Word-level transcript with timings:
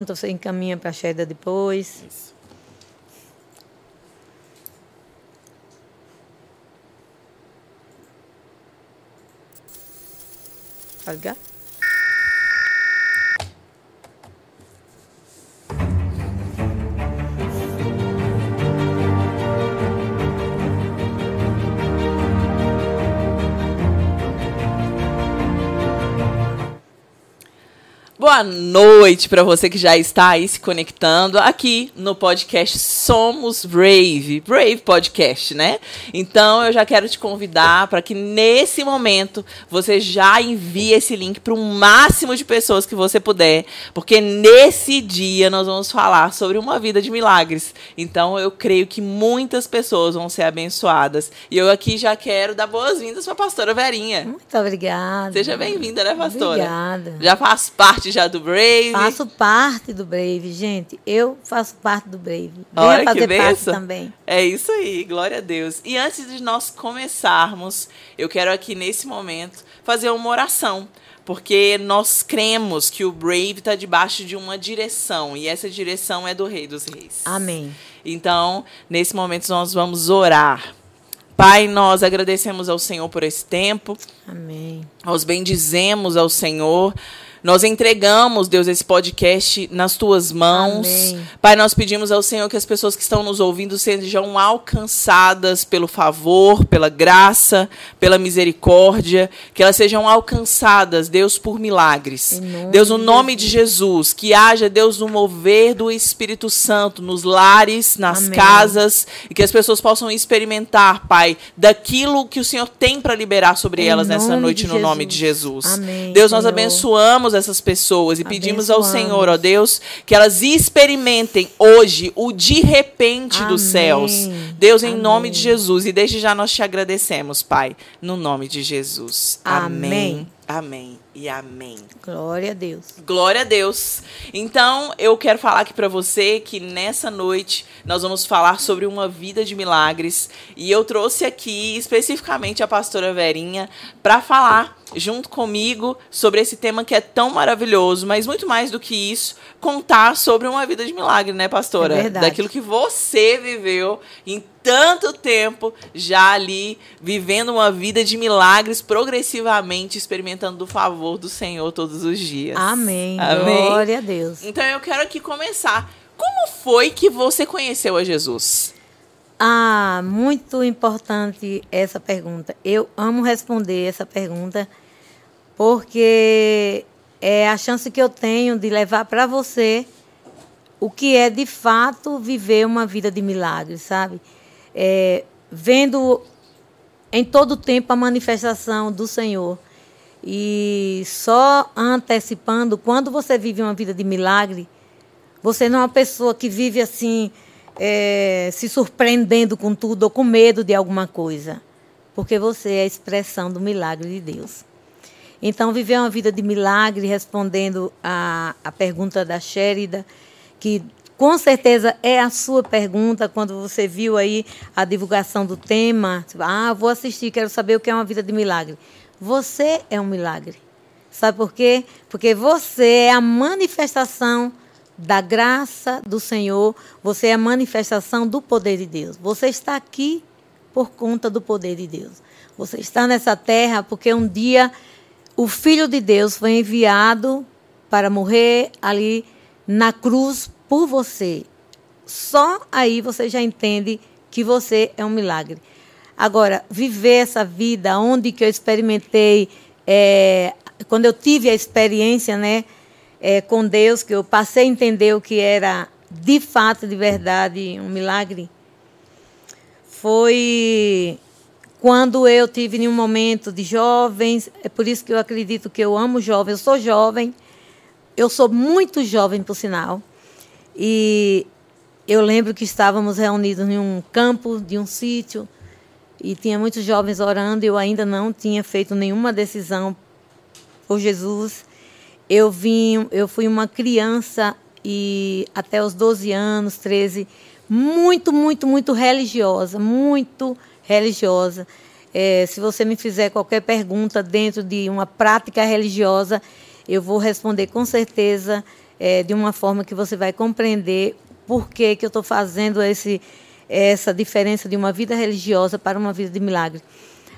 Então 0.00 0.14
você 0.14 0.28
encaminha 0.28 0.76
para 0.76 0.90
a 0.90 0.92
Cheddar 0.92 1.26
depois. 1.26 2.04
Isso. 2.08 2.34
Pode 11.04 11.16
ligar? 11.16 11.36
Boa 28.28 28.44
noite 28.44 29.26
para 29.26 29.42
você 29.42 29.70
que 29.70 29.78
já 29.78 29.96
está 29.96 30.28
aí 30.28 30.46
se 30.46 30.60
conectando 30.60 31.38
aqui 31.38 31.90
no 31.96 32.14
podcast 32.14 32.78
Somos 32.78 33.64
Brave, 33.64 34.42
Brave 34.46 34.76
Podcast, 34.76 35.54
né? 35.54 35.78
Então 36.12 36.62
eu 36.62 36.70
já 36.70 36.84
quero 36.84 37.08
te 37.08 37.18
convidar 37.18 37.86
para 37.86 38.02
que 38.02 38.12
nesse 38.12 38.84
momento 38.84 39.42
você 39.70 39.98
já 39.98 40.42
envie 40.42 40.92
esse 40.92 41.16
link 41.16 41.40
para 41.40 41.54
o 41.54 41.56
máximo 41.56 42.36
de 42.36 42.44
pessoas 42.44 42.84
que 42.84 42.94
você 42.94 43.18
puder, 43.18 43.64
porque 43.94 44.20
nesse 44.20 45.00
dia 45.00 45.48
nós 45.48 45.66
vamos 45.66 45.90
falar 45.90 46.34
sobre 46.34 46.58
uma 46.58 46.78
vida 46.78 47.00
de 47.00 47.10
milagres. 47.10 47.74
Então 47.96 48.38
eu 48.38 48.50
creio 48.50 48.86
que 48.86 49.00
muitas 49.00 49.66
pessoas 49.66 50.14
vão 50.14 50.28
ser 50.28 50.42
abençoadas. 50.42 51.32
E 51.50 51.56
eu 51.56 51.70
aqui 51.70 51.96
já 51.96 52.14
quero 52.14 52.54
dar 52.54 52.66
boas-vindas 52.66 53.24
para 53.24 53.32
a 53.32 53.36
pastora 53.36 53.72
Verinha. 53.72 54.26
Muito 54.26 54.58
obrigada. 54.58 55.32
Seja 55.32 55.56
bem-vinda, 55.56 56.04
né, 56.04 56.14
pastora? 56.14 56.64
Obrigada. 56.64 57.16
Já 57.22 57.34
faz 57.34 57.70
parte 57.70 58.17
já 58.18 58.26
do 58.26 58.40
Brave. 58.40 58.90
Faço 58.90 59.26
parte 59.26 59.92
do 59.92 60.04
Brave, 60.04 60.52
gente. 60.52 60.98
Eu 61.06 61.38
faço 61.44 61.76
parte 61.76 62.08
do 62.08 62.18
Brave. 62.18 62.52
Olha 62.74 62.98
Venha 62.98 63.14
que 63.14 63.20
fazer 63.20 63.38
parte 63.38 63.64
também. 63.64 64.12
É 64.26 64.44
isso 64.44 64.72
aí, 64.72 65.04
glória 65.04 65.38
a 65.38 65.40
Deus. 65.40 65.80
E 65.84 65.96
antes 65.96 66.28
de 66.28 66.42
nós 66.42 66.68
começarmos, 66.68 67.88
eu 68.16 68.28
quero 68.28 68.52
aqui 68.52 68.74
nesse 68.74 69.06
momento 69.06 69.64
fazer 69.84 70.10
uma 70.10 70.28
oração. 70.28 70.88
Porque 71.24 71.78
nós 71.78 72.22
cremos 72.22 72.90
que 72.90 73.04
o 73.04 73.12
Brave 73.12 73.58
está 73.58 73.74
debaixo 73.76 74.24
de 74.24 74.34
uma 74.34 74.58
direção. 74.58 75.36
E 75.36 75.46
essa 75.46 75.68
direção 75.70 76.26
é 76.26 76.34
do 76.34 76.46
Rei 76.46 76.66
dos 76.66 76.86
Reis. 76.86 77.20
Amém. 77.24 77.72
Então, 78.04 78.64
nesse 78.88 79.14
momento, 79.14 79.46
nós 79.48 79.72
vamos 79.72 80.08
orar. 80.08 80.74
Pai, 81.36 81.68
nós 81.68 82.02
agradecemos 82.02 82.68
ao 82.68 82.78
Senhor 82.80 83.08
por 83.10 83.22
esse 83.22 83.44
tempo. 83.44 83.96
Amém. 84.26 84.80
Nós 85.04 85.22
bendizemos 85.22 86.16
ao 86.16 86.28
Senhor. 86.28 86.92
Nós 87.42 87.64
entregamos, 87.64 88.48
Deus, 88.48 88.66
esse 88.66 88.84
podcast 88.84 89.68
nas 89.72 89.96
tuas 89.96 90.32
mãos. 90.32 90.86
Amém. 90.86 91.26
Pai, 91.40 91.56
nós 91.56 91.72
pedimos 91.74 92.10
ao 92.12 92.22
Senhor 92.22 92.48
que 92.48 92.56
as 92.56 92.66
pessoas 92.66 92.96
que 92.96 93.02
estão 93.02 93.22
nos 93.22 93.40
ouvindo 93.40 93.78
sejam 93.78 94.38
alcançadas 94.38 95.64
pelo 95.64 95.86
favor, 95.86 96.64
pela 96.64 96.88
graça, 96.88 97.68
pela 98.00 98.18
misericórdia, 98.18 99.30
que 99.54 99.62
elas 99.62 99.76
sejam 99.76 100.08
alcançadas, 100.08 101.08
Deus, 101.08 101.38
por 101.38 101.58
milagres. 101.58 102.40
Deus, 102.70 102.88
no 102.88 102.98
nome 102.98 103.36
de 103.36 103.46
Jesus, 103.46 104.12
que 104.12 104.34
haja, 104.34 104.68
Deus, 104.68 105.00
um 105.00 105.08
mover 105.08 105.74
do 105.74 105.90
Espírito 105.90 106.50
Santo 106.50 107.00
nos 107.00 107.22
lares, 107.22 107.96
nas 107.96 108.18
Amém. 108.18 108.30
casas, 108.30 109.06
e 109.30 109.34
que 109.34 109.42
as 109.42 109.52
pessoas 109.52 109.80
possam 109.80 110.10
experimentar, 110.10 111.06
Pai, 111.06 111.36
daquilo 111.56 112.26
que 112.26 112.40
o 112.40 112.44
Senhor 112.44 112.68
tem 112.68 113.00
para 113.00 113.14
liberar 113.14 113.56
sobre 113.56 113.82
Em 113.82 113.88
elas 113.88 114.08
nessa 114.08 114.36
noite, 114.36 114.66
no 114.66 114.78
nome 114.78 115.06
de 115.06 115.16
Jesus. 115.16 115.38
Jesus. 115.38 115.78
Amém, 115.78 116.12
Deus, 116.12 116.32
nós 116.32 116.42
Senhor. 116.42 116.52
abençoamos 116.52 117.27
essas 117.34 117.60
pessoas 117.60 118.18
e 118.18 118.24
pedimos 118.24 118.70
ao. 118.70 118.88
Senhor, 118.88 119.28
ó 119.28 119.36
Deus, 119.36 119.80
que 120.06 120.14
elas 120.14 120.42
experimentem 120.42 121.48
hoje 121.58 122.12
o 122.14 122.32
de 122.32 122.60
repente 122.60 123.44
dos 123.44 123.62
Amém. 123.62 123.72
céus. 123.72 124.12
Deus, 124.58 124.82
em 124.82 124.92
Amém. 124.92 125.02
nome 125.02 125.30
de 125.30 125.38
Jesus. 125.38 125.84
E 125.86 125.92
desde 125.92 126.18
já 126.18 126.34
nós 126.34 126.50
te 126.50 126.62
agradecemos, 126.62 127.42
Pai, 127.42 127.76
no 128.00 128.16
nome 128.16 128.48
de 128.48 128.62
Jesus. 128.62 129.40
Amém. 129.44 130.26
Amém 130.46 130.98
e 131.18 131.28
amém. 131.28 131.78
Glória 132.00 132.52
a 132.52 132.54
Deus. 132.54 132.94
Glória 133.04 133.40
a 133.40 133.44
Deus. 133.44 134.02
Então, 134.32 134.94
eu 134.96 135.16
quero 135.16 135.36
falar 135.36 135.60
aqui 135.60 135.74
pra 135.74 135.88
você 135.88 136.38
que 136.38 136.60
nessa 136.60 137.10
noite 137.10 137.66
nós 137.84 138.02
vamos 138.02 138.24
falar 138.24 138.60
sobre 138.60 138.86
uma 138.86 139.08
vida 139.08 139.44
de 139.44 139.56
milagres 139.56 140.30
e 140.56 140.70
eu 140.70 140.84
trouxe 140.84 141.24
aqui 141.24 141.76
especificamente 141.76 142.62
a 142.62 142.68
pastora 142.68 143.12
Verinha 143.12 143.68
para 144.00 144.20
falar 144.20 144.78
junto 144.94 145.28
comigo 145.28 145.98
sobre 146.10 146.40
esse 146.40 146.56
tema 146.56 146.84
que 146.84 146.94
é 146.94 147.00
tão 147.00 147.30
maravilhoso, 147.30 148.06
mas 148.06 148.26
muito 148.26 148.46
mais 148.46 148.70
do 148.70 148.80
que 148.80 148.94
isso, 148.94 149.36
contar 149.60 150.16
sobre 150.16 150.46
uma 150.48 150.64
vida 150.64 150.84
de 150.86 150.92
milagre, 150.92 151.32
né, 151.32 151.48
pastora? 151.48 151.94
É 151.94 152.02
verdade. 152.02 152.26
Daquilo 152.26 152.48
que 152.48 152.60
você 152.60 153.38
viveu 153.38 154.00
em 154.26 154.42
tanto 154.62 155.12
tempo 155.12 155.72
já 155.94 156.32
ali 156.32 156.78
vivendo 157.00 157.50
uma 157.50 157.70
vida 157.70 158.04
de 158.04 158.16
milagres 158.16 158.82
progressivamente 158.82 159.96
experimentando 159.96 160.58
do 160.58 160.66
favor 160.66 161.07
do 161.16 161.28
Senhor 161.28 161.70
todos 161.72 162.04
os 162.04 162.18
dias. 162.18 162.56
Amém. 162.58 163.18
Amém. 163.20 163.66
Glória 163.66 163.98
a 163.98 164.00
Deus. 164.00 164.44
Então 164.44 164.64
eu 164.64 164.80
quero 164.80 165.02
aqui 165.02 165.20
começar. 165.20 165.90
Como 166.16 166.48
foi 166.62 166.90
que 166.90 167.08
você 167.08 167.46
conheceu 167.46 167.96
a 167.96 168.04
Jesus? 168.04 168.74
Ah, 169.38 170.00
muito 170.04 170.64
importante 170.64 171.62
essa 171.70 172.00
pergunta. 172.00 172.56
Eu 172.64 172.88
amo 172.96 173.22
responder 173.22 173.88
essa 173.88 174.04
pergunta 174.04 174.68
porque 175.56 176.84
é 177.20 177.48
a 177.48 177.56
chance 177.56 177.90
que 177.90 178.02
eu 178.02 178.08
tenho 178.08 178.58
de 178.58 178.68
levar 178.68 179.04
para 179.04 179.26
você 179.26 179.86
o 180.80 180.90
que 180.90 181.16
é 181.16 181.30
de 181.30 181.46
fato 181.46 182.18
viver 182.18 182.66
uma 182.66 182.86
vida 182.86 183.10
de 183.10 183.20
milagres, 183.20 183.82
sabe? 183.82 184.20
É, 184.74 185.24
vendo 185.50 186.22
em 187.12 187.24
todo 187.24 187.56
tempo 187.56 187.92
a 187.92 187.96
manifestação 187.96 188.92
do 188.92 189.06
Senhor. 189.06 189.58
E 190.22 191.02
só 191.06 191.70
antecipando, 191.76 192.76
quando 192.76 193.10
você 193.10 193.38
vive 193.38 193.62
uma 193.62 193.74
vida 193.74 193.94
de 193.94 194.04
milagre, 194.04 194.68
você 195.42 195.68
não 195.68 195.80
é 195.80 195.82
uma 195.82 195.88
pessoa 195.88 196.34
que 196.34 196.48
vive 196.48 196.80
assim, 196.80 197.30
é, 197.78 198.50
se 198.52 198.68
surpreendendo 198.68 199.56
com 199.56 199.74
tudo 199.74 200.04
ou 200.04 200.10
com 200.10 200.24
medo 200.24 200.64
de 200.64 200.74
alguma 200.74 201.06
coisa. 201.06 201.62
Porque 202.14 202.38
você 202.38 202.72
é 202.72 202.82
a 202.82 202.86
expressão 202.86 203.50
do 203.50 203.60
milagre 203.60 204.08
de 204.08 204.32
Deus. 204.32 204.64
Então, 205.40 205.72
viver 205.72 205.98
uma 205.98 206.10
vida 206.10 206.32
de 206.32 206.42
milagre, 206.42 207.06
respondendo 207.06 207.92
a, 208.02 208.56
a 208.64 208.72
pergunta 208.72 209.24
da 209.24 209.38
Sherida, 209.38 210.04
que 210.58 210.82
com 211.16 211.36
certeza 211.36 211.96
é 212.02 212.20
a 212.20 212.30
sua 212.30 212.62
pergunta 212.62 213.28
quando 213.28 213.60
você 213.60 213.88
viu 213.88 214.16
aí 214.16 214.44
a 214.74 214.84
divulgação 214.84 215.46
do 215.46 215.56
tema. 215.56 216.24
Ah, 216.38 216.72
vou 216.72 216.88
assistir, 216.88 217.30
quero 217.30 217.48
saber 217.48 217.76
o 217.76 217.80
que 217.80 217.90
é 217.90 217.94
uma 217.94 218.04
vida 218.04 218.22
de 218.22 218.32
milagre. 218.32 218.78
Você 219.20 219.82
é 219.90 220.00
um 220.00 220.06
milagre. 220.06 220.56
Sabe 221.10 221.36
por 221.38 221.52
quê? 221.52 221.84
Porque 222.08 222.34
você 222.34 223.06
é 223.06 223.12
a 223.12 223.20
manifestação 223.20 224.52
da 224.96 225.20
graça 225.20 226.02
do 226.04 226.18
Senhor, 226.18 226.74
você 227.02 227.28
é 227.28 227.32
a 227.34 227.38
manifestação 227.38 228.26
do 228.26 228.42
poder 228.42 228.76
de 228.76 228.86
Deus. 228.86 229.16
Você 229.16 229.48
está 229.48 229.76
aqui 229.76 230.24
por 230.72 230.90
conta 230.90 231.30
do 231.30 231.40
poder 231.40 231.76
de 231.76 231.86
Deus. 231.86 232.22
Você 232.56 232.78
está 232.80 233.06
nessa 233.06 233.36
terra 233.36 233.82
porque 233.82 234.12
um 234.12 234.26
dia 234.26 234.72
o 235.36 235.46
Filho 235.46 235.86
de 235.86 236.00
Deus 236.00 236.36
foi 236.36 236.58
enviado 236.58 237.46
para 237.88 238.10
morrer 238.10 238.72
ali 238.82 239.24
na 239.66 239.92
cruz 239.92 240.50
por 240.68 240.86
você. 240.86 241.44
Só 242.04 242.60
aí 242.72 243.00
você 243.00 243.28
já 243.28 243.40
entende 243.40 244.00
que 244.30 244.42
você 244.42 244.92
é 244.96 245.04
um 245.04 245.10
milagre. 245.10 245.58
Agora, 246.18 246.64
viver 246.68 247.18
essa 247.18 247.44
vida 247.44 247.96
onde 247.96 248.32
que 248.32 248.42
eu 248.42 248.48
experimentei, 248.48 249.48
é, 249.86 250.52
quando 250.88 251.04
eu 251.04 251.12
tive 251.12 251.48
a 251.48 251.54
experiência, 251.54 252.36
né, 252.36 252.64
é, 253.20 253.40
com 253.40 253.64
Deus, 253.64 254.02
que 254.02 254.12
eu 254.12 254.24
passei 254.24 254.64
a 254.64 254.66
entender 254.66 255.14
o 255.14 255.20
que 255.20 255.38
era 255.38 255.86
de 256.10 256.40
fato, 256.40 256.88
de 256.88 256.96
verdade, 256.96 257.78
um 257.80 257.88
milagre, 257.88 258.50
foi 259.86 261.16
quando 261.80 262.26
eu 262.26 262.48
tive 262.48 262.78
em 262.78 262.88
um 262.88 262.92
momento 262.92 263.52
de 263.52 263.62
jovens. 263.62 264.50
É 264.64 264.68
por 264.68 264.88
isso 264.88 265.04
que 265.04 265.12
eu 265.12 265.18
acredito 265.18 265.70
que 265.70 265.80
eu 265.80 265.96
amo 265.96 266.20
jovens. 266.20 266.52
Eu 266.52 266.58
sou 266.58 266.78
jovem, 266.80 267.32
eu 268.16 268.28
sou 268.28 268.48
muito 268.48 269.04
jovem, 269.04 269.40
por 269.40 269.54
sinal. 269.54 270.02
E 270.74 271.46
eu 272.08 272.22
lembro 272.22 272.54
que 272.54 272.64
estávamos 272.64 273.18
reunidos 273.18 273.68
em 273.68 273.78
um 273.78 274.02
campo 274.10 274.60
de 274.60 274.76
um 274.78 274.86
sítio 274.86 275.48
e 276.22 276.34
tinha 276.34 276.58
muitos 276.58 276.84
jovens 276.84 277.20
orando. 277.20 277.64
Eu 277.64 277.76
ainda 277.76 278.04
não 278.04 278.32
tinha 278.32 278.62
feito 278.64 278.94
nenhuma 278.94 279.32
decisão 279.32 279.96
por 280.86 280.98
Jesus. 280.98 281.64
Eu 282.28 282.50
vim, 282.50 283.06
eu 283.10 283.26
fui 283.26 283.46
uma 283.48 283.66
criança 283.66 284.54
e 284.84 285.46
até 285.54 285.82
os 285.82 285.94
12 285.94 286.32
anos, 286.32 286.76
13, 286.78 287.26
muito, 287.68 288.32
muito, 288.32 288.66
muito 288.66 288.92
religiosa, 288.92 289.78
muito 289.78 290.56
religiosa. 290.82 291.66
É, 292.12 292.46
se 292.46 292.60
você 292.60 292.84
me 292.84 292.96
fizer 292.96 293.30
qualquer 293.30 293.60
pergunta 293.60 294.22
dentro 294.22 294.62
de 294.62 294.88
uma 294.88 295.06
prática 295.06 295.62
religiosa, 295.64 296.40
eu 296.88 297.02
vou 297.02 297.18
responder 297.18 297.66
com 297.66 297.84
certeza 297.84 298.64
é, 298.98 299.22
de 299.22 299.34
uma 299.34 299.52
forma 299.52 299.84
que 299.84 299.94
você 299.94 300.16
vai 300.16 300.32
compreender 300.32 301.16
por 301.46 301.68
que, 301.68 301.96
que 301.96 302.04
eu 302.04 302.08
estou 302.08 302.22
fazendo 302.22 302.82
esse, 302.82 303.20
essa 303.68 304.14
diferença 304.14 304.68
de 304.68 304.76
uma 304.76 304.92
vida 304.92 305.14
religiosa 305.14 305.78
para 305.78 305.98
uma 305.98 306.12
vida 306.12 306.30
de 306.30 306.40
milagre. 306.40 306.82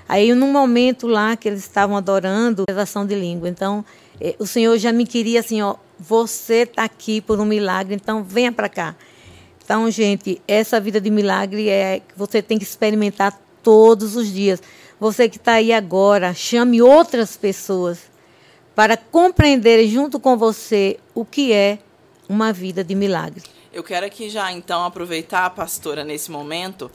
Aí, 0.09 0.35
num 0.35 0.51
momento 0.51 1.07
lá 1.07 1.37
que 1.37 1.49
eles 1.49 1.61
estavam 1.61 1.97
adorando, 1.97 2.65
elevação 2.69 3.07
de 3.07 3.15
língua. 3.15 3.49
Então, 3.49 3.85
é, 4.21 4.35
o 4.39 4.47
Senhor 4.47 4.77
já 4.77 4.93
me 4.93 5.07
queria 5.07 5.41
assim, 5.41 5.63
ó, 5.63 5.77
você 5.99 6.63
está 6.63 6.85
aqui 6.85 7.21
por 7.21 7.39
um 7.41 7.45
milagre, 7.45 7.95
então 7.95 8.25
venha 8.25 8.51
para 8.51 8.69
cá. 8.69 8.97
Então, 9.65 9.89
gente, 9.91 10.43
essa 10.49 10.81
vida 10.81 11.01
de 11.01 11.11
milagre 11.11 11.69
é 11.69 12.01
que 12.01 12.19
você 12.19 12.43
tem 12.43 12.59
que 12.59 12.65
experimentar 12.65 13.41
todos 13.63 14.17
os 14.17 14.33
dias. 14.33 14.61
Você 14.99 15.29
que 15.29 15.37
está 15.37 15.53
aí 15.55 15.73
agora, 15.73 16.35
chame 16.35 16.83
outras 16.83 17.37
pessoas 17.37 18.11
para 18.75 18.97
compreenderem 18.97 19.89
junto 19.89 20.19
com 20.19 20.37
você 20.37 20.99
o 21.15 21.25
que 21.25 21.53
é 21.53 21.79
uma 22.29 22.53
vida 22.53 22.83
de 22.83 22.95
milagre. 22.95 23.43
Eu 23.73 23.85
quero 23.85 24.05
aqui 24.05 24.29
já 24.29 24.51
então 24.51 24.85
aproveitar, 24.85 25.49
pastora, 25.51 26.03
nesse 26.03 26.29
momento, 26.29 26.91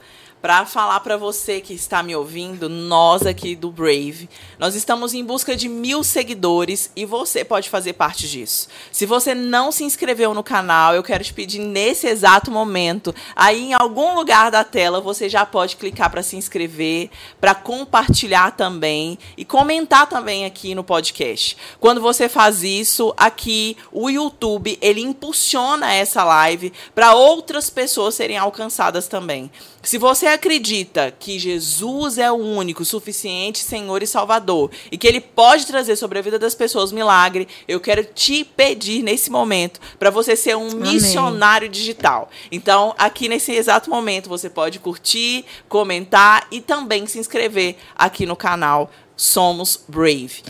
para 0.46 0.64
falar 0.64 1.00
para 1.00 1.16
você 1.16 1.60
que 1.60 1.74
está 1.74 2.04
me 2.04 2.14
ouvindo, 2.14 2.68
nós 2.68 3.26
aqui 3.26 3.56
do 3.56 3.68
Brave, 3.68 4.30
nós 4.60 4.76
estamos 4.76 5.12
em 5.12 5.24
busca 5.24 5.56
de 5.56 5.68
mil 5.68 6.04
seguidores 6.04 6.88
e 6.94 7.04
você 7.04 7.44
pode 7.44 7.68
fazer 7.68 7.94
parte 7.94 8.28
disso. 8.28 8.68
Se 8.92 9.04
você 9.04 9.34
não 9.34 9.72
se 9.72 9.82
inscreveu 9.82 10.32
no 10.32 10.44
canal, 10.44 10.94
eu 10.94 11.02
quero 11.02 11.24
te 11.24 11.34
pedir 11.34 11.58
nesse 11.58 12.06
exato 12.06 12.48
momento, 12.48 13.12
aí 13.34 13.70
em 13.70 13.74
algum 13.74 14.14
lugar 14.14 14.52
da 14.52 14.62
tela 14.62 15.00
você 15.00 15.28
já 15.28 15.44
pode 15.44 15.74
clicar 15.74 16.10
para 16.10 16.22
se 16.22 16.36
inscrever, 16.36 17.10
para 17.40 17.52
compartilhar 17.52 18.52
também 18.52 19.18
e 19.36 19.44
comentar 19.44 20.08
também 20.08 20.44
aqui 20.44 20.76
no 20.76 20.84
podcast. 20.84 21.56
Quando 21.80 22.00
você 22.00 22.28
faz 22.28 22.62
isso, 22.62 23.12
aqui 23.16 23.76
o 23.90 24.08
YouTube 24.08 24.78
ele 24.80 25.00
impulsiona 25.00 25.92
essa 25.92 26.22
live 26.22 26.72
para 26.94 27.16
outras 27.16 27.68
pessoas 27.68 28.14
serem 28.14 28.38
alcançadas 28.38 29.08
também. 29.08 29.50
Se 29.86 29.98
você 29.98 30.26
acredita 30.26 31.14
que 31.16 31.38
Jesus 31.38 32.18
é 32.18 32.28
o 32.28 32.34
único, 32.34 32.84
suficiente 32.84 33.60
Senhor 33.60 34.02
e 34.02 34.06
Salvador 34.06 34.68
e 34.90 34.98
que 34.98 35.06
Ele 35.06 35.20
pode 35.20 35.64
trazer 35.64 35.94
sobre 35.94 36.18
a 36.18 36.22
vida 36.22 36.40
das 36.40 36.56
pessoas 36.56 36.90
milagre, 36.90 37.46
eu 37.68 37.78
quero 37.78 38.02
te 38.02 38.42
pedir 38.42 39.04
nesse 39.04 39.30
momento 39.30 39.78
para 39.96 40.10
você 40.10 40.34
ser 40.34 40.56
um 40.56 40.70
Amém. 40.70 40.94
missionário 40.94 41.68
digital. 41.68 42.28
Então, 42.50 42.96
aqui 42.98 43.28
nesse 43.28 43.52
exato 43.52 43.88
momento, 43.88 44.28
você 44.28 44.50
pode 44.50 44.80
curtir, 44.80 45.44
comentar 45.68 46.48
e 46.50 46.60
também 46.60 47.06
se 47.06 47.20
inscrever 47.20 47.76
aqui 47.94 48.26
no 48.26 48.34
canal 48.34 48.90
Somos 49.16 49.84
Brave. 49.86 50.42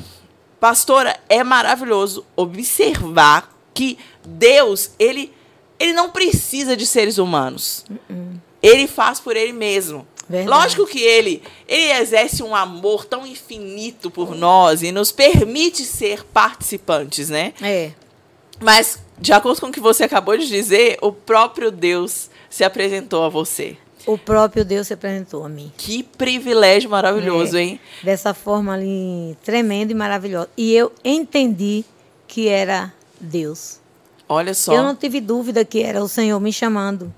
Pastora, 0.58 1.14
é 1.28 1.44
maravilhoso 1.44 2.24
observar 2.34 3.54
que 3.74 3.98
Deus, 4.24 4.92
ele, 4.98 5.30
ele 5.78 5.92
não 5.92 6.08
precisa 6.08 6.74
de 6.74 6.86
seres 6.86 7.18
humanos. 7.18 7.84
Uh 7.90 8.14
-uh 8.14 8.25
ele 8.62 8.86
faz 8.86 9.20
por 9.20 9.36
ele 9.36 9.52
mesmo. 9.52 10.06
Verdade. 10.28 10.48
Lógico 10.48 10.86
que 10.86 11.00
ele, 11.00 11.42
ele 11.68 11.92
exerce 11.92 12.42
um 12.42 12.54
amor 12.54 13.04
tão 13.04 13.26
infinito 13.26 14.10
por 14.10 14.34
nós 14.34 14.82
e 14.82 14.90
nos 14.90 15.12
permite 15.12 15.84
ser 15.84 16.24
participantes, 16.24 17.30
né? 17.30 17.52
É. 17.62 17.92
Mas, 18.60 18.98
de 19.18 19.32
acordo 19.32 19.60
com 19.60 19.68
o 19.68 19.72
que 19.72 19.80
você 19.80 20.04
acabou 20.04 20.36
de 20.36 20.48
dizer, 20.48 20.98
o 21.00 21.12
próprio 21.12 21.70
Deus 21.70 22.28
se 22.50 22.64
apresentou 22.64 23.22
a 23.22 23.28
você. 23.28 23.76
O 24.06 24.16
próprio 24.16 24.64
Deus 24.64 24.86
se 24.86 24.94
apresentou 24.94 25.44
a 25.44 25.48
mim. 25.48 25.72
Que 25.76 26.02
privilégio 26.02 26.88
maravilhoso, 26.88 27.56
é, 27.56 27.62
hein? 27.62 27.80
Dessa 28.02 28.32
forma 28.32 28.72
ali, 28.72 29.36
tremenda 29.44 29.92
e 29.92 29.96
maravilhosa. 29.96 30.48
E 30.56 30.72
eu 30.74 30.92
entendi 31.04 31.84
que 32.26 32.48
era 32.48 32.92
Deus. 33.20 33.80
Olha 34.28 34.54
só. 34.54 34.72
Eu 34.72 34.82
não 34.82 34.94
tive 34.94 35.20
dúvida 35.20 35.64
que 35.64 35.82
era 35.82 36.02
o 36.02 36.08
Senhor 36.08 36.38
me 36.40 36.52
chamando. 36.52 37.12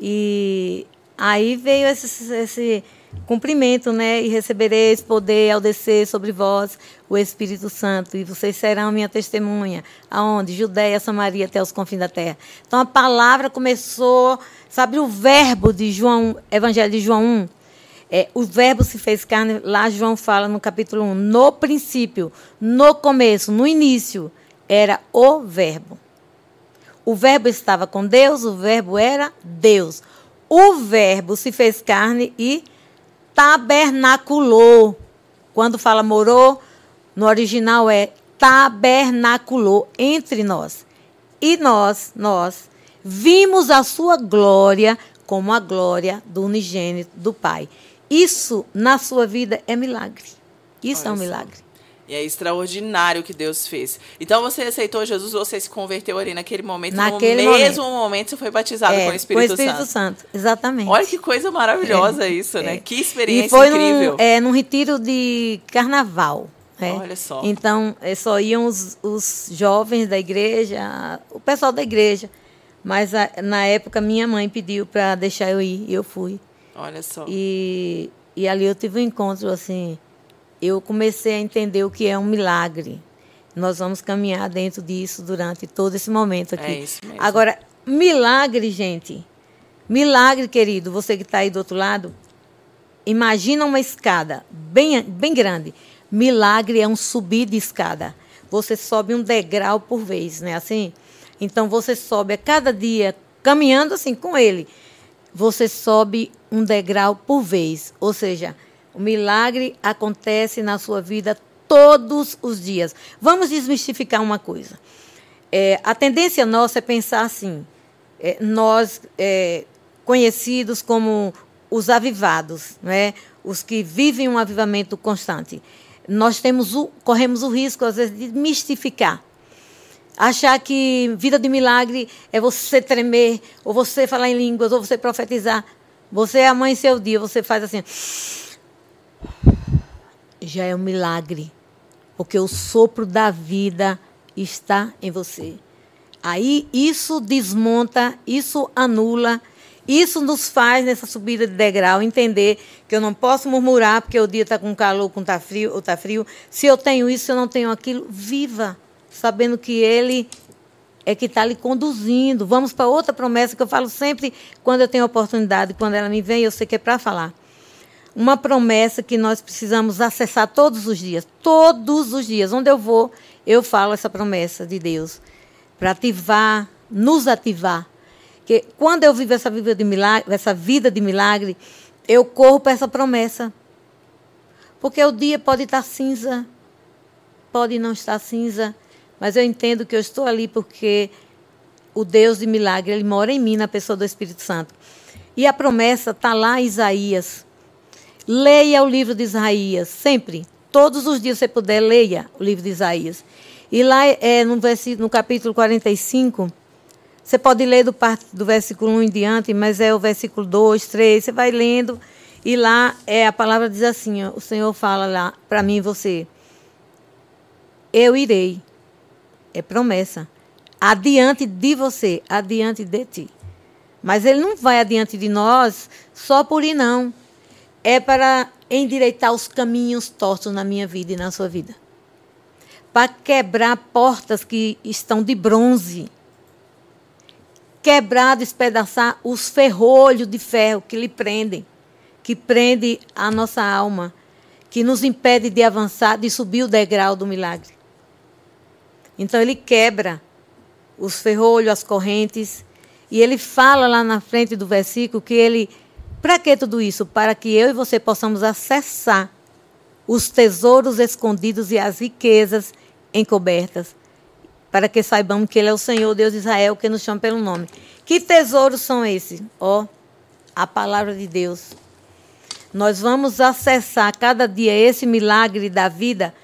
E 0.00 0.86
aí 1.16 1.56
veio 1.56 1.88
esse, 1.88 2.32
esse 2.32 2.84
cumprimento, 3.26 3.92
né? 3.92 4.22
E 4.22 4.28
recebereis 4.28 5.00
poder 5.00 5.52
ao 5.52 5.60
descer 5.60 6.06
sobre 6.06 6.32
vós 6.32 6.78
o 7.08 7.16
Espírito 7.16 7.70
Santo, 7.70 8.16
e 8.16 8.24
vocês 8.24 8.56
serão 8.56 8.90
minha 8.90 9.08
testemunha. 9.08 9.84
Aonde? 10.10 10.54
Judéia, 10.54 10.98
Samaria, 10.98 11.46
até 11.46 11.62
os 11.62 11.72
confins 11.72 12.00
da 12.00 12.08
terra. 12.08 12.36
Então 12.66 12.80
a 12.80 12.84
palavra 12.84 13.48
começou, 13.48 14.38
sabe, 14.68 14.98
o 14.98 15.06
verbo 15.06 15.72
de 15.72 15.92
João, 15.92 16.36
Evangelho 16.50 16.90
de 16.90 17.00
João 17.00 17.24
1. 17.24 17.48
É, 18.08 18.28
o 18.34 18.42
verbo 18.42 18.84
se 18.84 18.98
fez 18.98 19.24
carne, 19.24 19.60
lá 19.64 19.90
João 19.90 20.16
fala 20.16 20.46
no 20.46 20.60
capítulo 20.60 21.02
1, 21.02 21.14
no 21.14 21.50
princípio, 21.50 22.30
no 22.60 22.94
começo, 22.94 23.50
no 23.50 23.66
início, 23.66 24.30
era 24.68 25.00
o 25.12 25.40
verbo. 25.40 25.98
O 27.06 27.14
Verbo 27.14 27.46
estava 27.48 27.86
com 27.86 28.04
Deus, 28.04 28.42
o 28.42 28.56
Verbo 28.56 28.98
era 28.98 29.32
Deus. 29.44 30.02
O 30.48 30.74
Verbo 30.74 31.36
se 31.36 31.52
fez 31.52 31.80
carne 31.80 32.34
e 32.36 32.64
tabernaculou. 33.32 34.98
Quando 35.54 35.78
fala 35.78 36.02
morou, 36.02 36.60
no 37.14 37.26
original 37.26 37.88
é 37.88 38.10
tabernaculou 38.36 39.88
entre 39.96 40.42
nós. 40.42 40.84
E 41.40 41.56
nós, 41.56 42.10
nós, 42.16 42.68
vimos 43.04 43.70
a 43.70 43.84
sua 43.84 44.16
glória 44.16 44.98
como 45.26 45.52
a 45.52 45.60
glória 45.60 46.20
do 46.26 46.42
unigênito 46.42 47.10
do 47.14 47.32
Pai. 47.32 47.68
Isso 48.10 48.66
na 48.74 48.98
sua 48.98 49.28
vida 49.28 49.62
é 49.68 49.76
milagre. 49.76 50.24
Isso 50.82 51.02
Olha 51.02 51.10
é 51.10 51.12
um 51.12 51.16
milagre. 51.16 51.65
E 52.08 52.14
é 52.14 52.22
extraordinário 52.22 53.20
o 53.20 53.24
que 53.24 53.34
Deus 53.34 53.66
fez. 53.66 53.98
Então 54.20 54.40
você 54.40 54.62
aceitou 54.62 55.04
Jesus, 55.04 55.32
você 55.32 55.58
se 55.58 55.68
converteu 55.68 56.18
ali 56.18 56.34
naquele 56.34 56.62
momento. 56.62 56.94
Naquele 56.94 57.42
no 57.42 57.52
mesmo 57.52 57.82
momento, 57.82 57.98
momento 57.98 58.30
você 58.30 58.36
foi 58.36 58.50
batizado 58.50 58.94
é, 58.94 59.06
com 59.06 59.12
o 59.12 59.14
Espírito, 59.14 59.46
com 59.46 59.52
o 59.52 59.54
Espírito 59.54 59.86
Santo. 59.86 60.20
Santo. 60.20 60.26
Exatamente. 60.32 60.88
Olha 60.88 61.04
que 61.04 61.18
coisa 61.18 61.50
maravilhosa 61.50 62.24
é, 62.24 62.28
isso, 62.28 62.58
né? 62.58 62.64
é. 62.64 62.66
né? 62.74 62.80
Que 62.84 63.00
experiência 63.00 63.46
e 63.46 63.50
foi 63.50 63.68
incrível. 63.68 64.12
Num, 64.12 64.16
é, 64.18 64.40
num 64.40 64.50
retiro 64.52 64.98
de 64.98 65.60
carnaval. 65.66 66.48
É. 66.80 66.92
Olha 66.92 67.16
só. 67.16 67.40
Então, 67.42 67.96
é, 68.00 68.14
só 68.14 68.38
iam 68.38 68.66
os, 68.66 68.96
os 69.02 69.48
jovens 69.50 70.08
da 70.08 70.18
igreja, 70.18 71.20
o 71.30 71.40
pessoal 71.40 71.72
da 71.72 71.82
igreja. 71.82 72.30
Mas 72.84 73.14
a, 73.14 73.30
na 73.42 73.66
época 73.66 74.00
minha 74.00 74.28
mãe 74.28 74.48
pediu 74.48 74.86
para 74.86 75.16
deixar 75.16 75.50
eu 75.50 75.60
ir 75.60 75.84
e 75.88 75.92
eu 75.92 76.04
fui. 76.04 76.38
Olha 76.76 77.02
só. 77.02 77.24
E, 77.26 78.10
e 78.36 78.46
ali 78.46 78.64
eu 78.64 78.76
tive 78.76 79.00
um 79.00 79.02
encontro 79.02 79.48
assim 79.48 79.98
eu 80.60 80.80
comecei 80.80 81.34
a 81.34 81.38
entender 81.38 81.84
o 81.84 81.90
que 81.90 82.06
é 82.06 82.18
um 82.18 82.24
milagre. 82.24 83.02
Nós 83.54 83.78
vamos 83.78 84.00
caminhar 84.00 84.48
dentro 84.50 84.82
disso 84.82 85.22
durante 85.22 85.66
todo 85.66 85.94
esse 85.94 86.10
momento 86.10 86.54
aqui. 86.54 86.64
É 86.64 86.80
isso 86.80 87.00
mesmo. 87.02 87.22
Agora, 87.22 87.58
milagre, 87.86 88.70
gente. 88.70 89.26
Milagre, 89.88 90.48
querido, 90.48 90.90
você 90.90 91.16
que 91.16 91.22
está 91.22 91.38
aí 91.38 91.50
do 91.50 91.58
outro 91.58 91.76
lado, 91.76 92.14
imagina 93.06 93.64
uma 93.64 93.80
escada 93.80 94.44
bem, 94.50 95.00
bem 95.02 95.32
grande. 95.32 95.72
Milagre 96.10 96.80
é 96.80 96.88
um 96.88 96.96
subir 96.96 97.46
de 97.46 97.56
escada. 97.56 98.14
Você 98.50 98.76
sobe 98.76 99.14
um 99.14 99.22
degrau 99.22 99.80
por 99.80 100.00
vez, 100.00 100.40
né? 100.40 100.54
Assim. 100.54 100.92
Então 101.40 101.68
você 101.68 101.96
sobe 101.96 102.34
a 102.34 102.38
cada 102.38 102.72
dia 102.72 103.14
caminhando 103.42 103.94
assim 103.94 104.14
com 104.14 104.36
ele. 104.36 104.66
Você 105.32 105.68
sobe 105.68 106.32
um 106.50 106.64
degrau 106.64 107.14
por 107.14 107.42
vez, 107.42 107.92
ou 108.00 108.12
seja, 108.12 108.56
o 108.96 109.00
milagre 109.00 109.76
acontece 109.82 110.62
na 110.62 110.78
sua 110.78 111.02
vida 111.02 111.36
todos 111.68 112.38
os 112.40 112.64
dias. 112.64 112.94
Vamos 113.20 113.50
desmistificar 113.50 114.22
uma 114.22 114.38
coisa. 114.38 114.78
É, 115.52 115.78
a 115.84 115.94
tendência 115.94 116.46
nossa 116.46 116.78
é 116.78 116.80
pensar 116.80 117.20
assim: 117.20 117.66
é, 118.18 118.38
nós, 118.40 119.02
é, 119.18 119.64
conhecidos 120.02 120.80
como 120.80 121.34
os 121.70 121.90
avivados, 121.90 122.78
né? 122.82 123.12
os 123.44 123.62
que 123.62 123.82
vivem 123.82 124.28
um 124.28 124.38
avivamento 124.38 124.96
constante, 124.96 125.62
nós 126.08 126.40
temos 126.40 126.74
o, 126.74 126.86
corremos 127.04 127.42
o 127.42 127.50
risco, 127.50 127.84
às 127.84 127.96
vezes, 127.96 128.18
de 128.18 128.28
mistificar. 128.28 129.22
Achar 130.16 130.58
que 130.58 131.14
vida 131.18 131.38
de 131.38 131.50
milagre 131.50 132.08
é 132.32 132.40
você 132.40 132.80
tremer, 132.80 133.42
ou 133.62 133.74
você 133.74 134.06
falar 134.06 134.30
em 134.30 134.38
línguas, 134.38 134.72
ou 134.72 134.82
você 134.82 134.96
profetizar. 134.96 135.62
Você 136.10 136.44
amanhecer 136.44 136.94
o 136.94 137.00
dia, 137.00 137.20
você 137.20 137.42
faz 137.42 137.62
assim 137.64 137.82
já 140.40 140.64
é 140.64 140.74
um 140.74 140.78
milagre, 140.78 141.52
porque 142.16 142.38
o 142.38 142.48
sopro 142.48 143.04
da 143.04 143.30
vida 143.30 143.98
está 144.36 144.92
em 145.02 145.10
você. 145.10 145.54
Aí 146.22 146.68
isso 146.72 147.20
desmonta, 147.20 148.18
isso 148.26 148.70
anula, 148.74 149.40
isso 149.86 150.20
nos 150.20 150.48
faz 150.48 150.84
nessa 150.84 151.06
subida 151.06 151.46
de 151.46 151.54
degrau 151.54 152.02
entender 152.02 152.58
que 152.88 152.96
eu 152.96 153.00
não 153.00 153.14
posso 153.14 153.48
murmurar 153.48 154.02
porque 154.02 154.18
o 154.18 154.26
dia 154.26 154.42
está 154.42 154.58
com 154.58 154.74
calor, 154.74 155.08
com 155.10 155.22
tá 155.22 155.38
frio 155.38 155.72
ou 155.72 155.78
está 155.78 155.96
frio. 155.96 156.26
Se 156.50 156.66
eu 156.66 156.76
tenho 156.76 157.08
isso, 157.08 157.26
se 157.26 157.32
eu 157.32 157.36
não 157.36 157.46
tenho 157.46 157.70
aquilo, 157.70 158.06
viva, 158.08 158.76
sabendo 159.08 159.56
que 159.56 159.80
Ele 159.80 160.28
é 161.04 161.14
que 161.14 161.26
está 161.26 161.44
lhe 161.44 161.54
conduzindo. 161.54 162.44
Vamos 162.44 162.72
para 162.72 162.88
outra 162.88 163.12
promessa 163.12 163.54
que 163.54 163.62
eu 163.62 163.68
falo 163.68 163.88
sempre 163.88 164.34
quando 164.64 164.80
eu 164.80 164.88
tenho 164.88 165.04
oportunidade, 165.04 165.74
quando 165.74 165.94
ela 165.94 166.08
me 166.08 166.20
vem, 166.20 166.42
eu 166.42 166.50
sei 166.50 166.66
que 166.66 166.74
é 166.74 166.78
para 166.78 166.98
falar 166.98 167.32
uma 168.16 168.38
promessa 168.38 169.02
que 169.02 169.18
nós 169.18 169.42
precisamos 169.42 170.00
acessar 170.00 170.48
todos 170.48 170.86
os 170.86 170.96
dias. 170.96 171.28
Todos 171.42 172.14
os 172.14 172.26
dias. 172.26 172.50
Onde 172.50 172.70
eu 172.70 172.78
vou, 172.78 173.12
eu 173.46 173.62
falo 173.62 173.92
essa 173.92 174.08
promessa 174.08 174.66
de 174.66 174.78
Deus. 174.78 175.20
para 175.78 175.90
ativar, 175.90 176.66
nos 176.90 177.28
ativar. 177.28 177.86
Que 178.46 178.64
quando 178.78 179.04
eu 179.04 179.12
vivo 179.12 179.34
essa 179.34 179.50
vida 179.50 179.74
de 179.74 179.84
milagre, 179.84 180.34
essa 180.34 180.54
vida 180.54 180.90
de 180.90 181.02
milagre, 181.02 181.54
eu 182.08 182.24
corro 182.24 182.58
para 182.58 182.72
essa 182.72 182.88
promessa. 182.88 183.52
Porque 184.80 185.04
o 185.04 185.12
dia 185.12 185.38
pode 185.38 185.64
estar 185.64 185.82
cinza, 185.82 186.46
pode 187.52 187.78
não 187.78 187.92
estar 187.92 188.18
cinza, 188.18 188.74
mas 189.20 189.36
eu 189.36 189.42
entendo 189.42 189.84
que 189.84 189.94
eu 189.94 190.00
estou 190.00 190.24
ali 190.24 190.48
porque 190.48 191.10
o 191.94 192.04
Deus 192.04 192.38
de 192.38 192.46
milagre, 192.46 192.92
ele 192.92 193.04
mora 193.04 193.32
em 193.32 193.40
mim, 193.40 193.56
na 193.56 193.68
pessoa 193.68 193.96
do 193.96 194.04
Espírito 194.04 194.40
Santo. 194.40 194.74
E 195.36 195.46
a 195.46 195.52
promessa 195.52 196.12
está 196.12 196.32
lá 196.32 196.60
em 196.60 196.64
Isaías. 196.64 197.45
Leia 198.26 198.82
o 198.82 198.88
livro 198.88 199.14
de 199.14 199.22
Isaías, 199.22 199.88
sempre. 199.88 200.44
Todos 200.72 201.06
os 201.06 201.20
dias, 201.20 201.38
se 201.38 201.46
puder, 201.46 201.80
leia 201.80 202.28
o 202.38 202.42
livro 202.42 202.62
de 202.62 202.70
Isaías. 202.70 203.24
E 203.70 203.82
lá 203.82 204.04
é, 204.06 204.44
no, 204.44 204.56
no 204.98 205.10
capítulo 205.10 205.54
45, 205.54 206.50
você 207.22 207.38
pode 207.38 207.64
ler 207.64 207.84
do, 207.84 207.94
do 208.32 208.44
versículo 208.44 208.92
1 208.92 209.02
em 209.02 209.10
diante, 209.10 209.54
mas 209.54 209.80
é 209.80 209.94
o 209.94 209.98
versículo 209.98 210.46
2, 210.46 210.86
3, 210.86 211.24
você 211.24 211.32
vai 211.32 211.50
lendo. 211.50 212.00
E 212.44 212.56
lá 212.56 212.96
é, 213.06 213.26
a 213.26 213.32
palavra 213.32 213.68
diz 213.68 213.82
assim: 213.82 214.24
ó, 214.24 214.30
o 214.34 214.40
Senhor 214.40 214.72
fala 214.72 215.06
lá 215.06 215.32
para 215.48 215.62
mim 215.62 215.76
e 215.76 215.80
você. 215.80 216.26
Eu 217.92 218.16
irei. 218.16 218.60
É 219.54 219.62
promessa. 219.62 220.28
Adiante 220.80 221.46
de 221.46 221.74
você, 221.74 222.22
adiante 222.28 222.84
de 222.84 223.04
ti. 223.04 223.30
Mas 224.02 224.24
ele 224.24 224.40
não 224.40 224.56
vai 224.56 224.78
adiante 224.78 225.16
de 225.16 225.28
nós 225.28 225.88
só 226.14 226.44
por 226.44 226.62
ir, 226.62 226.74
não. 226.74 227.12
É 227.88 228.00
para 228.00 228.50
endireitar 228.68 229.32
os 229.32 229.46
caminhos 229.46 230.08
tortos 230.08 230.52
na 230.52 230.64
minha 230.64 230.88
vida 230.88 231.12
e 231.12 231.16
na 231.16 231.30
sua 231.30 231.48
vida. 231.48 231.72
Para 232.92 233.06
quebrar 233.06 233.76
portas 233.76 234.42
que 234.42 234.76
estão 234.82 235.22
de 235.22 235.36
bronze. 235.36 236.10
Quebrar, 237.80 238.36
despedaçar 238.36 239.20
os 239.22 239.48
ferrolhos 239.48 240.26
de 240.26 240.36
ferro 240.36 240.82
que 240.82 240.96
lhe 240.96 241.08
prendem, 241.08 241.64
que 242.24 242.34
prende 242.34 242.98
a 243.14 243.30
nossa 243.30 243.62
alma, 243.62 244.12
que 244.68 244.82
nos 244.82 245.04
impede 245.04 245.48
de 245.48 245.62
avançar, 245.62 246.18
de 246.18 246.28
subir 246.28 246.64
o 246.64 246.68
degrau 246.68 247.14
do 247.14 247.24
milagre. 247.24 247.72
Então 249.16 249.40
ele 249.40 249.54
quebra 249.54 250.20
os 250.98 251.20
ferrolhos, 251.20 251.70
as 251.70 251.84
correntes, 251.84 252.64
e 253.08 253.22
ele 253.22 253.38
fala 253.38 253.86
lá 253.86 254.02
na 254.02 254.20
frente 254.20 254.56
do 254.56 254.66
versículo 254.66 255.22
que 255.22 255.34
ele. 255.34 255.70
Para 256.20 256.38
que 256.38 256.56
tudo 256.56 256.80
isso? 256.80 257.06
Para 257.06 257.34
que 257.34 257.54
eu 257.54 257.70
e 257.70 257.72
você 257.72 258.00
possamos 258.00 258.42
acessar 258.42 259.30
os 260.06 260.28
tesouros 260.28 260.98
escondidos 260.98 261.70
e 261.70 261.78
as 261.78 262.00
riquezas 262.00 262.72
encobertas. 263.12 263.94
Para 264.70 264.88
que 264.88 265.02
saibamos 265.02 265.48
que 265.48 265.58
Ele 265.58 265.68
é 265.68 265.72
o 265.72 265.78
Senhor, 265.78 266.14
Deus 266.14 266.32
de 266.32 266.38
Israel, 266.38 266.76
que 266.76 266.88
nos 266.88 267.02
chama 267.02 267.20
pelo 267.20 267.38
nome. 267.38 267.68
Que 268.04 268.20
tesouros 268.20 268.80
são 268.80 269.04
esses? 269.04 269.42
Ó, 269.58 269.82
oh, 269.82 269.88
a 270.54 270.66
palavra 270.66 271.14
de 271.14 271.26
Deus. 271.26 271.72
Nós 272.72 273.00
vamos 273.00 273.40
acessar 273.40 274.16
cada 274.16 274.46
dia 274.46 274.72
esse 274.72 275.06
milagre 275.06 275.70
da 275.70 275.88
vida 275.88 276.34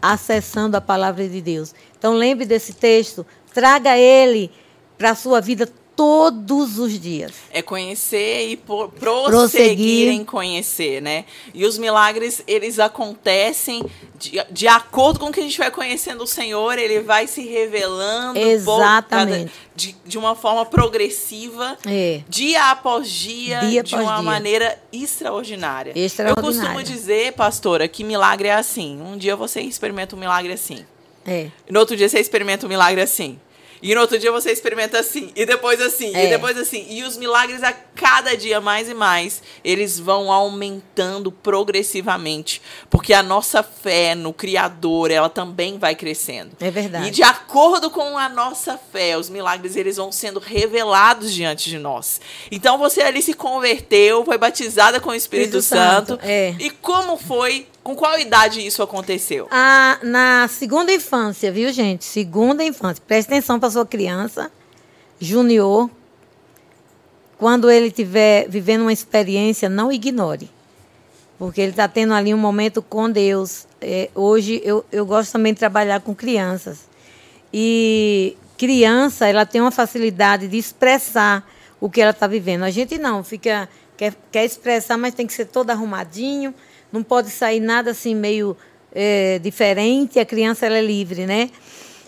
acessando 0.00 0.76
a 0.76 0.80
palavra 0.80 1.28
de 1.28 1.40
Deus. 1.40 1.74
Então 1.98 2.14
lembre 2.14 2.44
desse 2.44 2.72
texto, 2.72 3.26
traga 3.52 3.96
ele 3.96 4.50
para 4.96 5.10
a 5.10 5.14
sua 5.14 5.40
vida 5.40 5.68
todos 5.96 6.78
os 6.78 7.00
dias. 7.00 7.32
É 7.50 7.62
conhecer 7.62 8.50
e 8.50 8.56
prosseguir, 8.56 9.00
prosseguir, 9.00 10.08
em 10.10 10.24
conhecer, 10.24 11.00
né? 11.00 11.24
E 11.54 11.64
os 11.64 11.78
milagres, 11.78 12.42
eles 12.46 12.78
acontecem 12.78 13.82
de, 14.18 14.44
de 14.50 14.68
acordo 14.68 15.18
com 15.18 15.26
o 15.26 15.32
que 15.32 15.40
a 15.40 15.42
gente 15.42 15.58
vai 15.58 15.70
conhecendo 15.70 16.22
o 16.22 16.26
Senhor, 16.26 16.78
ele 16.78 17.00
vai 17.00 17.26
se 17.26 17.42
revelando 17.42 18.38
Exatamente. 18.38 19.44
Cada, 19.44 19.66
de, 19.74 19.96
de 20.04 20.18
uma 20.18 20.34
forma 20.34 20.66
progressiva, 20.66 21.78
é. 21.86 22.20
dia 22.28 22.70
após 22.70 23.10
dia, 23.10 23.60
dia 23.60 23.82
de 23.82 23.94
após 23.94 24.06
uma 24.06 24.16
dia. 24.16 24.30
maneira 24.30 24.78
extraordinária. 24.92 25.92
extraordinária. 25.96 26.48
Eu 26.48 26.54
costumo 26.54 26.82
dizer, 26.82 27.32
pastora, 27.32 27.88
que 27.88 28.04
milagre 28.04 28.48
é 28.48 28.54
assim. 28.54 29.00
Um 29.00 29.16
dia 29.16 29.34
você 29.34 29.60
experimenta 29.62 30.14
um 30.14 30.18
milagre 30.18 30.52
assim. 30.52 30.84
É. 31.26 31.48
No 31.68 31.80
outro 31.80 31.96
dia 31.96 32.08
você 32.08 32.20
experimenta 32.20 32.66
um 32.66 32.68
milagre 32.68 33.00
assim. 33.00 33.38
E 33.82 33.94
no 33.94 34.00
outro 34.00 34.18
dia 34.18 34.32
você 34.32 34.50
experimenta 34.50 34.98
assim, 34.98 35.30
e 35.36 35.44
depois 35.46 35.80
assim, 35.80 36.14
É. 36.14 36.26
e 36.26 36.28
depois 36.30 36.56
assim. 36.58 36.86
E 36.88 37.02
os 37.02 37.16
milagres 37.16 37.62
a 37.62 37.72
cada 37.72 38.36
dia 38.36 38.60
mais 38.60 38.88
e 38.88 38.94
mais, 38.94 39.42
eles 39.64 39.98
vão 39.98 40.30
aumentando 40.32 41.30
progressivamente. 41.32 42.60
Porque 42.90 43.12
a 43.12 43.22
nossa 43.22 43.62
fé 43.62 44.14
no 44.14 44.32
Criador, 44.32 45.10
ela 45.10 45.28
também 45.28 45.78
vai 45.78 45.94
crescendo. 45.94 46.52
É 46.60 46.70
verdade. 46.70 47.08
E 47.08 47.10
de 47.10 47.22
acordo 47.22 47.90
com 47.90 48.16
a 48.18 48.28
nossa 48.28 48.78
fé, 48.92 49.16
os 49.16 49.28
milagres 49.28 49.76
eles 49.76 49.96
vão 49.96 50.10
sendo 50.10 50.40
revelados 50.40 51.32
diante 51.32 51.68
de 51.70 51.78
nós. 51.78 52.20
Então 52.50 52.78
você 52.78 53.02
ali 53.02 53.22
se 53.22 53.34
converteu, 53.34 54.24
foi 54.24 54.38
batizada 54.38 55.00
com 55.00 55.10
o 55.10 55.14
Espírito, 55.14 55.58
Espírito 55.58 55.62
Santo, 55.62 56.08
Santo. 56.12 56.20
é. 56.24 56.54
E 56.58 56.70
como 56.70 57.16
foi? 57.16 57.66
Com 57.86 57.94
qual 57.94 58.18
idade 58.18 58.66
isso 58.66 58.82
aconteceu? 58.82 59.46
Ah, 59.48 60.00
na 60.02 60.48
segunda 60.48 60.92
infância, 60.92 61.52
viu, 61.52 61.72
gente? 61.72 62.04
Segunda 62.04 62.64
infância. 62.64 63.00
Preste 63.06 63.28
atenção 63.28 63.60
para 63.60 63.70
sua 63.70 63.86
criança, 63.86 64.50
junior. 65.20 65.88
Quando 67.38 67.70
ele 67.70 67.86
estiver 67.86 68.48
vivendo 68.48 68.80
uma 68.80 68.92
experiência, 68.92 69.68
não 69.68 69.92
ignore. 69.92 70.50
Porque 71.38 71.60
ele 71.60 71.70
está 71.70 71.86
tendo 71.86 72.12
ali 72.12 72.34
um 72.34 72.38
momento 72.38 72.82
com 72.82 73.08
Deus. 73.08 73.68
É, 73.80 74.10
hoje 74.16 74.60
eu, 74.64 74.84
eu 74.90 75.06
gosto 75.06 75.30
também 75.30 75.52
de 75.52 75.60
trabalhar 75.60 76.00
com 76.00 76.12
crianças. 76.12 76.88
E 77.54 78.36
criança, 78.58 79.28
ela 79.28 79.46
tem 79.46 79.60
uma 79.60 79.70
facilidade 79.70 80.48
de 80.48 80.58
expressar 80.58 81.48
o 81.80 81.88
que 81.88 82.00
ela 82.00 82.10
está 82.10 82.26
vivendo. 82.26 82.64
A 82.64 82.70
gente 82.72 82.98
não, 82.98 83.22
fica 83.22 83.68
quer, 83.96 84.14
quer 84.30 84.44
expressar, 84.44 84.96
mas 84.96 85.14
tem 85.14 85.26
que 85.26 85.32
ser 85.32 85.46
todo 85.46 85.70
arrumadinho, 85.70 86.54
não 86.96 87.02
pode 87.04 87.30
sair 87.30 87.60
nada 87.60 87.90
assim 87.92 88.14
meio 88.14 88.56
é, 88.94 89.38
diferente. 89.38 90.18
A 90.18 90.24
criança 90.24 90.66
ela 90.66 90.78
é 90.78 90.82
livre, 90.82 91.26
né? 91.26 91.50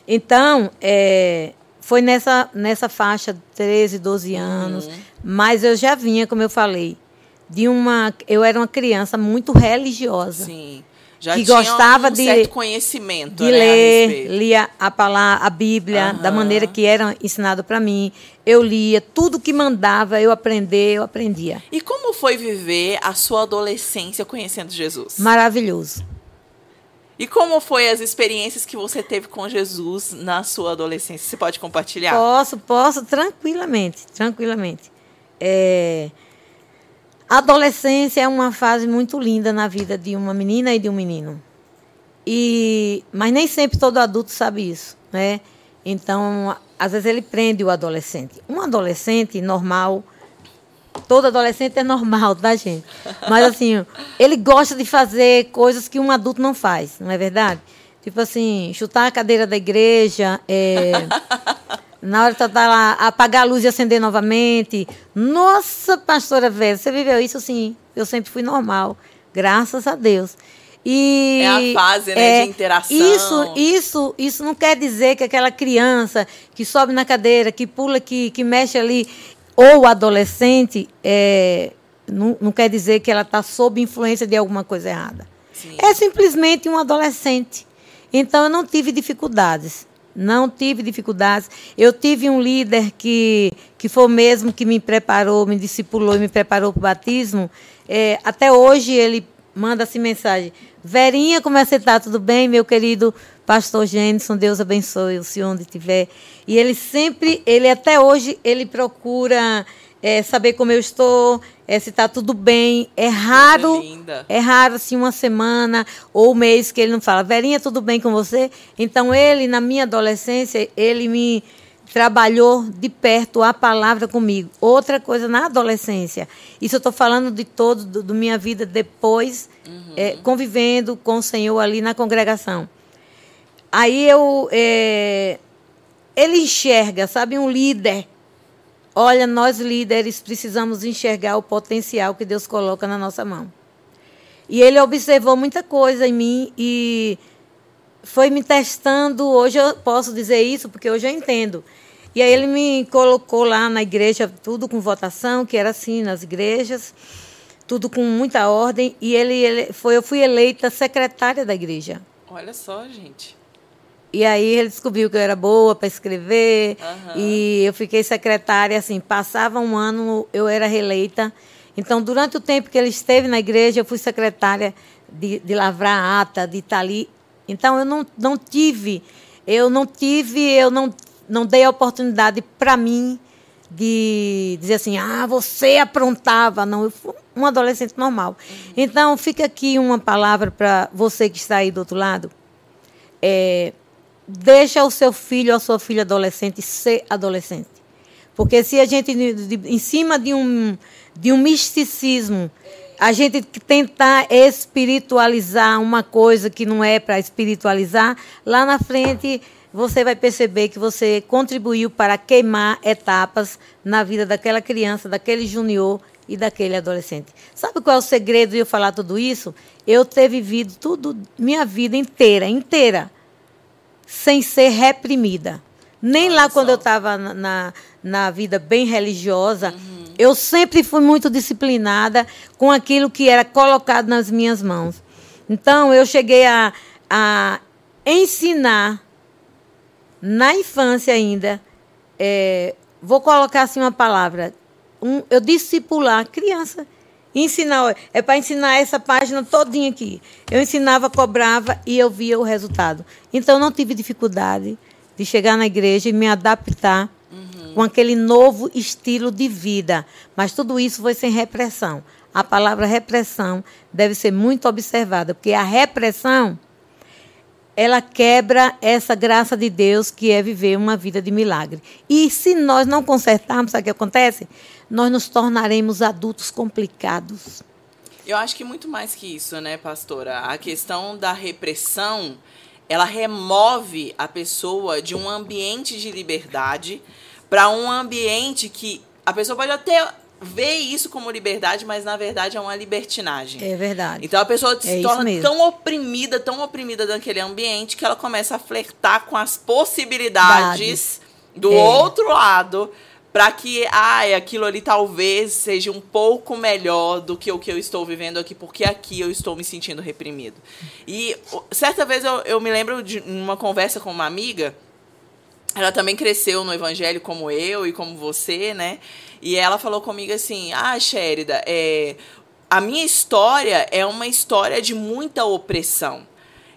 Então, 0.07 0.71
é, 0.81 1.53
foi 1.81 2.01
nessa, 2.01 2.49
nessa 2.55 2.89
faixa 2.89 3.33
de 3.33 3.41
13, 3.55 3.99
12 3.99 4.35
anos, 4.35 4.89
mas 5.23 5.63
eu 5.65 5.77
já 5.77 5.95
vinha, 5.95 6.27
como 6.27 6.43
eu 6.43 6.51
falei, 6.51 6.97
de 7.49 7.69
uma. 7.69 8.13
Eu 8.27 8.43
era 8.45 8.59
uma 8.59 8.69
criança 8.69 9.17
muito 9.19 9.53
religiosa. 9.53 10.45
Sim. 10.47 10.83
Já 11.21 11.35
Que 11.35 11.45
tinha 11.45 11.57
gostava 11.57 12.09
um 12.09 12.13
de- 12.13 12.25
certo 12.25 12.49
conhecimento, 12.51 13.35
de 13.43 13.43
né, 13.45 13.49
a 13.49 13.59
ler, 13.59 14.07
respeito. 14.09 14.33
lia 14.35 14.71
a 14.79 14.89
palavra, 14.89 15.45
a 15.47 15.51
Bíblia, 15.51 16.13
da 16.13 16.29
Aham. 16.29 16.37
maneira 16.37 16.65
que 16.67 16.85
era 16.85 17.17
ensinado 17.21 17.65
para 17.65 17.81
mim. 17.81 18.13
Eu 18.51 18.63
lia, 18.63 18.99
tudo 18.99 19.39
que 19.39 19.53
mandava 19.53 20.23
eu 20.23 20.31
aprender, 20.31 20.95
eu 20.95 21.03
aprendia. 21.03 21.63
E 21.71 21.83
como 21.83 22.15
foi 22.15 22.35
viver 22.39 22.99
a 23.03 23.13
sua 23.13 23.43
adolescência 23.43 24.25
conhecendo 24.25 24.73
Jesus? 24.73 25.19
Maravilhoso. 25.19 26.03
E 27.19 27.27
como 27.27 27.61
foi 27.61 27.91
as 27.91 28.01
experiências 28.01 28.65
que 28.65 28.75
você 28.75 29.03
teve 29.03 29.29
com 29.29 29.47
Jesus 29.51 30.15
na 30.15 30.43
sua 30.45 30.73
adolescência? 30.73 31.29
Você 31.29 31.37
pode 31.37 31.61
compartilhar? 31.61 32.15
Posso, 32.15 32.57
posso, 32.57 33.05
tranquilamente, 33.05 34.07
tranquilamente. 34.15 34.91
É, 35.39 36.11
a 37.29 37.39
adolescência 37.39 38.23
é 38.23 38.29
uma 38.29 38.51
fase 38.51 38.89
muito 38.89 39.21
linda 39.21 39.53
na 39.53 39.69
vida 39.69 39.99
de 39.99 40.17
uma 40.17 40.33
menina 40.33 40.75
e 40.75 40.79
de 40.79 40.89
um 40.89 40.95
menino. 40.95 41.43
E, 42.27 43.05
mas 43.13 43.31
nem 43.31 43.47
sempre 43.47 43.79
todo 43.79 43.99
adulto 43.99 44.31
sabe 44.31 44.71
isso, 44.71 44.97
né? 45.13 45.39
Então, 45.91 46.55
às 46.79 46.93
vezes 46.93 47.07
ele 47.07 47.23
prende 47.23 47.65
o 47.65 47.71
adolescente. 47.71 48.43
Um 48.47 48.61
adolescente 48.61 49.41
normal, 49.41 50.05
todo 51.09 51.29
adolescente 51.29 51.79
é 51.79 51.83
normal, 51.83 52.37
tá, 52.37 52.55
gente? 52.55 52.85
Mas 53.27 53.47
assim, 53.47 53.87
ele 54.19 54.37
gosta 54.37 54.77
de 54.77 54.85
fazer 54.85 55.47
coisas 55.47 55.89
que 55.89 55.99
um 55.99 56.11
adulto 56.11 56.43
não 56.43 56.53
faz, 56.53 57.01
não 57.01 57.11
é 57.11 57.17
verdade? 57.17 57.63
Tipo 58.03 58.21
assim, 58.21 58.71
chutar 58.75 59.07
a 59.07 59.11
cadeira 59.11 59.47
da 59.47 59.57
igreja, 59.57 60.39
é, 60.47 60.93
na 62.03 62.25
hora 62.25 62.33
de 62.35 62.39
tá 62.39 62.69
lá, 62.69 62.93
apagar 62.93 63.43
a 63.43 63.45
luz 63.47 63.65
e 63.65 63.69
acender 63.69 63.99
novamente. 63.99 64.87
Nossa, 65.15 65.97
pastora 65.97 66.51
velha, 66.51 66.77
você 66.77 66.93
viveu 66.93 67.19
isso 67.19 67.41
sim. 67.41 67.75
Eu 67.97 68.05
sempre 68.05 68.31
fui 68.31 68.43
normal, 68.43 68.95
graças 69.33 69.87
a 69.87 69.95
Deus. 69.95 70.37
E 70.91 71.43
É 71.43 71.47
a 71.49 71.75
fase, 71.75 72.15
né, 72.15 72.45
de 72.45 72.49
interação. 72.49 72.97
Isso, 72.97 73.53
isso, 73.55 74.15
isso 74.17 74.43
não 74.43 74.55
quer 74.55 74.75
dizer 74.75 75.17
que 75.17 75.25
aquela 75.25 75.51
criança 75.51 76.27
que 76.55 76.65
sobe 76.65 76.95
na 76.95 77.05
cadeira, 77.05 77.53
que 77.53 77.67
pula, 77.67 78.01
que, 78.01 78.31
que 78.31 78.43
mexe 78.43 78.79
ali, 78.79 79.07
ou 79.55 79.85
adolescente, 79.85 80.89
é, 81.05 81.73
não, 82.11 82.39
não 82.41 82.51
quer 82.51 82.71
dizer 82.71 83.01
que 83.01 83.11
ela 83.11 83.21
está 83.21 83.43
sob 83.43 83.83
influência 83.83 84.27
de 84.27 84.35
alguma 84.35 84.65
coisa 84.65 84.89
errada. 84.89 85.29
Sim. 85.53 85.77
É 85.77 85.93
simplesmente 85.93 86.71
um 86.71 86.79
adolescente. 86.79 87.67
Então 88.11 88.45
eu 88.45 88.49
não 88.49 88.65
tive 88.65 88.91
dificuldades. 88.91 89.87
Não 90.17 90.49
tive 90.49 90.83
dificuldades. 90.83 91.51
Eu 91.77 91.93
tive 91.93 92.31
um 92.31 92.41
líder 92.41 92.93
que, 92.97 93.53
que 93.77 93.91
foi 93.91 94.07
o 94.07 94.09
mesmo 94.09 94.55
que 94.55 94.65
me 94.65 94.81
preparou, 94.81 95.45
me 95.45 95.59
discipulou 95.59 96.17
e 96.17 96.19
me 96.19 96.29
preparou 96.29 96.73
para 96.73 96.79
o 96.79 96.83
batismo. 96.83 97.51
É, 97.87 98.19
até 98.25 98.51
hoje 98.51 98.93
ele 98.95 99.27
manda 99.59 99.83
assim 99.83 99.99
mensagem. 99.99 100.53
Verinha, 100.83 101.41
como 101.41 101.59
é 101.59 101.65
que 101.65 101.71
você 101.71 101.77
está? 101.77 101.99
Tudo 101.99 102.21
bem, 102.21 102.49
meu 102.49 102.65
querido 102.65 103.13
pastor 103.45 103.85
Gênison? 103.87 104.37
Deus 104.37 104.61
abençoe 104.61 105.19
o 105.19 105.25
senhor 105.25 105.51
onde 105.51 105.63
estiver. 105.63 106.09
E 106.47 106.57
ele 106.57 106.75
sempre, 106.75 107.43
ele 107.45 107.69
até 107.69 107.99
hoje, 107.99 108.39
ele 108.45 108.65
procura 108.65 109.67
é, 110.03 110.23
saber 110.23 110.53
como 110.53 110.71
eu 110.71 110.79
estou, 110.79 111.41
é, 111.67 111.79
se 111.79 111.91
está 111.91 112.09
tudo 112.09 112.33
bem. 112.33 112.89
É 112.97 113.09
raro, 113.09 113.83
é 114.29 114.39
raro 114.39 114.75
assim 114.77 114.97
uma 114.97 115.13
semana 115.13 115.87
ou 116.13 116.33
um 116.33 116.35
mês 116.35 116.71
que 116.71 116.81
ele 116.81 116.93
não 116.93 117.01
fala, 117.01 117.23
Verinha, 117.23 117.59
tudo 117.59 117.81
bem 117.81 118.01
com 118.01 118.13
você? 118.13 118.51
Então 118.79 119.15
ele, 119.15 119.49
na 119.49 119.61
minha 119.61 119.83
adolescência, 119.83 120.69
ele 120.77 121.09
me 121.09 121.43
trabalhou 121.93 122.65
de 122.65 122.89
perto 122.89 123.43
a 123.43 123.53
palavra 123.55 124.07
comigo. 124.07 124.51
Outra 124.61 125.01
coisa 125.01 125.27
na 125.27 125.47
adolescência. 125.47 126.29
Isso 126.61 126.77
eu 126.77 126.79
estou 126.79 126.93
falando 126.93 127.31
de 127.31 127.45
todo, 127.45 127.85
do, 127.85 128.03
do, 128.03 128.15
minha 128.15 128.37
vida 128.37 128.67
depois, 128.67 129.49
uhum. 129.69 129.93
é, 129.97 130.17
convivendo 130.23 130.97
com 130.97 131.19
o 131.19 131.23
Senhor 131.23 131.59
ali 131.59 131.81
na 131.81 131.95
congregação. 131.95 132.69
Aí 133.71 134.09
eu. 134.09 134.49
É, 134.51 135.39
ele 136.17 136.39
enxerga, 136.39 137.07
sabe, 137.07 137.39
um 137.39 137.49
líder 137.49 138.09
Olha, 139.01 139.29
nós 139.29 139.61
líderes 139.61 140.19
precisamos 140.19 140.83
enxergar 140.83 141.37
o 141.37 141.43
potencial 141.43 142.17
que 142.17 142.25
Deus 142.25 142.49
coloca 142.49 142.85
na 142.85 142.99
nossa 142.99 143.25
mão. 143.25 143.49
E 144.49 144.61
ele 144.61 144.81
observou 144.81 145.37
muita 145.37 145.63
coisa 145.63 146.05
em 146.05 146.13
mim 146.13 146.53
e 146.59 147.17
foi 148.03 148.29
me 148.29 148.43
testando. 148.43 149.25
Hoje 149.25 149.57
eu 149.57 149.77
posso 149.77 150.13
dizer 150.13 150.43
isso 150.43 150.69
porque 150.69 150.91
hoje 150.91 151.07
eu 151.07 151.13
entendo. 151.13 151.63
E 152.13 152.21
aí 152.21 152.33
ele 152.33 152.49
me 152.49 152.89
colocou 152.91 153.45
lá 153.45 153.69
na 153.69 153.83
igreja, 153.83 154.27
tudo 154.43 154.69
com 154.69 154.81
votação, 154.81 155.47
que 155.47 155.57
era 155.57 155.71
assim 155.71 156.03
nas 156.03 156.25
igrejas, 156.25 156.93
tudo 157.69 157.91
com 157.91 158.03
muita 158.03 158.49
ordem. 158.49 158.97
E 159.01 159.15
ele, 159.15 159.35
ele 159.35 159.73
foi, 159.73 159.97
eu 159.97 160.03
fui 160.03 160.21
eleita 160.21 160.71
secretária 160.71 161.45
da 161.45 161.55
igreja. 161.55 162.01
Olha 162.29 162.55
só, 162.55 162.85
gente. 162.89 163.37
E 164.11 164.25
aí 164.25 164.45
ele 164.45 164.71
descobriu 164.71 165.11
que 165.11 165.17
eu 165.17 165.21
era 165.21 165.37
boa 165.37 165.75
para 165.77 165.87
escrever. 165.87 166.79
Uhum. 166.81 167.21
E 167.21 167.65
eu 167.65 167.75
fiquei 167.75 168.03
secretária, 168.03 168.79
assim, 168.79 168.99
passava 168.99 169.61
um 169.61 169.77
ano, 169.77 170.27
eu 170.33 170.49
era 170.49 170.67
reeleita. 170.67 171.33
Então, 171.77 172.03
durante 172.03 172.37
o 172.37 172.41
tempo 172.41 172.71
que 172.71 172.79
ele 172.79 172.89
esteve 172.89 173.29
na 173.29 173.39
igreja, 173.39 173.81
eu 173.81 173.85
fui 173.85 173.99
secretária 173.99 174.75
de, 175.09 175.39
de 175.41 175.55
lavrar 175.55 176.23
ata, 176.23 176.47
de 176.47 176.59
estar 176.59 176.81
ali. 176.81 177.09
Então, 177.47 177.79
eu 177.79 177.85
não, 177.85 178.05
não 178.17 178.37
tive, 178.37 179.03
eu 179.47 179.69
não 179.71 179.87
tive, 179.87 180.41
eu 180.41 180.71
não, 180.71 180.93
não 181.29 181.45
dei 181.47 181.65
a 181.65 181.71
oportunidade 181.71 182.43
para 182.59 182.77
mim 182.77 183.21
de 183.71 184.59
dizer 184.61 184.75
assim, 184.75 184.97
ah, 184.99 185.27
você 185.27 185.77
aprontava. 185.77 186.65
Não, 186.65 186.85
eu 186.85 186.91
fui 186.91 187.15
um 187.37 187.47
adolescente 187.47 187.95
normal. 187.97 188.37
Uhum. 188.39 188.73
Então, 188.77 189.17
fica 189.17 189.45
aqui 189.45 189.79
uma 189.79 189.99
palavra 189.99 190.51
para 190.51 190.89
você 190.93 191.29
que 191.29 191.39
está 191.39 191.57
aí 191.57 191.71
do 191.71 191.79
outro 191.79 191.97
lado. 191.97 192.31
É, 193.21 193.73
deixa 194.27 194.85
o 194.85 194.91
seu 194.91 195.13
filho 195.13 195.51
ou 195.51 195.57
a 195.57 195.61
sua 195.61 195.79
filha 195.79 196.03
adolescente 196.03 196.63
ser 196.63 197.05
adolescente. 197.09 197.69
Porque 198.35 198.63
se 198.63 198.79
a 198.79 198.85
gente, 198.85 199.11
em 199.13 199.79
cima 199.79 200.19
de 200.19 200.33
um, 200.33 200.79
de 201.19 201.33
um 201.33 201.39
misticismo, 201.39 202.51
a 202.99 203.13
gente 203.13 203.43
tentar 203.43 204.27
espiritualizar 204.31 205.81
uma 205.81 206.03
coisa 206.03 206.49
que 206.51 206.67
não 206.67 206.83
é 206.83 206.99
para 206.99 207.19
espiritualizar, 207.19 208.17
lá 208.45 208.65
na 208.65 208.79
frente 208.79 209.41
você 209.73 210.03
vai 210.03 210.17
perceber 210.17 210.69
que 210.69 210.79
você 210.79 211.23
contribuiu 211.27 211.91
para 211.91 212.17
queimar 212.17 212.79
etapas 212.83 213.59
na 213.85 214.03
vida 214.03 214.25
daquela 214.25 214.61
criança, 214.61 215.09
daquele 215.09 215.47
junior 215.47 216.01
e 216.29 216.37
daquele 216.37 216.77
adolescente. 216.77 217.33
Sabe 217.55 217.81
qual 217.81 217.97
é 217.97 217.99
o 217.99 218.03
segredo 218.03 218.51
de 218.51 218.59
eu 218.59 218.67
falar 218.67 218.93
tudo 218.93 219.19
isso? 219.19 219.55
Eu 219.87 220.05
ter 220.05 220.29
vivido 220.29 220.75
tudo, 220.79 221.17
minha 221.39 221.65
vida 221.65 221.97
inteira, 221.97 222.47
inteira, 222.47 223.11
sem 224.07 224.43
ser 224.43 224.71
reprimida. 224.71 225.63
Nem 226.01 226.27
Olha 226.27 226.37
lá 226.37 226.43
só. 226.45 226.51
quando 226.51 226.69
eu 226.69 226.77
estava 226.77 227.19
na, 227.19 227.35
na, 227.35 227.75
na, 228.03 228.31
vida 228.31 228.59
bem 228.59 228.87
religiosa, 228.87 229.73
uhum. 229.73 230.05
eu 230.19 230.35
sempre 230.35 230.85
fui 230.85 231.01
muito 231.01 231.29
disciplinada 231.29 232.27
com 232.57 232.71
aquilo 232.71 233.11
que 233.11 233.29
era 233.29 233.45
colocado 233.45 234.07
nas 234.07 234.31
minhas 234.31 234.63
mãos. 234.63 235.03
Então, 235.51 235.93
eu 235.93 236.07
cheguei 236.07 236.47
a, 236.47 236.73
a 237.11 237.59
ensinar, 238.07 239.03
na 240.21 240.55
infância 240.55 241.13
ainda, 241.15 241.61
é, 242.19 242.75
vou 243.03 243.21
colocar 243.21 243.63
assim 243.63 243.81
uma 243.81 243.93
palavra, 243.93 244.53
um, 245.01 245.23
eu 245.31 245.41
discipular 245.41 246.29
criança 246.29 246.87
ensinar, 247.35 247.95
é 248.13 248.23
para 248.23 248.39
ensinar 248.39 248.77
essa 248.77 248.99
página 248.99 249.43
todinha 249.43 249.91
aqui. 249.91 250.21
Eu 250.51 250.61
ensinava, 250.61 251.11
cobrava 251.11 251.81
e 251.87 251.99
eu 251.99 252.11
via 252.11 252.39
o 252.39 252.43
resultado. 252.43 253.05
Então 253.33 253.59
não 253.59 253.71
tive 253.71 253.95
dificuldade 253.95 254.79
de 255.17 255.25
chegar 255.25 255.57
na 255.57 255.67
igreja 255.67 256.09
e 256.09 256.13
me 256.13 256.29
adaptar 256.29 257.13
uhum. 257.31 257.75
com 257.75 257.83
aquele 257.83 258.15
novo 258.15 258.71
estilo 258.75 259.31
de 259.31 259.49
vida. 259.49 260.07
Mas 260.37 260.53
tudo 260.53 260.79
isso 260.79 261.03
foi 261.03 261.15
sem 261.15 261.31
repressão. 261.31 262.03
A 262.33 262.45
palavra 262.45 262.87
repressão 262.87 263.65
deve 263.93 264.15
ser 264.15 264.31
muito 264.31 264.69
observada, 264.69 265.35
porque 265.35 265.53
a 265.53 265.63
repressão 265.63 266.59
ela 267.79 268.03
quebra 268.03 268.77
essa 268.83 269.15
graça 269.15 269.57
de 269.57 269.71
Deus 269.71 270.11
que 270.11 270.33
é 270.33 270.43
viver 270.43 270.77
uma 270.77 270.97
vida 270.97 271.23
de 271.23 271.31
milagre. 271.31 271.81
E 272.11 272.29
se 272.29 272.53
nós 272.53 272.89
não 272.89 273.05
consertarmos, 273.05 273.73
o 273.73 273.81
que 273.81 273.89
acontece? 273.89 274.49
Nós 274.91 275.13
nos 275.13 275.29
tornaremos 275.29 276.03
adultos 276.03 276.51
complicados. 276.51 277.63
Eu 278.27 278.37
acho 278.37 278.57
que 278.57 278.65
muito 278.65 278.89
mais 278.89 279.15
que 279.15 279.33
isso, 279.37 279.61
né, 279.61 279.77
pastora? 279.77 280.41
A 280.41 280.59
questão 280.59 281.17
da 281.17 281.33
repressão, 281.33 282.37
ela 282.89 283.05
remove 283.05 284.13
a 284.19 284.27
pessoa 284.27 285.01
de 285.01 285.15
um 285.15 285.31
ambiente 285.31 286.01
de 286.01 286.11
liberdade 286.11 287.01
para 287.49 287.69
um 287.69 287.89
ambiente 287.89 288.69
que 288.69 289.01
a 289.25 289.33
pessoa 289.33 289.55
pode 289.55 289.71
até 289.71 290.05
vê 290.41 290.75
isso 290.75 291.09
como 291.09 291.31
liberdade, 291.31 291.85
mas 291.85 292.05
na 292.05 292.17
verdade 292.17 292.57
é 292.57 292.61
uma 292.61 292.75
libertinagem. 292.77 293.63
É 293.63 293.77
verdade. 293.77 294.25
Então 294.25 294.41
a 294.41 294.45
pessoa 294.45 294.81
se 294.81 294.99
é 294.99 295.03
torna 295.03 295.31
tão 295.41 295.61
oprimida, 295.67 296.39
tão 296.39 296.63
oprimida 296.63 297.07
daquele 297.07 297.41
ambiente 297.41 297.97
que 297.97 298.05
ela 298.05 298.17
começa 298.17 298.57
a 298.57 298.59
flertar 298.59 299.27
com 299.27 299.37
as 299.37 299.57
possibilidades 299.57 300.79
Dades. 300.79 301.21
do 301.57 301.73
é. 301.73 301.77
outro 301.77 302.29
lado 302.29 302.91
para 303.33 303.53
que 303.53 303.87
ah, 303.93 304.23
aquilo 304.37 304.65
ali 304.65 304.81
talvez 304.81 305.53
seja 305.53 305.93
um 305.93 306.01
pouco 306.01 306.57
melhor 306.57 307.21
do 307.21 307.37
que 307.37 307.53
o 307.53 307.59
que 307.59 307.71
eu 307.71 307.79
estou 307.79 308.05
vivendo 308.05 308.39
aqui, 308.39 308.55
porque 308.55 308.85
aqui 308.85 309.21
eu 309.21 309.31
estou 309.31 309.55
me 309.55 309.63
sentindo 309.63 310.01
reprimido. 310.01 310.57
E 311.07 311.37
certa 311.71 312.05
vez 312.05 312.25
eu, 312.25 312.39
eu 312.41 312.61
me 312.61 312.71
lembro 312.71 313.03
de 313.03 313.21
uma 313.21 313.57
conversa 313.57 314.01
com 314.01 314.11
uma 314.11 314.25
amiga, 314.25 314.75
ela 315.75 315.93
também 315.93 316.17
cresceu 316.17 316.65
no 316.65 316.73
evangelho 316.73 317.21
como 317.21 317.51
eu 317.51 317.87
e 317.87 317.93
como 317.93 318.17
você, 318.17 318.75
né? 318.75 318.99
E 319.41 319.57
ela 319.57 319.79
falou 319.79 320.01
comigo 320.01 320.33
assim: 320.33 320.73
Ah, 320.73 320.99
Sherida, 320.99 321.63
é, 321.67 322.17
a 322.71 322.81
minha 322.81 323.05
história 323.05 323.87
é 323.91 324.05
uma 324.05 324.27
história 324.27 324.83
de 324.83 324.95
muita 324.95 325.45
opressão. 325.45 326.27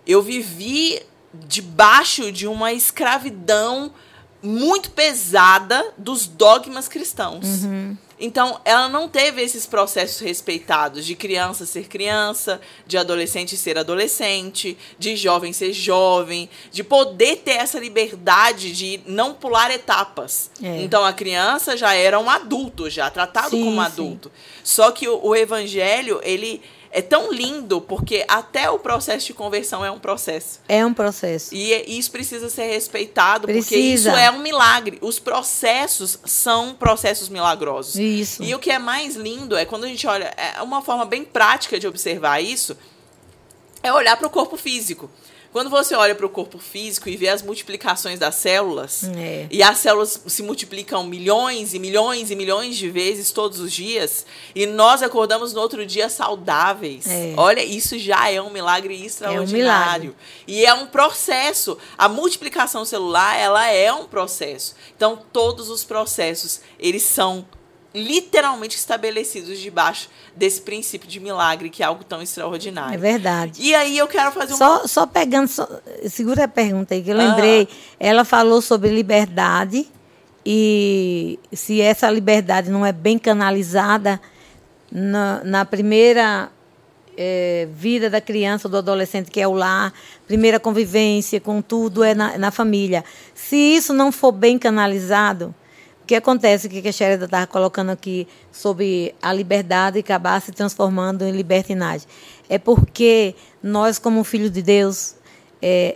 Eu 0.06 0.22
vivi 0.22 1.02
debaixo 1.34 2.32
de 2.32 2.48
uma 2.48 2.74
escravidão 2.74 3.94
muito 4.42 4.92
pesada 4.92 5.94
dos 5.98 6.28
dogmas 6.28 6.88
cristãos. 6.88 7.64
Uhum. 7.64 7.98
Então, 8.22 8.62
ela 8.64 8.88
não 8.88 9.10
teve 9.10 9.42
esses 9.42 9.66
processos 9.66 10.20
respeitados 10.20 11.06
de 11.06 11.16
criança 11.16 11.66
ser 11.66 11.88
criança, 11.88 12.62
de 12.86 12.96
adolescente 12.96 13.58
ser 13.58 13.80
adolescente, 13.80 14.78
de 15.00 15.16
jovem 15.16 15.52
ser 15.52 15.74
jovem, 15.74 16.48
de 16.72 16.84
poder 16.84 17.38
ter 17.38 17.54
essa 17.54 17.80
liberdade 17.80 18.72
de 18.72 19.02
não 19.08 19.34
pular 19.34 19.72
etapas. 19.72 20.52
É. 20.62 20.84
Então, 20.84 21.04
a 21.04 21.12
criança 21.12 21.76
já 21.76 21.96
era 21.96 22.20
um 22.20 22.30
adulto, 22.30 22.90
já 22.92 23.10
tratado 23.10 23.50
sim, 23.50 23.64
como 23.64 23.82
adulto. 23.82 24.30
Sim. 24.30 24.62
Só 24.64 24.92
que 24.92 25.08
o, 25.08 25.20
o 25.26 25.36
evangelho, 25.36 26.22
ele 26.24 26.62
é 26.92 27.02
tão 27.02 27.32
lindo 27.32 27.80
porque 27.80 28.26
até 28.28 28.70
o 28.70 28.78
processo 28.78 29.28
de 29.28 29.34
conversão 29.34 29.84
é 29.84 29.90
um 29.90 30.00
processo. 30.00 30.60
É 30.68 30.86
um 30.86 30.94
processo. 30.94 31.56
E 31.56 31.74
é, 31.74 31.90
isso 31.90 32.12
precisa 32.12 32.50
ser 32.50 32.68
respeitado 32.68 33.48
precisa. 33.48 33.66
porque 33.66 33.76
isso 33.78 34.10
é 34.10 34.30
um 34.30 34.40
milagre. 34.40 34.98
Os 35.02 35.18
processos 35.18 36.20
são 36.26 36.76
processos 36.76 37.30
milagrosos. 37.30 37.96
Isso. 37.96 38.44
E 38.44 38.54
o 38.54 38.60
que 38.60 38.70
é 38.70 38.78
mais 38.78 39.16
lindo 39.16 39.56
é 39.56 39.66
quando 39.66 39.86
a 39.86 39.88
gente 39.88 40.06
olha, 40.06 40.34
é 40.36 40.62
uma 40.62 40.82
forma 40.82 41.06
bem 41.06 41.24
prática 41.24 41.80
de 41.80 41.88
observar 41.88 42.42
isso, 42.42 42.78
é 43.82 43.92
olhar 43.94 44.18
para 44.18 44.28
o 44.28 44.30
corpo 44.30 44.58
físico. 44.58 45.10
Quando 45.52 45.70
você 45.70 45.94
olha 45.96 46.16
para 46.16 46.26
o 46.26 46.30
corpo 46.30 46.58
físico 46.58 47.10
e 47.10 47.18
vê 47.18 47.28
as 47.28 47.42
multiplicações 47.42 48.18
das 48.18 48.36
células, 48.36 49.04
é. 49.18 49.48
e 49.52 49.62
as 49.62 49.80
células 49.80 50.22
se 50.26 50.42
multiplicam 50.42 51.04
milhões 51.04 51.74
e 51.74 51.80
milhões 51.80 52.32
e 52.32 52.36
milhões 52.36 52.78
de 52.78 52.90
vezes 52.90 53.32
todos 53.32 53.60
os 53.60 53.74
dias, 53.74 54.26
e 54.56 54.66
nós 54.66 55.04
acordamos 55.04 55.54
no 55.54 55.60
outro 55.60 55.86
dia 55.86 56.08
saudáveis. 56.08 57.06
É. 57.06 57.34
Olha, 57.36 57.62
isso 57.64 58.00
já 58.00 58.30
é 58.30 58.42
um 58.42 58.50
milagre 58.50 59.06
extraordinário. 59.06 59.52
É 59.52 59.56
um 59.56 59.58
milagre. 59.58 60.16
E 60.48 60.66
é 60.66 60.74
um 60.74 60.88
processo. 60.88 61.78
A 61.98 62.08
multiplicação 62.08 62.86
celular, 62.86 63.38
ela 63.38 63.68
é 63.68 63.92
um 63.92 64.06
processo. 64.06 64.74
Então, 64.96 65.20
todos 65.34 65.70
os 65.70 65.84
processos, 65.84 66.62
eles 66.80 67.04
são 67.04 67.46
literalmente 67.94 68.78
estabelecidos 68.78 69.60
debaixo 69.60 70.10
desse 70.36 70.62
princípio 70.62 71.08
de 71.08 71.20
milagre, 71.20 71.70
que 71.70 71.84
é 71.84 71.86
algo 71.86 72.04
tão 72.04 72.22
extraordinário. 72.22 72.96
É 72.96 72.98
verdade. 72.98 73.62
E 73.62 73.76
aí 73.76 73.98
eu 73.98 74.08
quero 74.08 74.32
fazer 74.32 74.54
um. 74.54 74.58
Só, 74.58 74.88
só 74.88 75.06
pegando, 75.06 75.48
só, 75.48 75.68
segura 76.10 76.46
a 76.46 76.48
pergunta 76.48 76.94
aí, 76.94 77.02
que 77.02 77.10
eu 77.10 77.18
lembrei. 77.18 77.68
Ah. 77.70 77.96
Ela 78.00 78.24
falou 78.24 78.62
sobre 78.62 78.90
liberdade 78.90 79.88
e 80.46 81.38
se 81.52 81.82
essa 81.82 82.10
liberdade 82.10 82.70
não 82.70 82.86
é 82.86 82.92
bem 82.92 83.20
canalizada 83.20 84.20
na, 84.92 85.44
na 85.44 85.66
primeira 85.66 86.50
é, 87.16 87.68
vida 87.74 88.10
da 88.10 88.22
criança 88.22 88.68
ou 88.68 88.72
do 88.72 88.78
adolescente, 88.78 89.30
que 89.30 89.40
é 89.40 89.48
o 89.48 89.54
lar, 89.54 89.94
primeira 90.28 90.60
convivência 90.60 91.40
com 91.40 91.62
tudo 91.62 92.04
é 92.04 92.16
na, 92.16 92.38
na 92.38 92.52
família. 92.52 93.04
Se 93.36 93.56
isso 93.56 93.94
não 93.94 94.12
for 94.12 94.32
bem 94.32 94.58
canalizado, 94.58 95.54
que 96.12 96.16
acontece, 96.16 96.68
que 96.68 96.86
a 96.86 96.92
Sherida 96.92 97.24
estava 97.24 97.48
colocando 97.48 97.90
aqui 97.90 98.28
sobre 98.52 99.16
a 99.22 99.32
liberdade 99.32 100.00
acabar 100.00 100.42
se 100.42 100.52
transformando 100.52 101.24
em 101.24 101.32
libertinagem? 101.32 102.06
É 102.50 102.60
porque 102.60 103.34
nós, 103.64 103.98
como 103.98 104.22
filhos 104.26 104.52
de 104.52 104.62
Deus, 104.62 105.16
é, 105.62 105.96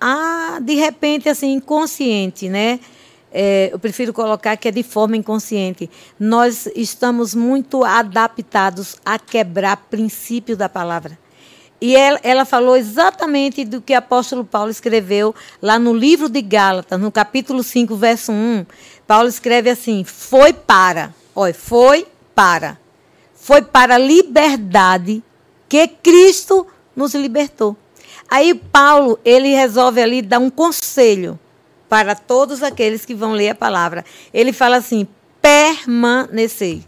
há, 0.00 0.58
de 0.60 0.74
repente, 0.74 1.28
assim, 1.28 1.52
inconsciente, 1.52 2.48
né? 2.48 2.80
É, 3.32 3.70
eu 3.72 3.78
prefiro 3.78 4.12
colocar 4.12 4.56
que 4.56 4.66
é 4.66 4.72
de 4.72 4.82
forma 4.82 5.16
inconsciente. 5.16 5.88
Nós 6.18 6.66
estamos 6.74 7.36
muito 7.36 7.84
adaptados 7.84 8.96
a 9.04 9.16
quebrar 9.16 9.76
princípio 9.88 10.56
da 10.56 10.68
palavra. 10.68 11.16
E 11.80 11.94
ela, 11.94 12.18
ela, 12.22 12.44
falou 12.44 12.76
exatamente 12.76 13.64
do 13.64 13.80
que 13.80 13.94
o 13.94 13.98
apóstolo 13.98 14.44
Paulo 14.44 14.70
escreveu 14.70 15.34
lá 15.62 15.78
no 15.78 15.94
livro 15.94 16.28
de 16.28 16.42
Gálatas, 16.42 16.98
no 16.98 17.12
capítulo 17.12 17.62
5, 17.62 17.94
verso 17.94 18.32
1. 18.32 18.66
Paulo 19.06 19.28
escreve 19.28 19.70
assim: 19.70 20.02
Foi 20.02 20.52
para, 20.52 21.14
olha, 21.34 21.54
foi 21.54 22.06
para. 22.34 22.78
Foi 23.34 23.62
para 23.62 23.94
a 23.94 23.98
liberdade 23.98 25.22
que 25.68 25.86
Cristo 25.86 26.66
nos 26.96 27.14
libertou. 27.14 27.76
Aí 28.28 28.54
Paulo, 28.54 29.18
ele 29.24 29.54
resolve 29.54 30.02
ali 30.02 30.20
dar 30.20 30.38
um 30.38 30.50
conselho 30.50 31.38
para 31.88 32.14
todos 32.14 32.62
aqueles 32.62 33.04
que 33.04 33.14
vão 33.14 33.32
ler 33.32 33.50
a 33.50 33.54
palavra. 33.54 34.04
Ele 34.34 34.52
fala 34.52 34.76
assim: 34.76 35.06
permanecei. 35.40 36.84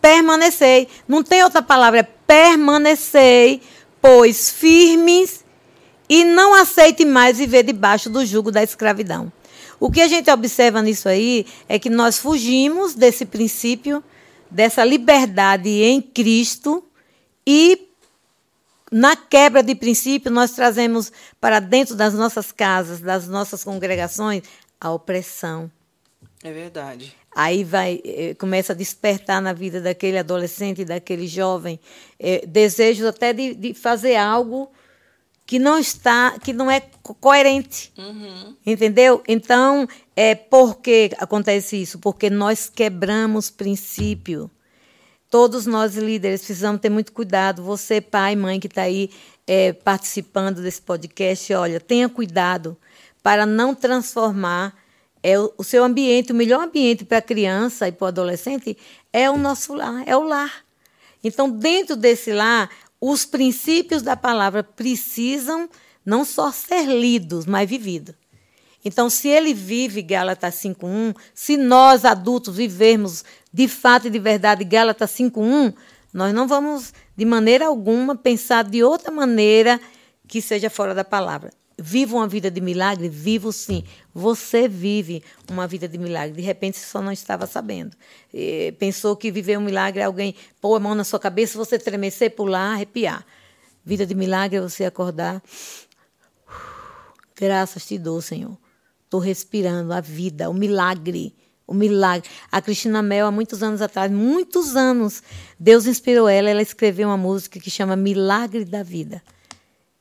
Permanecei. 0.00 0.88
Não 1.06 1.22
tem 1.22 1.42
outra 1.42 1.62
palavra, 1.62 2.00
é 2.00 2.08
permanecei, 2.30 3.60
pois 4.00 4.50
firmes 4.50 5.44
e 6.08 6.24
não 6.24 6.54
aceite 6.54 7.04
mais 7.04 7.38
viver 7.38 7.64
debaixo 7.64 8.08
do 8.08 8.24
jugo 8.24 8.52
da 8.52 8.62
escravidão. 8.62 9.32
O 9.80 9.90
que 9.90 10.00
a 10.00 10.06
gente 10.06 10.30
observa 10.30 10.80
nisso 10.80 11.08
aí 11.08 11.44
é 11.68 11.76
que 11.76 11.90
nós 11.90 12.18
fugimos 12.18 12.94
desse 12.94 13.26
princípio, 13.26 14.00
dessa 14.48 14.84
liberdade 14.84 15.68
em 15.68 16.00
Cristo 16.00 16.84
e 17.44 17.88
na 18.92 19.16
quebra 19.16 19.60
de 19.60 19.74
princípio, 19.74 20.30
nós 20.30 20.52
trazemos 20.52 21.12
para 21.40 21.58
dentro 21.58 21.96
das 21.96 22.14
nossas 22.14 22.52
casas, 22.52 23.00
das 23.00 23.26
nossas 23.26 23.64
congregações, 23.64 24.44
a 24.80 24.92
opressão. 24.92 25.68
É 26.44 26.52
verdade. 26.52 27.19
Aí 27.34 27.62
vai, 27.62 28.00
eh, 28.04 28.34
começa 28.34 28.72
a 28.72 28.76
despertar 28.76 29.40
na 29.40 29.52
vida 29.52 29.80
daquele 29.80 30.18
adolescente, 30.18 30.84
daquele 30.84 31.28
jovem, 31.28 31.78
eh, 32.18 32.44
desejos 32.46 33.06
até 33.06 33.32
de, 33.32 33.54
de, 33.54 33.72
fazer 33.72 34.16
algo 34.16 34.70
que 35.46 35.58
não 35.58 35.78
está, 35.78 36.36
que 36.38 36.52
não 36.52 36.68
é 36.70 36.80
coerente. 37.20 37.92
Uhum. 37.96 38.56
Entendeu? 38.66 39.22
Então, 39.28 39.86
é 40.16 40.34
por 40.34 40.80
que 40.80 41.10
acontece 41.18 41.80
isso? 41.80 41.98
Porque 42.00 42.28
nós 42.28 42.68
quebramos 42.68 43.48
princípio. 43.48 44.50
Todos 45.28 45.66
nós 45.66 45.94
líderes 45.94 46.40
precisamos 46.40 46.80
ter 46.80 46.90
muito 46.90 47.12
cuidado. 47.12 47.62
Você, 47.62 48.00
pai, 48.00 48.34
mãe, 48.34 48.58
que 48.58 48.66
está 48.66 48.82
aí 48.82 49.10
é, 49.46 49.72
participando 49.72 50.60
desse 50.60 50.82
podcast, 50.82 51.54
olha, 51.54 51.78
tenha 51.78 52.08
cuidado 52.08 52.76
para 53.22 53.46
não 53.46 53.74
transformar 53.74 54.74
é, 55.22 55.38
o, 55.38 55.62
seu 55.62 55.84
ambiente, 55.84 56.32
o 56.32 56.34
melhor 56.34 56.62
ambiente 56.62 57.04
para 57.04 57.18
a 57.18 57.22
criança 57.22 57.88
e 57.88 57.92
para 57.92 58.06
o 58.06 58.08
adolescente 58.08 58.76
é 59.12 59.30
o 59.30 59.36
nosso 59.36 59.74
lar, 59.74 60.02
é 60.06 60.16
o 60.16 60.22
lar. 60.22 60.64
Então, 61.22 61.50
dentro 61.50 61.96
desse 61.96 62.32
lar, 62.32 62.70
os 63.00 63.24
princípios 63.24 64.02
da 64.02 64.16
palavra 64.16 64.62
precisam 64.62 65.68
não 66.04 66.24
só 66.24 66.50
ser 66.50 66.86
lidos, 66.86 67.46
mas 67.46 67.68
vividos. 67.68 68.14
Então, 68.82 69.10
se 69.10 69.28
ele 69.28 69.52
vive 69.52 70.00
Gálatas 70.00 70.54
5.1, 70.54 71.14
se 71.34 71.56
nós 71.58 72.06
adultos 72.06 72.56
vivermos 72.56 73.24
de 73.52 73.68
fato 73.68 74.06
e 74.06 74.10
de 74.10 74.18
verdade 74.18 74.64
Gálatas 74.64 75.10
5.1, 75.10 75.74
nós 76.12 76.32
não 76.32 76.48
vamos, 76.48 76.94
de 77.14 77.24
maneira 77.26 77.66
alguma, 77.66 78.16
pensar 78.16 78.64
de 78.64 78.82
outra 78.82 79.10
maneira 79.10 79.78
que 80.26 80.40
seja 80.40 80.70
fora 80.70 80.94
da 80.94 81.04
palavra. 81.04 81.50
Vivo 81.82 82.18
uma 82.18 82.28
vida 82.28 82.50
de 82.50 82.60
milagre? 82.60 83.08
Vivo 83.08 83.50
sim. 83.52 83.82
Você 84.14 84.68
vive 84.68 85.24
uma 85.50 85.66
vida 85.66 85.88
de 85.88 85.96
milagre. 85.96 86.36
De 86.36 86.42
repente, 86.42 86.76
você 86.76 86.84
só 86.84 87.00
não 87.00 87.10
estava 87.10 87.46
sabendo. 87.46 87.96
E 88.34 88.72
pensou 88.78 89.16
que 89.16 89.30
viver 89.30 89.56
um 89.56 89.62
milagre 89.62 90.00
é 90.00 90.04
alguém 90.04 90.34
pôr 90.60 90.76
a 90.76 90.80
mão 90.80 90.94
na 90.94 91.04
sua 91.04 91.18
cabeça, 91.18 91.56
você 91.56 91.78
tremecer, 91.78 92.32
pular, 92.32 92.74
arrepiar. 92.74 93.24
Vida 93.82 94.04
de 94.04 94.14
milagre 94.14 94.58
é 94.58 94.60
você 94.60 94.84
acordar. 94.84 95.42
Graças 97.34 97.86
te 97.86 97.96
dou, 97.96 98.20
Senhor. 98.20 98.58
Estou 99.04 99.18
respirando 99.18 99.94
a 99.94 100.02
vida, 100.02 100.50
o 100.50 100.54
milagre. 100.54 101.34
O 101.66 101.72
milagre. 101.72 102.28
A 102.52 102.60
Cristina 102.60 103.00
Mel, 103.00 103.26
há 103.26 103.30
muitos 103.30 103.62
anos 103.62 103.80
atrás, 103.80 104.12
muitos 104.12 104.76
anos, 104.76 105.22
Deus 105.58 105.86
inspirou 105.86 106.28
ela, 106.28 106.50
ela 106.50 106.60
escreveu 106.60 107.08
uma 107.08 107.16
música 107.16 107.58
que 107.58 107.70
chama 107.70 107.96
Milagre 107.96 108.66
da 108.66 108.82
Vida. 108.82 109.22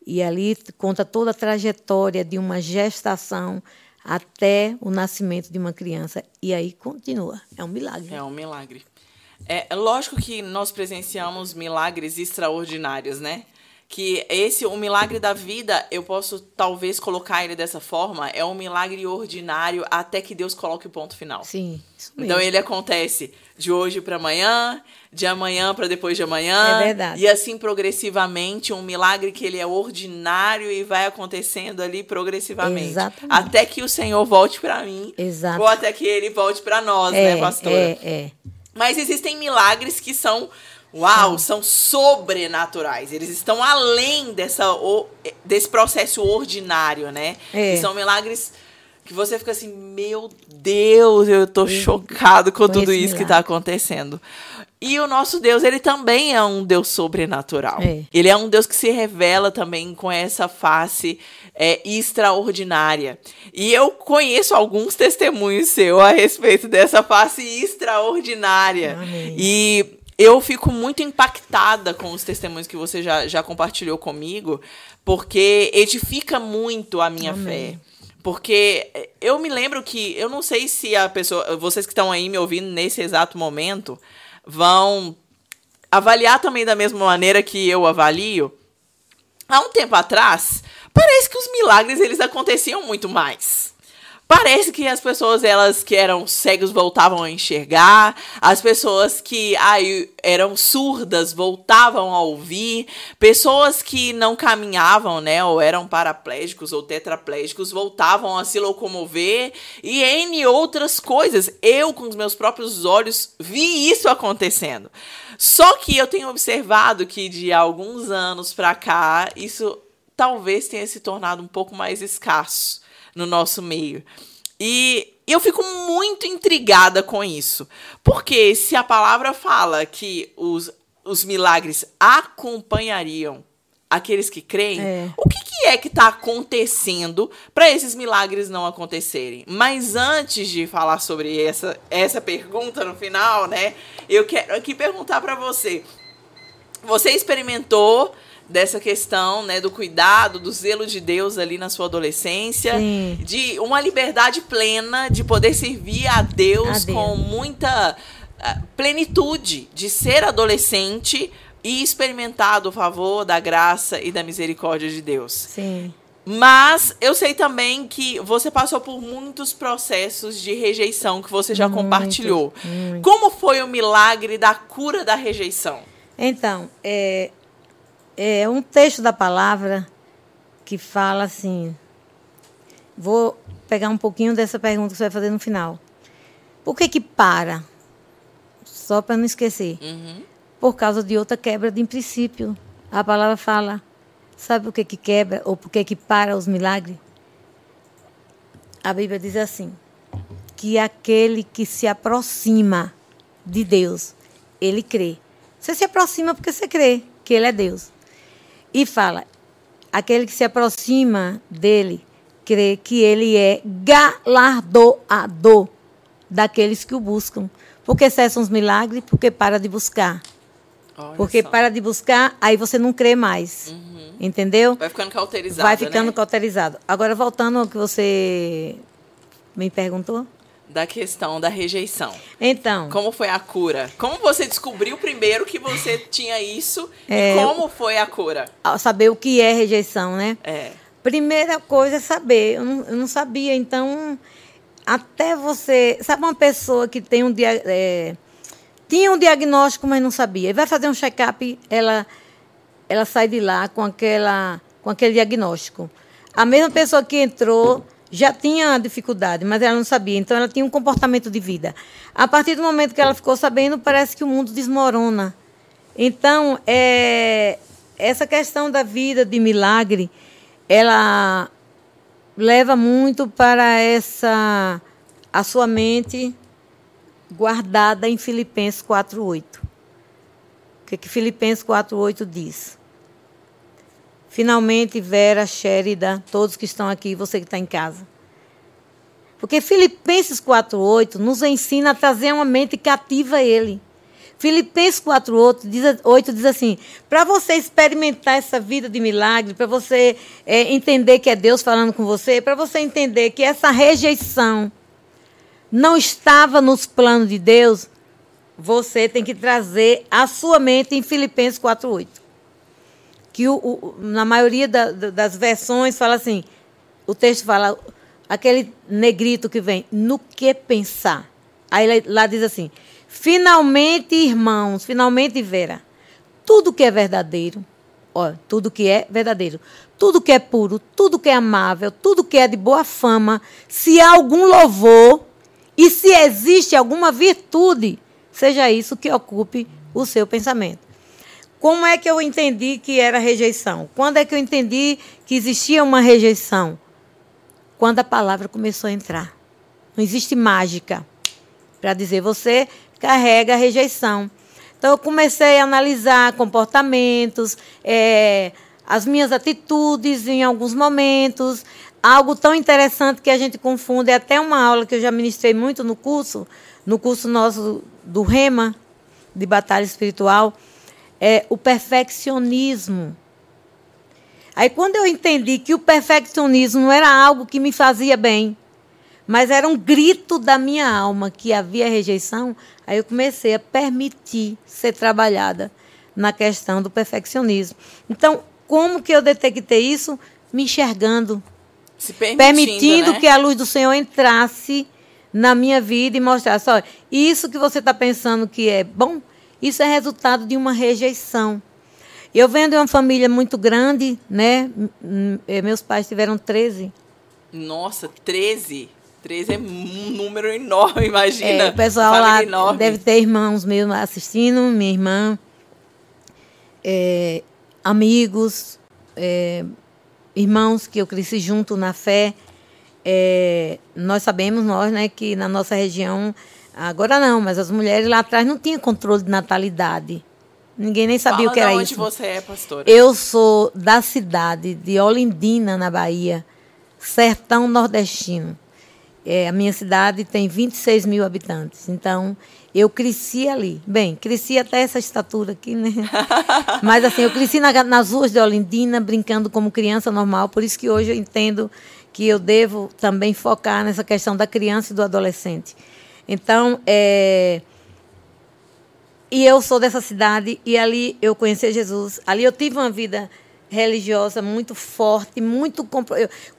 E 0.10 0.24
ali 0.24 0.58
conta 0.76 1.06
toda 1.06 1.30
a 1.30 1.36
trajetória 1.36 2.26
de 2.26 2.40
uma 2.40 2.60
gestação 2.60 3.62
até 4.04 4.76
o 4.82 4.90
nascimento 4.90 5.52
de 5.52 5.60
uma 5.60 5.72
criança. 5.72 6.24
E 6.42 6.52
aí 6.52 6.74
continua. 6.74 7.40
É 7.56 7.64
um 7.64 7.68
milagre. 7.68 8.12
É 8.12 8.24
um 8.24 8.32
milagre. 8.32 8.84
É, 9.48 9.68
é 9.70 9.76
lógico 9.76 10.16
que 10.16 10.42
nós 10.42 10.72
presenciamos 10.72 11.54
milagres 11.54 12.18
extraordinários, 12.18 13.20
né? 13.20 13.46
Que 13.90 14.24
esse 14.30 14.68
o 14.68 14.78
milagre 14.78 15.18
da 15.18 15.34
vida, 15.34 15.84
eu 15.90 16.04
posso 16.04 16.40
talvez 16.40 17.00
colocar 17.00 17.44
ele 17.44 17.56
dessa 17.56 17.80
forma, 17.80 18.30
é 18.30 18.46
um 18.46 18.54
milagre 18.54 19.04
ordinário 19.08 19.84
até 19.90 20.22
que 20.22 20.36
Deus 20.36 20.54
coloque 20.54 20.86
o 20.86 20.92
ponto 20.92 21.18
final. 21.18 21.44
Sim. 21.44 21.82
Então 22.16 22.40
ele 22.40 22.56
acontece 22.56 23.34
de 23.58 23.72
hoje 23.72 24.00
para 24.00 24.18
amanhã, 24.18 24.80
de 25.12 25.26
amanhã 25.26 25.74
para 25.74 25.88
depois 25.88 26.16
de 26.16 26.22
amanhã, 26.22 26.80
é 26.80 26.84
verdade. 26.84 27.22
e 27.24 27.28
assim 27.28 27.58
progressivamente, 27.58 28.72
um 28.72 28.84
milagre 28.84 29.32
que 29.32 29.44
ele 29.44 29.58
é 29.58 29.66
ordinário 29.66 30.72
e 30.72 30.84
vai 30.84 31.08
acontecendo 31.08 31.82
ali 31.82 32.04
progressivamente, 32.04 32.92
Exatamente. 32.92 33.28
até 33.28 33.66
que 33.66 33.82
o 33.82 33.90
Senhor 33.90 34.24
volte 34.24 34.62
para 34.62 34.84
mim, 34.84 35.16
Exato. 35.18 35.62
ou 35.62 35.68
até 35.68 35.92
que 35.92 36.06
ele 36.06 36.30
volte 36.30 36.62
para 36.62 36.80
nós, 36.80 37.16
é, 37.16 37.34
né, 37.34 37.42
pastora? 37.42 37.76
É, 37.76 37.98
é. 38.04 38.32
Mas 38.76 39.00
existem 39.00 39.36
milagres 39.36 40.00
que 40.00 40.14
são 40.14 40.48
Uau, 40.94 41.38
são 41.38 41.62
sobrenaturais. 41.62 43.14
Eles 43.14 43.30
estão 43.30 43.64
além 43.64 44.34
dessa, 44.34 44.66
desse 45.46 45.68
processo 45.68 46.24
ordinário, 46.24 47.12
né? 47.12 47.38
É. 47.54 47.78
São 47.78 47.94
milagres 47.94 48.54
que 49.06 49.14
você 49.14 49.40
fica 49.40 49.52
assim, 49.52 49.70
meu 49.70 50.30
Deus, 50.48 51.28
eu 51.28 51.48
tô 51.48 51.68
chocado 51.68 52.52
com 52.52 52.68
tudo 52.68 52.94
isso 52.94 53.16
que 53.16 53.24
está 53.24 53.40
acontecendo. 53.40 54.22
E 54.82 54.98
o 55.00 55.08
nosso 55.08 55.40
Deus, 55.42 55.64
ele 55.64 55.80
também 55.80 56.34
é 56.34 56.42
um 56.42 56.64
Deus 56.64 56.88
sobrenatural. 56.88 57.80
É. 57.82 58.04
Ele 58.14 58.30
é 58.30 58.38
um 58.38 58.48
Deus 58.48 58.66
que 58.66 58.76
se 58.76 58.90
revela 58.92 59.52
também 59.52 59.94
com 59.94 60.10
essa 60.10 60.48
face 60.48 61.20
é, 61.54 61.82
extraordinária. 61.84 63.20
E 63.54 63.74
eu 63.74 63.92
conheço 63.92 64.56
alguns 64.56 64.96
testemunhos 64.96 65.68
seu 65.68 66.00
a 66.00 66.12
respeito 66.12 66.70
dessa 66.70 67.04
face 67.04 67.42
extraordinária. 67.42 68.94
Amém. 68.94 69.36
E 69.38 69.99
eu 70.20 70.42
fico 70.42 70.70
muito 70.70 71.02
impactada 71.02 71.94
com 71.94 72.12
os 72.12 72.26
testemunhos 72.26 72.68
que 72.68 72.76
você 72.76 73.02
já, 73.02 73.26
já 73.26 73.42
compartilhou 73.42 73.98
comigo, 73.98 74.60
porque 75.06 75.72
edifica 75.74 76.42
muito 76.42 77.00
a 77.00 77.10
minha 77.10 77.32
Amém. 77.32 77.46
fé. 77.46 77.80
Porque 78.22 79.10
eu 79.22 79.40
me 79.40 79.48
lembro 79.48 79.82
que, 79.82 80.14
eu 80.18 80.28
não 80.28 80.42
sei 80.42 80.68
se 80.68 80.94
a 80.94 81.08
pessoa, 81.08 81.56
vocês 81.56 81.86
que 81.86 81.94
estão 81.94 82.12
aí 82.12 82.28
me 82.28 82.38
ouvindo 82.38 82.68
nesse 82.70 83.02
exato 83.02 83.38
momento, 83.38 83.98
vão 84.46 85.16
avaliar 85.90 86.42
também 86.42 86.66
da 86.66 86.76
mesma 86.76 87.00
maneira 87.00 87.42
que 87.42 87.70
eu 87.70 87.88
avalio. 87.88 88.52
Há 89.48 89.62
um 89.62 89.70
tempo 89.70 89.96
atrás, 89.96 90.62
parece 90.94 91.30
que 91.30 91.38
os 91.38 91.50
milagres 91.54 92.02
eles 92.02 92.20
aconteciam 92.20 92.86
muito 92.86 93.08
mais. 93.08 93.74
Parece 94.32 94.72
que 94.72 94.88
as 94.88 95.00
pessoas 95.00 95.44
elas 95.44 95.82
que 95.82 95.96
eram 95.96 96.28
cegos 96.28 96.70
voltavam 96.70 97.24
a 97.24 97.32
enxergar, 97.32 98.16
as 98.40 98.62
pessoas 98.62 99.20
que 99.20 99.56
ai, 99.56 100.08
eram 100.22 100.56
surdas 100.56 101.34
voltavam 101.34 102.14
a 102.14 102.22
ouvir, 102.22 102.86
pessoas 103.18 103.82
que 103.82 104.14
não 104.14 104.36
caminhavam, 104.36 105.20
né, 105.20 105.44
ou 105.44 105.60
eram 105.60 105.88
paraplégicos 105.88 106.72
ou 106.72 106.84
tetraplégicos 106.84 107.72
voltavam 107.72 108.38
a 108.38 108.46
se 108.46 108.60
locomover 108.60 109.52
e 109.82 110.04
N 110.04 110.46
outras 110.46 111.00
coisas. 111.00 111.50
Eu 111.60 111.92
com 111.92 112.04
os 112.04 112.16
meus 112.16 112.36
próprios 112.36 112.86
olhos 112.86 113.34
vi 113.40 113.90
isso 113.90 114.08
acontecendo. 114.08 114.92
Só 115.40 115.76
que 115.78 115.98
eu 115.98 116.06
tenho 116.06 116.30
observado 116.30 117.08
que 117.08 117.30
de 117.30 117.52
alguns 117.52 118.12
anos 118.12 118.54
para 118.54 118.76
cá 118.76 119.28
isso 119.36 119.76
talvez 120.16 120.68
tenha 120.68 120.86
se 120.86 121.00
tornado 121.00 121.42
um 121.42 121.48
pouco 121.48 121.74
mais 121.74 122.04
escasso 122.04 122.88
no 123.20 123.26
nosso 123.26 123.62
meio. 123.62 124.04
E 124.60 125.14
eu 125.28 125.40
fico 125.40 125.64
muito 125.64 126.26
intrigada 126.26 127.04
com 127.04 127.24
isso. 127.24 127.68
Porque 128.04 128.56
se 128.56 128.76
a 128.76 128.84
palavra 128.84 129.34
fala 129.34 129.86
que 129.86 130.34
os, 130.36 130.72
os 131.04 131.24
milagres 131.24 131.86
acompanhariam 132.00 133.44
aqueles 133.90 134.30
que 134.30 134.42
creem, 134.42 134.82
é. 134.82 135.10
o 135.18 135.28
que, 135.28 135.40
que, 135.44 135.68
é 135.68 135.78
que 135.78 135.88
está 135.88 136.08
acontecendo 136.08 137.30
para 137.54 137.70
esses 137.70 137.96
milagres 137.96 138.50
não 138.50 138.66
acontecerem? 138.66 139.44
Mas 139.48 139.96
antes 139.96 140.48
de 140.48 140.66
falar 140.68 141.00
sobre 141.00 141.42
essa, 141.42 141.78
essa 141.90 142.22
pergunta 142.22 142.86
no 142.86 142.96
final, 142.96 143.48
né, 143.48 143.74
eu 144.08 144.26
quero 144.26 144.56
aqui 144.56 144.74
perguntar 144.74 145.22
para 145.22 145.36
você. 145.36 145.84
Você 146.84 147.10
experimentou 147.12 148.16
dessa 148.50 148.80
questão, 148.80 149.44
né, 149.44 149.62
do 149.62 149.70
cuidado, 149.70 150.40
do 150.40 150.52
zelo 150.52 150.86
de 150.86 151.00
Deus 151.00 151.38
ali 151.38 151.58
na 151.58 151.70
sua 151.70 151.86
adolescência, 151.86 152.76
Sim. 152.78 153.20
de 153.22 153.60
uma 153.60 153.80
liberdade 153.80 154.42
plena 154.42 155.08
de 155.08 155.24
poder 155.24 155.54
servir 155.54 156.08
a 156.08 156.24
Deus, 156.24 156.68
a 156.68 156.72
Deus. 156.72 156.86
com 156.86 157.16
muita 157.16 157.96
uh, 157.96 158.68
plenitude, 158.76 159.70
de 159.74 159.90
ser 159.90 160.24
adolescente 160.24 161.32
e 161.64 161.84
experimentar 161.84 162.60
do 162.60 162.72
favor, 162.72 163.24
da 163.24 163.40
graça 163.40 164.02
e 164.02 164.12
da 164.12 164.24
misericórdia 164.24 164.90
de 164.90 165.02
Deus. 165.02 165.32
Sim. 165.34 165.94
Mas 166.26 166.96
eu 167.02 167.16
sei 167.16 167.34
também 167.34 167.88
que 167.88 168.20
você 168.20 168.52
passou 168.52 168.80
por 168.80 169.02
muitos 169.02 169.52
processos 169.52 170.40
de 170.40 170.54
rejeição 170.54 171.22
que 171.22 171.32
você 171.32 171.56
já 171.56 171.68
muito, 171.68 171.84
compartilhou. 171.84 172.54
Muito. 172.64 173.02
Como 173.02 173.32
foi 173.32 173.62
o 173.62 173.68
milagre 173.68 174.38
da 174.38 174.54
cura 174.54 175.04
da 175.04 175.16
rejeição? 175.16 175.80
Então, 176.18 176.70
é, 176.84 177.32
é 178.22 178.50
um 178.50 178.62
texto 178.62 179.02
da 179.02 179.14
palavra 179.14 179.88
que 180.66 180.78
fala 180.78 181.24
assim. 181.24 181.74
Vou 182.98 183.42
pegar 183.66 183.88
um 183.88 183.98
pouquinho 183.98 184.36
dessa 184.36 184.60
pergunta 184.60 184.90
que 184.90 184.98
você 184.98 185.06
vai 185.06 185.10
fazer 185.10 185.30
no 185.30 185.40
final. 185.40 185.80
Por 186.62 186.76
que 186.76 186.90
que 186.90 187.00
para? 187.00 187.64
Só 188.66 189.02
para 189.02 189.16
não 189.16 189.24
esquecer. 189.24 189.80
Uhum. 189.82 190.22
Por 190.60 190.76
causa 190.76 191.02
de 191.02 191.18
outra 191.18 191.38
quebra 191.38 191.72
de 191.72 191.82
princípio. 191.86 192.58
A 192.92 193.06
palavra 193.06 193.38
fala. 193.38 193.82
Sabe 194.36 194.66
por 194.66 194.74
que 194.74 194.84
que 194.84 194.98
quebra 194.98 195.42
ou 195.46 195.56
por 195.56 195.70
que 195.70 195.82
que 195.86 195.96
para 195.96 196.36
os 196.36 196.46
milagres? 196.46 196.98
A 198.84 198.92
Bíblia 198.94 199.18
diz 199.18 199.38
assim: 199.38 199.74
que 200.58 200.78
aquele 200.78 201.42
que 201.42 201.66
se 201.66 201.88
aproxima 201.88 202.94
de 203.46 203.64
Deus, 203.64 204.14
ele 204.60 204.84
crê. 204.84 205.18
Você 205.58 205.74
se 205.74 205.86
aproxima 205.86 206.36
porque 206.36 206.52
você 206.52 206.68
crê 206.68 207.02
que 207.24 207.34
ele 207.34 207.48
é 207.48 207.52
Deus 207.54 207.94
e 208.74 208.86
fala: 208.86 209.26
aquele 209.92 210.26
que 210.26 210.32
se 210.32 210.44
aproxima 210.44 211.42
dele 211.50 212.04
crê 212.46 212.80
que 212.82 213.02
ele 213.02 213.38
é 213.38 213.62
galardoador 213.66 215.68
daqueles 216.30 216.84
que 216.84 216.96
o 216.96 217.00
buscam. 217.00 217.50
Porque 217.86 218.10
cessam 218.10 218.42
os 218.42 218.50
milagres? 218.50 219.04
Porque 219.06 219.32
para 219.32 219.60
de 219.60 219.68
buscar. 219.68 220.22
Olha 220.98 221.16
porque 221.16 221.42
só. 221.42 221.50
para 221.50 221.70
de 221.70 221.80
buscar, 221.80 222.38
aí 222.42 222.58
você 222.58 222.78
não 222.78 222.92
crê 222.92 223.16
mais. 223.16 223.70
Uhum. 223.70 224.14
Entendeu? 224.20 224.76
Vai 224.76 224.90
ficando 224.90 225.12
cauterizado. 225.12 225.62
Vai 225.62 225.78
ficando 225.78 226.08
né? 226.08 226.12
cauterizado. 226.12 226.78
Agora, 226.88 227.16
voltando 227.16 227.60
ao 227.60 227.68
que 227.68 227.78
você 227.78 228.76
me 229.56 229.70
perguntou 229.70 230.26
da 230.70 230.86
questão 230.86 231.42
da 231.42 231.50
rejeição. 231.50 232.14
Então. 232.40 232.90
Como 232.90 233.12
foi 233.12 233.28
a 233.28 233.40
cura? 233.40 233.92
Como 233.98 234.20
você 234.20 234.46
descobriu 234.46 234.98
primeiro 234.98 235.46
que 235.46 235.58
você 235.58 235.98
tinha 235.98 236.40
isso 236.42 236.90
é, 237.10 237.34
e 237.34 237.44
como 237.44 237.68
foi 237.68 237.98
a 237.98 238.06
cura? 238.06 238.46
Saber 238.78 239.10
o 239.10 239.16
que 239.16 239.42
é 239.42 239.52
rejeição, 239.52 240.16
né? 240.16 240.38
É. 240.44 240.72
Primeira 241.02 241.60
coisa 241.60 241.96
é 241.96 242.00
saber. 242.00 242.58
Eu 242.58 242.64
não, 242.64 242.84
eu 242.86 242.96
não 242.96 243.08
sabia, 243.08 243.56
então 243.56 244.18
até 244.86 245.36
você. 245.36 245.98
Sabe 246.02 246.24
uma 246.24 246.36
pessoa 246.36 246.88
que 246.88 247.02
tem 247.02 247.24
um 247.24 247.34
é, 247.38 248.16
tinha 248.90 249.12
um 249.12 249.18
diagnóstico, 249.18 249.86
mas 249.86 250.02
não 250.02 250.10
sabia. 250.10 250.50
E 250.50 250.54
vai 250.54 250.66
fazer 250.66 250.90
um 250.90 250.94
check-up, 250.94 251.60
ela, 251.70 252.08
ela 252.90 253.06
sai 253.06 253.28
de 253.28 253.40
lá 253.40 253.68
com, 253.70 253.84
aquela, 253.84 254.60
com 254.82 254.90
aquele 254.90 255.14
diagnóstico. 255.14 255.90
A 256.34 256.44
mesma 256.44 256.72
pessoa 256.72 257.04
que 257.04 257.18
entrou 257.18 257.86
já 258.12 258.34
tinha 258.34 258.78
dificuldade, 258.78 259.46
mas 259.46 259.62
ela 259.62 259.76
não 259.76 259.84
sabia. 259.84 260.18
Então, 260.18 260.36
ela 260.36 260.48
tinha 260.48 260.66
um 260.66 260.70
comportamento 260.70 261.30
de 261.30 261.40
vida. 261.40 261.76
A 262.14 262.28
partir 262.28 262.56
do 262.56 262.64
momento 262.64 262.96
que 262.96 263.02
ela 263.02 263.14
ficou 263.14 263.38
sabendo, 263.38 263.78
parece 263.78 264.16
que 264.18 264.24
o 264.24 264.28
mundo 264.28 264.52
desmorona. 264.52 265.36
Então, 265.96 266.58
é, 266.66 267.60
essa 267.98 268.26
questão 268.26 268.72
da 268.72 268.82
vida 268.82 269.26
de 269.26 269.40
milagre, 269.40 270.10
ela 270.68 271.50
leva 272.38 272.76
muito 272.76 273.28
para 273.28 273.80
essa 273.80 274.82
a 275.32 275.44
sua 275.44 275.68
mente 275.68 276.34
guardada 277.32 278.08
em 278.08 278.18
Filipenses 278.18 278.82
4:8. 278.82 279.44
O 279.58 280.86
que, 280.88 280.98
que 280.98 281.10
Filipenses 281.10 281.64
4:8 281.64 282.26
diz? 282.26 282.79
Finalmente, 284.30 285.02
Vera, 285.02 285.48
Sherida, 285.48 286.24
todos 286.32 286.56
que 286.56 286.66
estão 286.66 286.88
aqui, 286.88 287.16
você 287.16 287.40
que 287.40 287.46
está 287.46 287.58
em 287.58 287.66
casa. 287.66 288.08
Porque 289.40 289.60
Filipenses 289.60 290.40
4,8 290.40 291.16
nos 291.16 291.42
ensina 291.42 291.92
a 291.92 291.96
trazer 291.96 292.32
uma 292.32 292.46
mente 292.46 292.78
cativa 292.78 293.38
a 293.38 293.44
Ele. 293.44 293.82
Filipenses 294.38 295.02
4,8 295.02 295.60
diz, 295.64 296.00
8 296.04 296.34
diz 296.34 296.46
assim: 296.46 296.78
para 297.10 297.24
você 297.24 297.56
experimentar 297.56 298.38
essa 298.38 298.60
vida 298.60 298.88
de 298.88 299.00
milagre, 299.00 299.54
para 299.56 299.66
você 299.66 300.16
é, 300.46 300.72
entender 300.72 301.20
que 301.20 301.30
é 301.30 301.36
Deus 301.36 301.64
falando 301.64 301.92
com 301.92 302.06
você, 302.06 302.40
para 302.40 302.56
você 302.56 302.80
entender 302.80 303.32
que 303.32 303.44
essa 303.44 303.72
rejeição 303.72 304.72
não 305.72 305.98
estava 305.98 306.62
nos 306.62 306.86
planos 306.86 307.30
de 307.30 307.40
Deus, 307.40 307.90
você 308.58 309.10
tem 309.10 309.24
que 309.24 309.34
trazer 309.34 310.06
a 310.12 310.28
sua 310.28 310.60
mente 310.60 310.96
em 310.96 311.02
Filipenses 311.02 311.60
4,8 311.60 312.19
que 313.40 313.48
o, 313.48 313.56
o, 313.56 313.96
na 314.00 314.26
maioria 314.26 314.68
da, 314.68 314.92
das 314.92 315.38
versões 315.38 315.98
fala 315.98 316.16
assim, 316.16 316.44
o 317.08 317.16
texto 317.16 317.46
fala, 317.46 317.80
aquele 318.28 318.74
negrito 318.90 319.50
que 319.50 319.62
vem, 319.62 319.86
no 319.90 320.20
que 320.20 320.54
pensar. 320.54 321.26
Aí 321.72 322.04
lá 322.06 322.28
diz 322.28 322.44
assim, 322.44 322.70
finalmente, 323.08 324.14
irmãos, 324.14 324.84
finalmente, 324.84 325.42
Vera, 325.42 325.82
tudo 326.46 326.74
que 326.74 326.84
é 326.84 326.92
verdadeiro, 326.92 327.64
ó, 328.14 328.34
tudo 328.46 328.70
que 328.70 328.90
é 328.90 329.08
verdadeiro, 329.10 329.58
tudo 329.98 330.20
que 330.20 330.34
é 330.34 330.40
puro, 330.40 330.78
tudo 330.78 331.18
que 331.18 331.30
é 331.30 331.36
amável, 331.36 331.92
tudo 331.92 332.26
que 332.26 332.38
é 332.38 332.46
de 332.46 332.58
boa 332.58 332.84
fama, 332.84 333.42
se 333.70 334.02
há 334.02 334.16
algum 334.16 334.48
louvor 334.48 335.24
e 335.78 335.90
se 335.90 336.10
existe 336.10 336.76
alguma 336.76 337.10
virtude, 337.10 337.98
seja 338.34 338.70
isso 338.70 338.98
que 338.98 339.10
ocupe 339.10 339.66
o 339.94 340.06
seu 340.06 340.28
pensamento. 340.28 340.89
Como 341.60 341.86
é 341.86 341.98
que 341.98 342.10
eu 342.10 342.22
entendi 342.22 342.78
que 342.78 343.00
era 343.00 343.20
rejeição? 343.20 343.90
Quando 343.94 344.18
é 344.18 344.24
que 344.24 344.34
eu 344.34 344.40
entendi 344.40 344.98
que 345.26 345.36
existia 345.36 345.84
uma 345.84 346.00
rejeição? 346.00 346.80
Quando 347.78 348.00
a 348.00 348.04
palavra 348.04 348.48
começou 348.48 348.88
a 348.88 348.92
entrar. 348.92 349.36
Não 349.96 350.04
existe 350.04 350.36
mágica 350.36 351.06
para 351.82 351.94
dizer 351.94 352.22
você 352.22 352.68
carrega 352.98 353.54
a 353.54 353.58
rejeição. 353.58 354.32
Então 354.78 354.92
eu 354.92 354.98
comecei 354.98 355.60
a 355.60 355.64
analisar 355.64 356.32
comportamentos, 356.34 357.58
é, 357.84 358.54
as 358.88 359.06
minhas 359.06 359.34
atitudes 359.34 360.28
em 360.28 360.44
alguns 360.44 360.74
momentos. 360.74 361.66
Algo 362.02 362.38
tão 362.38 362.56
interessante 362.56 363.22
que 363.22 363.30
a 363.30 363.38
gente 363.38 363.58
confunde, 363.58 364.12
é 364.12 364.16
até 364.16 364.40
uma 364.40 364.64
aula 364.64 364.86
que 364.86 364.96
eu 364.96 365.02
já 365.02 365.12
ministrei 365.12 365.54
muito 365.54 365.84
no 365.84 365.98
curso, 365.98 366.48
no 366.86 366.98
curso 366.98 367.28
nosso 367.28 367.84
do 368.02 368.22
REMA, 368.22 368.74
de 369.36 369.46
Batalha 369.46 369.84
Espiritual 369.84 370.54
é, 371.20 371.46
o 371.50 371.58
perfeccionismo. 371.58 373.16
Aí, 374.56 374.70
quando 374.70 374.96
eu 374.96 375.06
entendi 375.06 375.58
que 375.58 375.74
o 375.74 375.80
perfeccionismo 375.80 376.82
não 376.82 376.92
era 376.92 377.10
algo 377.10 377.46
que 377.46 377.60
me 377.60 377.72
fazia 377.72 378.18
bem, 378.18 378.58
mas 379.26 379.52
era 379.52 379.68
um 379.68 379.78
grito 379.78 380.40
da 380.40 380.58
minha 380.58 380.90
alma 380.90 381.30
que 381.30 381.54
havia 381.54 381.88
rejeição, 381.88 382.56
aí 382.86 382.98
eu 382.98 383.04
comecei 383.04 383.54
a 383.54 383.60
permitir 383.60 384.58
ser 384.66 384.94
trabalhada 384.94 385.72
na 386.16 386.34
questão 386.34 386.82
do 386.82 386.90
perfeccionismo. 386.90 387.78
Então, 388.10 388.44
como 388.68 389.02
que 389.02 389.12
eu 389.12 389.22
detectei 389.22 389.82
isso? 389.82 390.20
Me 390.52 390.64
enxergando. 390.64 391.42
Se 391.98 392.12
permitindo, 392.12 392.38
permitindo 392.38 393.12
né? 393.14 393.20
que 393.20 393.28
a 393.28 393.38
luz 393.38 393.56
do 393.56 393.66
Senhor 393.66 393.94
entrasse 393.94 394.88
na 395.32 395.54
minha 395.54 395.80
vida 395.80 396.18
e 396.18 396.20
mostrasse, 396.20 396.70
olha, 396.70 396.84
isso 397.12 397.50
que 397.50 397.58
você 397.58 397.80
está 397.80 397.94
pensando 397.94 398.48
que 398.48 398.68
é 398.68 398.84
bom, 398.84 399.22
isso 399.62 399.84
é 399.84 399.88
resultado 399.88 400.46
de 400.46 400.56
uma 400.56 400.72
rejeição. 400.72 401.62
Eu 402.34 402.48
venho 402.48 402.70
de 402.70 402.76
uma 402.76 402.88
família 402.88 403.28
muito 403.28 403.58
grande, 403.58 404.18
né? 404.30 404.70
Meus 405.64 405.82
pais 405.82 406.08
tiveram 406.08 406.38
13. 406.38 406.92
Nossa, 407.52 408.10
13. 408.24 408.90
13 409.22 409.54
é 409.54 409.58
um 409.58 410.12
número 410.12 410.48
enorme, 410.48 411.08
imagina. 411.08 411.64
É, 411.64 411.70
o 411.70 411.76
pessoal 411.76 412.14
lá 412.14 412.44
enorme. 412.44 412.78
deve 412.78 412.98
ter 413.00 413.20
irmãos 413.20 413.66
meus 413.66 413.92
assistindo, 413.92 414.62
minha 414.62 414.92
irmã, 414.92 415.38
é, 416.84 417.44
amigos, 417.84 418.80
é, 419.16 419.66
irmãos 420.36 420.88
que 420.88 421.00
eu 421.00 421.08
cresci 421.08 421.40
junto 421.40 421.76
na 421.76 421.92
fé. 421.92 422.34
É, 423.04 423.80
nós 423.96 424.24
sabemos, 424.24 424.64
nós, 424.64 424.92
né, 424.92 425.10
que 425.10 425.36
na 425.36 425.50
nossa 425.50 425.76
região, 425.76 426.34
agora 426.88 427.20
não, 427.20 427.42
mas 427.42 427.58
as 427.60 427.70
mulheres 427.72 428.08
lá 428.08 428.20
atrás 428.20 428.46
não 428.46 428.58
tinham 428.58 428.80
controle 428.80 429.24
de 429.24 429.30
natalidade. 429.30 430.24
Ninguém 430.78 431.08
nem 431.08 431.18
sabia 431.20 431.40
Fala 431.40 431.50
o 431.50 431.54
que 431.54 431.60
era 431.60 431.70
de 431.72 431.76
onde 431.76 431.84
isso. 431.86 431.96
você 431.96 432.26
é, 432.26 432.42
pastora. 432.42 432.90
Eu 432.90 433.14
sou 433.14 433.72
da 433.76 434.02
cidade 434.02 434.74
de 434.76 434.98
Olindina, 435.00 435.78
na 435.78 435.92
Bahia, 435.92 436.46
sertão 436.98 437.68
nordestino. 437.68 438.58
É, 439.26 439.48
a 439.50 439.52
minha 439.52 439.74
cidade 439.74 440.24
tem 440.24 440.48
26 440.48 441.06
mil 441.06 441.26
habitantes. 441.26 441.90
Então, 441.90 442.36
eu 442.74 442.90
cresci 442.90 443.48
ali. 443.50 443.82
Bem, 443.86 444.16
cresci 444.16 444.58
até 444.58 444.80
essa 444.82 444.98
estatura 444.98 445.52
aqui, 445.52 445.76
né? 445.76 445.92
Mas, 446.82 447.04
assim, 447.04 447.24
eu 447.24 447.30
cresci 447.32 447.60
na- 447.60 447.84
nas 447.84 448.12
ruas 448.12 448.32
de 448.32 448.40
Olindina, 448.40 449.00
brincando 449.02 449.50
como 449.50 449.70
criança 449.70 450.10
normal. 450.10 450.48
Por 450.48 450.64
isso 450.64 450.80
que 450.80 450.90
hoje 450.90 451.12
eu 451.12 451.16
entendo 451.16 451.70
que 452.14 452.26
eu 452.26 452.40
devo 452.40 452.90
também 453.00 453.34
focar 453.34 453.84
nessa 453.84 454.04
questão 454.04 454.36
da 454.36 454.48
criança 454.48 454.94
e 454.94 454.96
do 454.96 455.04
adolescente. 455.04 455.76
Então, 456.32 456.80
é, 456.86 457.60
e 459.32 459.44
eu 459.44 459.60
sou 459.64 459.80
dessa 459.80 460.00
cidade 460.00 460.62
e 460.64 460.78
ali 460.78 461.18
eu 461.20 461.34
conheci 461.34 461.74
Jesus. 461.74 462.20
Ali 462.26 462.44
eu 462.44 462.52
tive 462.52 462.78
uma 462.78 462.92
vida 462.92 463.28
religiosa 463.68 464.40
muito 464.40 464.76
forte, 464.76 465.42
muito 465.42 465.88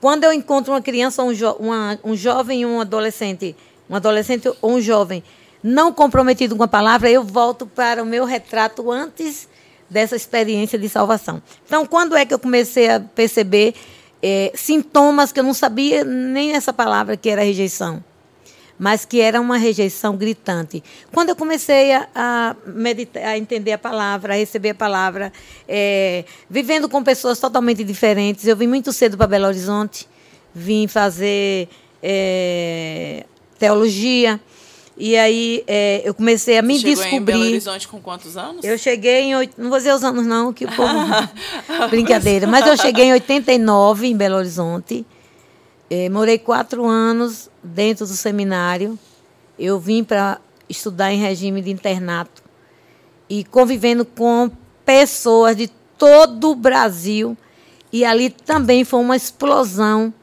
quando 0.00 0.24
eu 0.24 0.32
encontro 0.32 0.72
uma 0.72 0.82
criança, 0.82 1.22
um, 1.22 1.32
jo 1.32 1.52
uma, 1.52 1.96
um 2.02 2.16
jovem 2.16 2.62
e 2.62 2.66
um 2.66 2.80
adolescente, 2.80 3.54
um 3.88 3.94
adolescente 3.94 4.50
ou 4.60 4.72
um 4.72 4.80
jovem 4.80 5.22
não 5.62 5.92
comprometido 5.92 6.56
com 6.56 6.64
a 6.64 6.68
palavra, 6.68 7.08
eu 7.08 7.22
volto 7.22 7.64
para 7.64 8.02
o 8.02 8.06
meu 8.06 8.24
retrato 8.24 8.90
antes 8.90 9.48
dessa 9.88 10.16
experiência 10.16 10.78
de 10.78 10.88
salvação. 10.88 11.40
Então, 11.64 11.86
quando 11.86 12.16
é 12.16 12.26
que 12.26 12.34
eu 12.34 12.38
comecei 12.40 12.88
a 12.88 12.98
perceber 12.98 13.74
eh, 14.20 14.50
sintomas 14.54 15.30
que 15.30 15.38
eu 15.38 15.44
não 15.44 15.54
sabia 15.54 16.02
nem 16.02 16.54
essa 16.54 16.72
palavra 16.72 17.16
que 17.16 17.28
era 17.28 17.42
rejeição? 17.42 18.02
Mas 18.80 19.04
que 19.04 19.20
era 19.20 19.38
uma 19.38 19.58
rejeição 19.58 20.16
gritante. 20.16 20.82
Quando 21.12 21.28
eu 21.28 21.36
comecei 21.36 21.92
a, 21.92 22.08
a 22.14 22.56
meditar, 22.64 23.22
a 23.22 23.36
entender 23.36 23.72
a 23.72 23.78
palavra, 23.78 24.32
a 24.32 24.36
receber 24.38 24.70
a 24.70 24.74
palavra, 24.74 25.30
é, 25.68 26.24
vivendo 26.48 26.88
com 26.88 27.04
pessoas 27.04 27.38
totalmente 27.38 27.84
diferentes, 27.84 28.46
eu 28.46 28.56
vim 28.56 28.66
muito 28.66 28.90
cedo 28.90 29.18
para 29.18 29.26
Belo 29.26 29.48
Horizonte, 29.48 30.08
vim 30.54 30.88
fazer 30.88 31.68
é, 32.02 33.26
teologia, 33.58 34.40
e 34.96 35.14
aí 35.14 35.62
é, 35.66 36.00
eu 36.02 36.14
comecei 36.14 36.56
a 36.56 36.62
me 36.62 36.78
Chegou 36.78 37.04
em 37.04 37.20
Belo 37.20 37.38
descobrir. 37.38 37.48
Horizonte 37.50 37.86
com 37.86 38.00
quantos 38.00 38.34
anos? 38.38 38.64
Eu 38.64 38.78
cheguei 38.78 39.24
em. 39.24 39.50
Não 39.58 39.68
vou 39.68 39.76
dizer 39.76 39.92
os 39.92 40.02
anos, 40.02 40.26
não, 40.26 40.54
que 40.54 40.64
o 40.64 40.72
povo. 40.72 40.94
Brincadeira. 41.90 42.46
Mas 42.46 42.66
eu 42.66 42.78
cheguei 42.78 43.06
em 43.06 43.12
89 43.12 44.06
em 44.06 44.16
Belo 44.16 44.36
Horizonte. 44.36 45.04
Eh, 45.92 46.08
morei 46.08 46.38
quatro 46.38 46.86
anos 46.86 47.50
dentro 47.62 48.06
do 48.06 48.12
seminário. 48.12 48.96
Eu 49.58 49.80
vim 49.80 50.04
para 50.04 50.40
estudar 50.68 51.12
em 51.12 51.18
regime 51.18 51.60
de 51.60 51.70
internato 51.70 52.44
e 53.28 53.42
convivendo 53.42 54.04
com 54.04 54.48
pessoas 54.84 55.56
de 55.56 55.68
todo 55.98 56.52
o 56.52 56.54
Brasil. 56.54 57.36
E 57.92 58.04
ali 58.04 58.30
também 58.30 58.84
foi 58.84 59.00
uma 59.00 59.16
explosão 59.16 60.14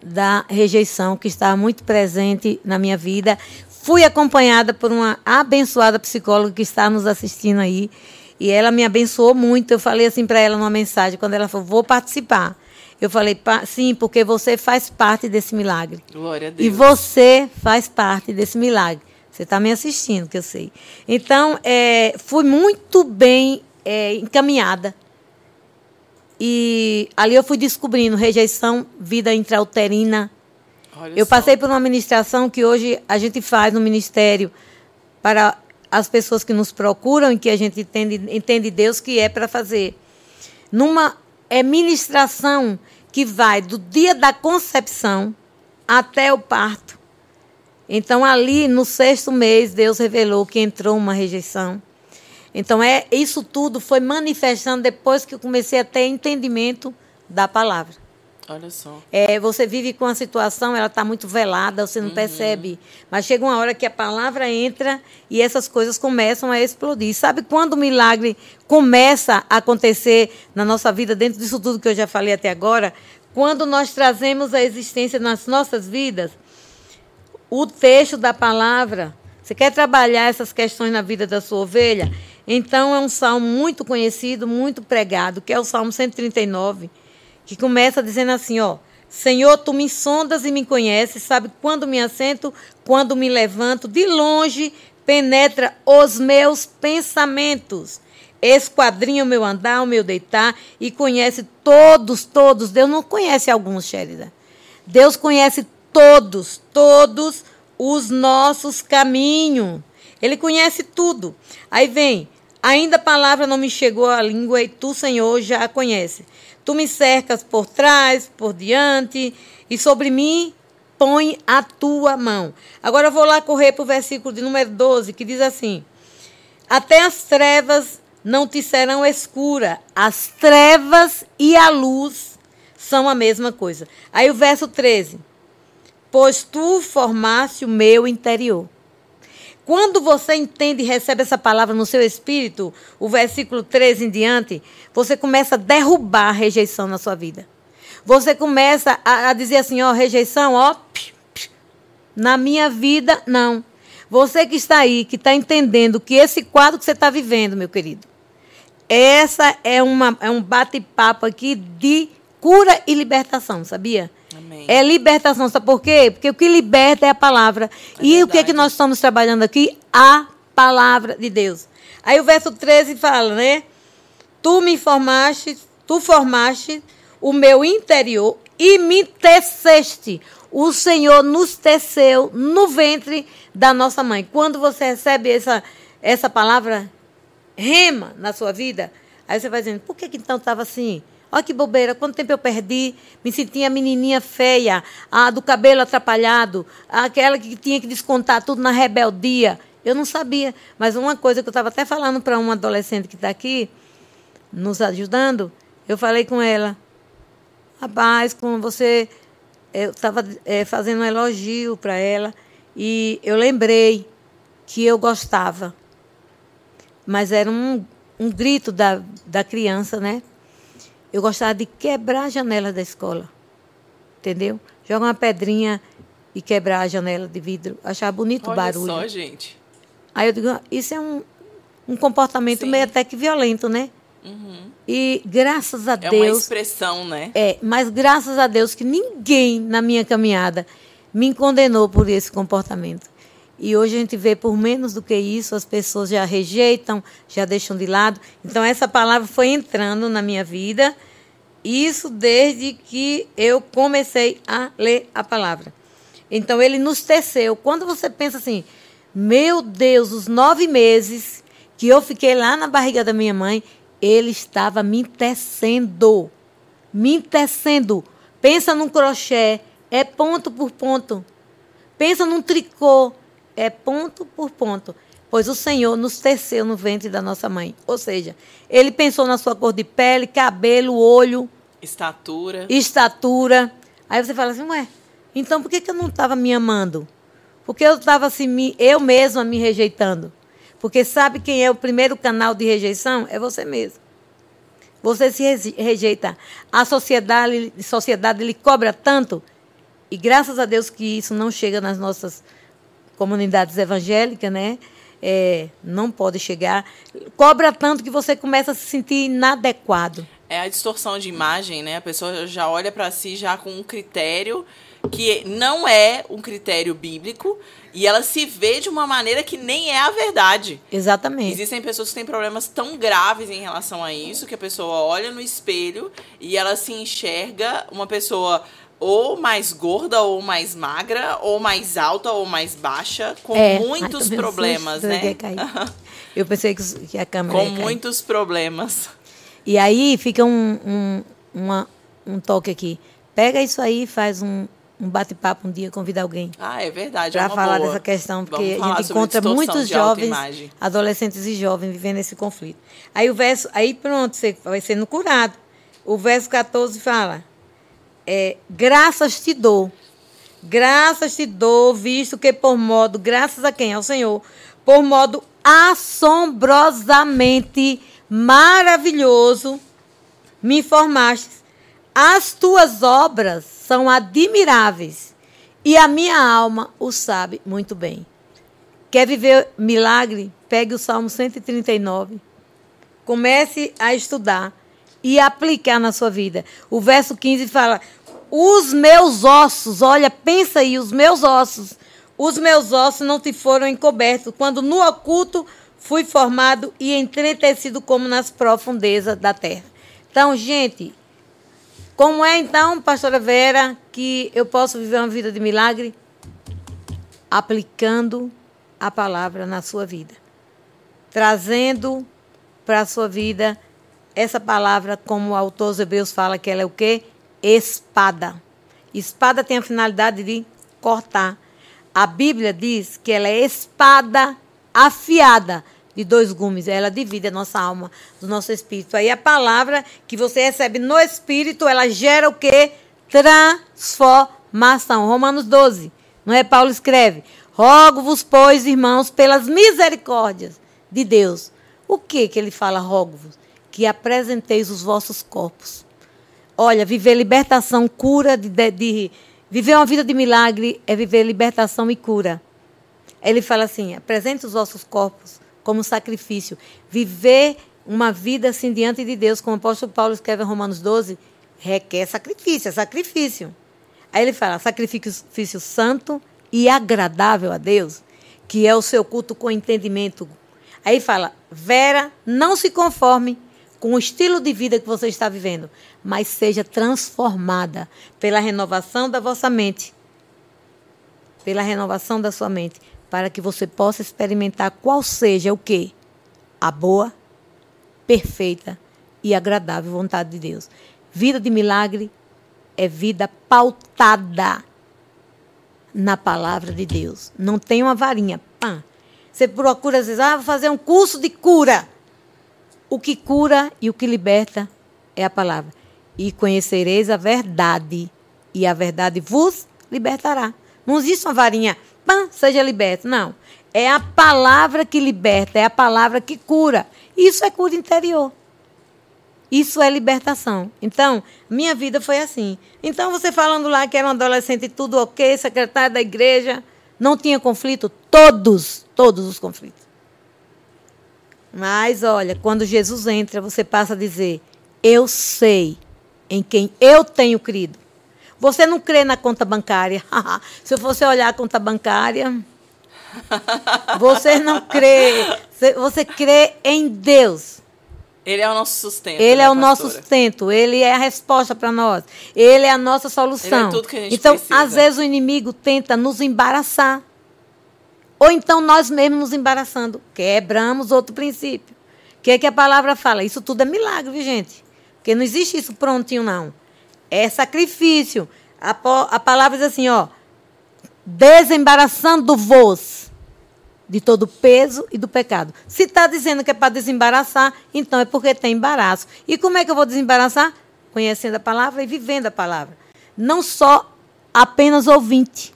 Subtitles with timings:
[0.00, 3.36] da rejeição que estava muito presente na minha vida.
[3.68, 7.90] Fui acompanhada por uma abençoada psicóloga que está nos assistindo aí.
[8.38, 9.72] E ela me abençoou muito.
[9.72, 12.56] Eu falei assim para ela numa mensagem, quando ela falou, vou participar.
[13.02, 16.00] Eu falei, "Pa- sim, porque você faz parte desse milagre.
[16.12, 16.64] Glória a Deus.
[16.66, 19.02] E você faz parte desse milagre.
[19.28, 20.70] Você está me assistindo, que eu sei.
[21.08, 24.94] Então, é, fui muito bem é, encaminhada.
[26.40, 30.30] E ali eu fui descobrindo rejeição, vida intrauterina.
[30.96, 31.30] Olha Eu só.
[31.30, 34.50] passei por uma ministração que hoje a gente faz no ministério
[35.20, 35.56] para
[35.90, 39.48] as pessoas que nos procuram e que a gente entende, entende Deus que é para
[39.48, 39.94] fazer.
[40.70, 41.16] Numa
[41.48, 42.78] é ministração
[43.12, 45.34] que vai do dia da concepção
[45.86, 46.98] até o parto.
[47.88, 51.80] Então, ali no sexto mês, Deus revelou que entrou uma rejeição.
[52.54, 56.94] Então, é isso tudo foi manifestando depois que eu comecei a ter entendimento
[57.28, 58.01] da palavra.
[58.48, 59.00] Olha só.
[59.12, 62.78] É, você vive com a situação, ela está muito velada, você não percebe.
[63.10, 65.00] Mas chega uma hora que a palavra entra
[65.30, 67.14] e essas coisas começam a explodir.
[67.14, 71.94] Sabe quando o milagre começa a acontecer na nossa vida, dentro disso tudo que eu
[71.94, 72.92] já falei até agora?
[73.32, 76.32] Quando nós trazemos a existência nas nossas vidas,
[77.48, 79.14] o texto da palavra.
[79.42, 82.12] Você quer trabalhar essas questões na vida da sua ovelha?
[82.46, 86.90] Então é um salmo muito conhecido, muito pregado, que é o Salmo 139,
[87.44, 88.78] que começa dizendo assim, ó:
[89.08, 92.52] Senhor, tu me sondas e me conheces, sabe quando me assento,
[92.84, 94.72] quando me levanto, de longe
[95.04, 98.00] penetra os meus pensamentos.
[98.40, 102.70] Esquadrinha o meu andar, o meu deitar e conhece todos, todos.
[102.70, 104.32] Deus não conhece alguns, Sherida.
[104.86, 107.44] Deus conhece todos, todos
[107.78, 109.80] os nossos caminhos.
[110.20, 111.36] Ele conhece tudo.
[111.70, 112.28] Aí vem,
[112.62, 116.24] ainda a palavra não me chegou à língua e tu, Senhor, já a conhece.
[116.64, 119.34] Tu me cercas por trás, por diante,
[119.68, 120.54] e sobre mim
[120.98, 122.54] põe a tua mão.
[122.82, 125.84] Agora eu vou lá correr para o versículo de número 12, que diz assim:
[126.68, 132.38] Até as trevas não te serão escura, as trevas e a luz
[132.76, 133.88] são a mesma coisa.
[134.12, 135.18] Aí o verso 13:
[136.10, 138.68] Pois tu formaste o meu interior.
[139.64, 144.62] Quando você entende e recebe essa palavra no seu espírito, o versículo 13 em diante,
[144.92, 147.46] você começa a derrubar a rejeição na sua vida.
[148.04, 151.50] Você começa a, a dizer assim, ó, rejeição, ó, psh, psh,
[152.16, 153.64] na minha vida, não.
[154.10, 157.68] Você que está aí, que está entendendo que esse quadro que você está vivendo, meu
[157.68, 158.06] querido,
[158.88, 162.08] essa é, uma, é um bate-papo aqui de
[162.40, 164.10] cura e libertação, sabia?
[164.36, 164.64] Amém.
[164.68, 165.48] É libertação.
[165.48, 166.10] Sabe por quê?
[166.10, 167.70] Porque o que liberta é a palavra.
[167.98, 168.52] É e o que é que verdade.
[168.52, 169.78] nós estamos trabalhando aqui?
[169.92, 171.66] A palavra de Deus.
[172.02, 173.62] Aí o verso 13 fala, né?
[174.40, 175.56] Tu me formaste,
[175.86, 176.82] tu formaste
[177.20, 180.20] o meu interior e me teceste.
[180.50, 184.28] O Senhor nos teceu no ventre da nossa mãe.
[184.30, 185.62] Quando você recebe essa,
[186.02, 186.90] essa palavra
[187.56, 188.92] rema na sua vida,
[189.26, 191.02] aí você vai dizendo, por que, que então estava assim?
[191.34, 196.66] Olha que bobeira, quanto tempo eu perdi, me sentia menininha feia, a do cabelo atrapalhado,
[196.86, 199.58] aquela que tinha que descontar tudo na rebeldia.
[199.82, 200.54] Eu não sabia.
[200.78, 203.70] Mas uma coisa que eu estava até falando para uma adolescente que está aqui,
[204.52, 205.50] nos ajudando,
[205.88, 206.76] eu falei com ela,
[207.80, 209.08] rapaz, com você,
[209.72, 210.22] eu estava
[210.66, 212.34] fazendo um elogio para ela
[212.76, 214.06] e eu lembrei
[214.66, 215.74] que eu gostava.
[217.06, 217.82] Mas era um,
[218.20, 220.22] um grito da, da criança, né?
[221.12, 223.28] Eu gostava de quebrar a janela da escola.
[224.20, 224.58] Entendeu?
[224.88, 225.80] Jogar uma pedrinha
[226.34, 227.78] e quebrar a janela de vidro.
[227.84, 228.86] Achava bonito o Olha barulho.
[228.86, 229.58] só, gente.
[230.14, 231.22] Aí eu digo, "Ah, isso é um,
[231.88, 232.70] um comportamento Sim.
[232.70, 233.90] meio até que violento, né?
[234.86, 236.38] E graças a É uma Deus.
[236.38, 237.30] expressão, né?
[237.34, 240.66] É, mas graças a Deus que ninguém na minha caminhada
[241.12, 243.10] me condenou por esse comportamento.
[243.64, 247.44] E hoje a gente vê por menos do que isso, as pessoas já rejeitam, já
[247.44, 248.20] deixam de lado.
[248.44, 250.96] Então essa palavra foi entrando na minha vida,
[251.62, 255.72] isso desde que eu comecei a ler a palavra.
[256.28, 257.54] Então ele nos teceu.
[257.54, 258.64] Quando você pensa assim,
[259.14, 261.44] meu Deus, os nove meses
[261.76, 263.62] que eu fiquei lá na barriga da minha mãe,
[264.00, 266.28] ele estava me tecendo.
[266.92, 268.02] Me tecendo.
[268.40, 271.24] Pensa num crochê, é ponto por ponto.
[271.96, 273.12] Pensa num tricô,
[273.56, 274.94] é ponto por ponto.
[275.30, 277.74] Pois o Senhor nos teceu no ventre da nossa mãe.
[277.86, 278.36] Ou seja,
[278.68, 281.48] ele pensou na sua cor de pele, cabelo, olho,
[281.80, 282.66] Estatura.
[282.68, 283.72] estatura.
[284.08, 284.86] Aí você fala assim, ué,
[285.34, 287.08] então por que, que eu não estava me amando?
[287.64, 290.30] Porque eu estava assim, me, eu mesma me rejeitando.
[290.78, 293.26] Porque sabe quem é o primeiro canal de rejeição?
[293.30, 294.00] É você mesmo.
[295.02, 296.36] Você se rejeita.
[296.70, 299.42] A sociedade, a sociedade lhe cobra tanto,
[300.10, 302.44] e graças a Deus que isso não chega nas nossas
[303.16, 304.78] comunidades evangélicas, né?
[305.22, 306.84] É, não pode chegar.
[307.36, 310.26] Cobra tanto que você começa a se sentir inadequado.
[310.48, 311.96] É a distorção de imagem, né?
[311.96, 314.66] A pessoa já olha pra si já com um critério
[315.10, 317.58] que não é um critério bíblico
[317.94, 320.80] e ela se vê de uma maneira que nem é a verdade.
[320.90, 321.52] Exatamente.
[321.52, 325.30] Existem pessoas que têm problemas tão graves em relação a isso que a pessoa olha
[325.30, 326.10] no espelho
[326.40, 328.64] e ela se enxerga uma pessoa
[329.02, 333.78] ou mais gorda ou mais magra ou mais alta ou mais baixa com É.
[333.80, 335.34] Muitos problemas, né?
[335.34, 335.56] cair.
[336.36, 337.82] Eu pensei que, que a câmera com ia cair.
[337.82, 339.08] muitos problemas.
[339.66, 341.22] E aí fica um, um,
[341.54, 341.88] uma-
[342.26, 342.98] um toque aqui.
[343.34, 344.66] Pega isso aí e faz um,
[345.00, 347.36] um bate-papo um dia, convida alguém Ah, é verdade.
[347.36, 347.88] é para uma falar boa.
[347.88, 352.78] dessa questão, porque a gente encontra muitos jovens, adolescentes e jovens vivendo esse conflito.
[353.14, 355.54] Aí o verso, aí pronto, você vai sendo curado.
[356.04, 357.44] O verso 14 fala:
[358.34, 359.92] é, graças te dou.
[360.62, 363.92] Graças te dou, visto que por modo, graças a quem?
[363.92, 364.40] Ao Senhor,
[364.86, 369.78] por modo assombrosamente maravilhoso,
[370.62, 371.60] me formaste.
[372.14, 375.34] As tuas obras são admiráveis
[375.84, 378.24] e a minha alma o sabe muito bem.
[379.10, 380.50] Quer viver milagre?
[380.70, 382.40] Pegue o Salmo 139.
[383.26, 384.72] Comece a estudar
[385.22, 386.64] e aplicar na sua vida.
[386.90, 388.00] O verso 15 fala:
[388.54, 391.94] Os meus ossos, olha, pensa aí, os meus ossos,
[392.36, 398.28] os meus ossos não te foram encobertos, quando no oculto fui formado e entretecido como
[398.28, 399.84] nas profundezas da terra.
[400.30, 401.14] Então, gente,
[402.14, 406.14] como é então, pastora Vera, que eu posso viver uma vida de milagre?
[407.50, 408.52] Aplicando
[409.00, 410.34] a palavra na sua vida.
[411.30, 412.26] Trazendo
[412.84, 413.78] para a sua vida
[414.34, 417.24] essa palavra, como o autor dos Hebreus fala, que ela é o quê?
[417.62, 418.60] Espada.
[419.14, 420.64] Espada tem a finalidade de
[421.00, 421.58] cortar.
[422.14, 424.56] A Bíblia diz que ela é espada
[424.92, 425.84] afiada
[426.14, 426.88] de dois gumes.
[426.88, 428.10] Ela divide a nossa alma
[428.40, 429.16] do nosso espírito.
[429.16, 432.92] Aí a palavra que você recebe no espírito, ela gera o quê?
[433.30, 435.26] Transformação.
[435.26, 436.12] Romanos 12.
[436.44, 436.64] Não é?
[436.64, 441.72] Paulo escreve: Rogo-vos, pois, irmãos, pelas misericórdias de Deus.
[442.06, 443.58] O que que ele fala, rogo-vos?
[443.90, 446.04] Que apresenteis os vossos corpos.
[446.84, 449.30] Olha, viver libertação, cura, de, de, de-
[449.70, 452.60] viver uma vida de milagre é viver libertação e cura.
[453.40, 456.76] Ele fala assim: apresente os vossos corpos como sacrifício.
[457.08, 461.38] Viver uma vida assim diante de Deus, como o apóstolo Paulo escreve em Romanos 12,
[461.78, 463.72] requer sacrifício, é sacrifício.
[464.32, 468.24] Aí ele fala: sacrifício santo e agradável a Deus,
[468.66, 470.48] que é o seu culto com entendimento.
[471.04, 473.56] Aí fala: Vera, não se conforme
[474.02, 475.88] com o estilo de vida que você está vivendo,
[476.24, 478.08] mas seja transformada
[478.40, 480.12] pela renovação da vossa mente.
[481.64, 483.00] Pela renovação da sua mente,
[483.30, 486.12] para que você possa experimentar qual seja o que?
[486.80, 487.32] A boa,
[488.26, 488.98] perfeita
[489.40, 490.90] e agradável vontade de Deus.
[491.30, 492.28] Vida de milagre
[492.96, 494.82] é vida pautada
[496.12, 497.52] na palavra de Deus.
[497.56, 498.60] Não tem uma varinha.
[498.80, 499.00] Pã.
[499.52, 502.08] Você procura, às vezes, ah, vou fazer um curso de cura.
[503.12, 504.88] O que cura e o que liberta
[505.36, 505.92] é a palavra.
[506.38, 508.30] E conhecereis a verdade,
[508.72, 510.72] e a verdade vos libertará.
[511.04, 511.94] Não existe uma varinha,
[512.24, 513.28] pã, seja liberto.
[513.28, 513.54] Não.
[513.92, 517.06] É a palavra que liberta, é a palavra que cura.
[517.36, 518.50] Isso é cura interior.
[519.70, 520.90] Isso é libertação.
[521.02, 522.78] Então, minha vida foi assim.
[523.02, 526.82] Então, você falando lá que era um adolescente tudo ok, secretário da igreja,
[527.20, 528.08] não tinha conflito?
[528.30, 530.11] Todos, todos os conflitos.
[531.72, 534.60] Mas, olha, quando Jesus entra, você passa a dizer:
[535.02, 535.96] Eu sei
[536.50, 537.98] em quem eu tenho crido.
[538.60, 540.22] Você não crê na conta bancária.
[540.84, 542.62] Se eu fosse olhar a conta bancária,
[544.20, 545.46] você não crê.
[545.96, 547.80] Você crê em Deus.
[548.44, 549.40] Ele é o nosso sustento.
[549.40, 549.88] Ele né, é o pastora?
[549.88, 550.70] nosso sustento.
[550.70, 552.24] Ele é a resposta para nós.
[552.54, 553.78] Ele é a nossa solução.
[553.78, 554.80] Ele é tudo que a gente então, precisa.
[554.80, 557.22] às vezes o inimigo tenta nos embaraçar.
[558.42, 560.20] Ou então nós mesmos nos embaraçando.
[560.34, 561.94] Quebramos outro princípio.
[562.38, 563.44] O que é que a palavra fala?
[563.44, 564.84] Isso tudo é milagre, gente?
[565.14, 566.74] Porque não existe isso prontinho, não.
[567.30, 568.48] É sacrifício.
[568.80, 568.96] A,
[569.30, 570.26] a palavra diz assim, ó.
[571.24, 573.30] Desembaraçando-vos
[574.08, 575.72] de todo peso e do pecado.
[575.86, 579.28] Se está dizendo que é para desembaraçar, então é porque tem embaraço.
[579.46, 580.74] E como é que eu vou desembaraçar?
[581.12, 582.98] Conhecendo a palavra e vivendo a palavra.
[583.36, 584.12] Não só
[584.52, 585.72] apenas ouvinte.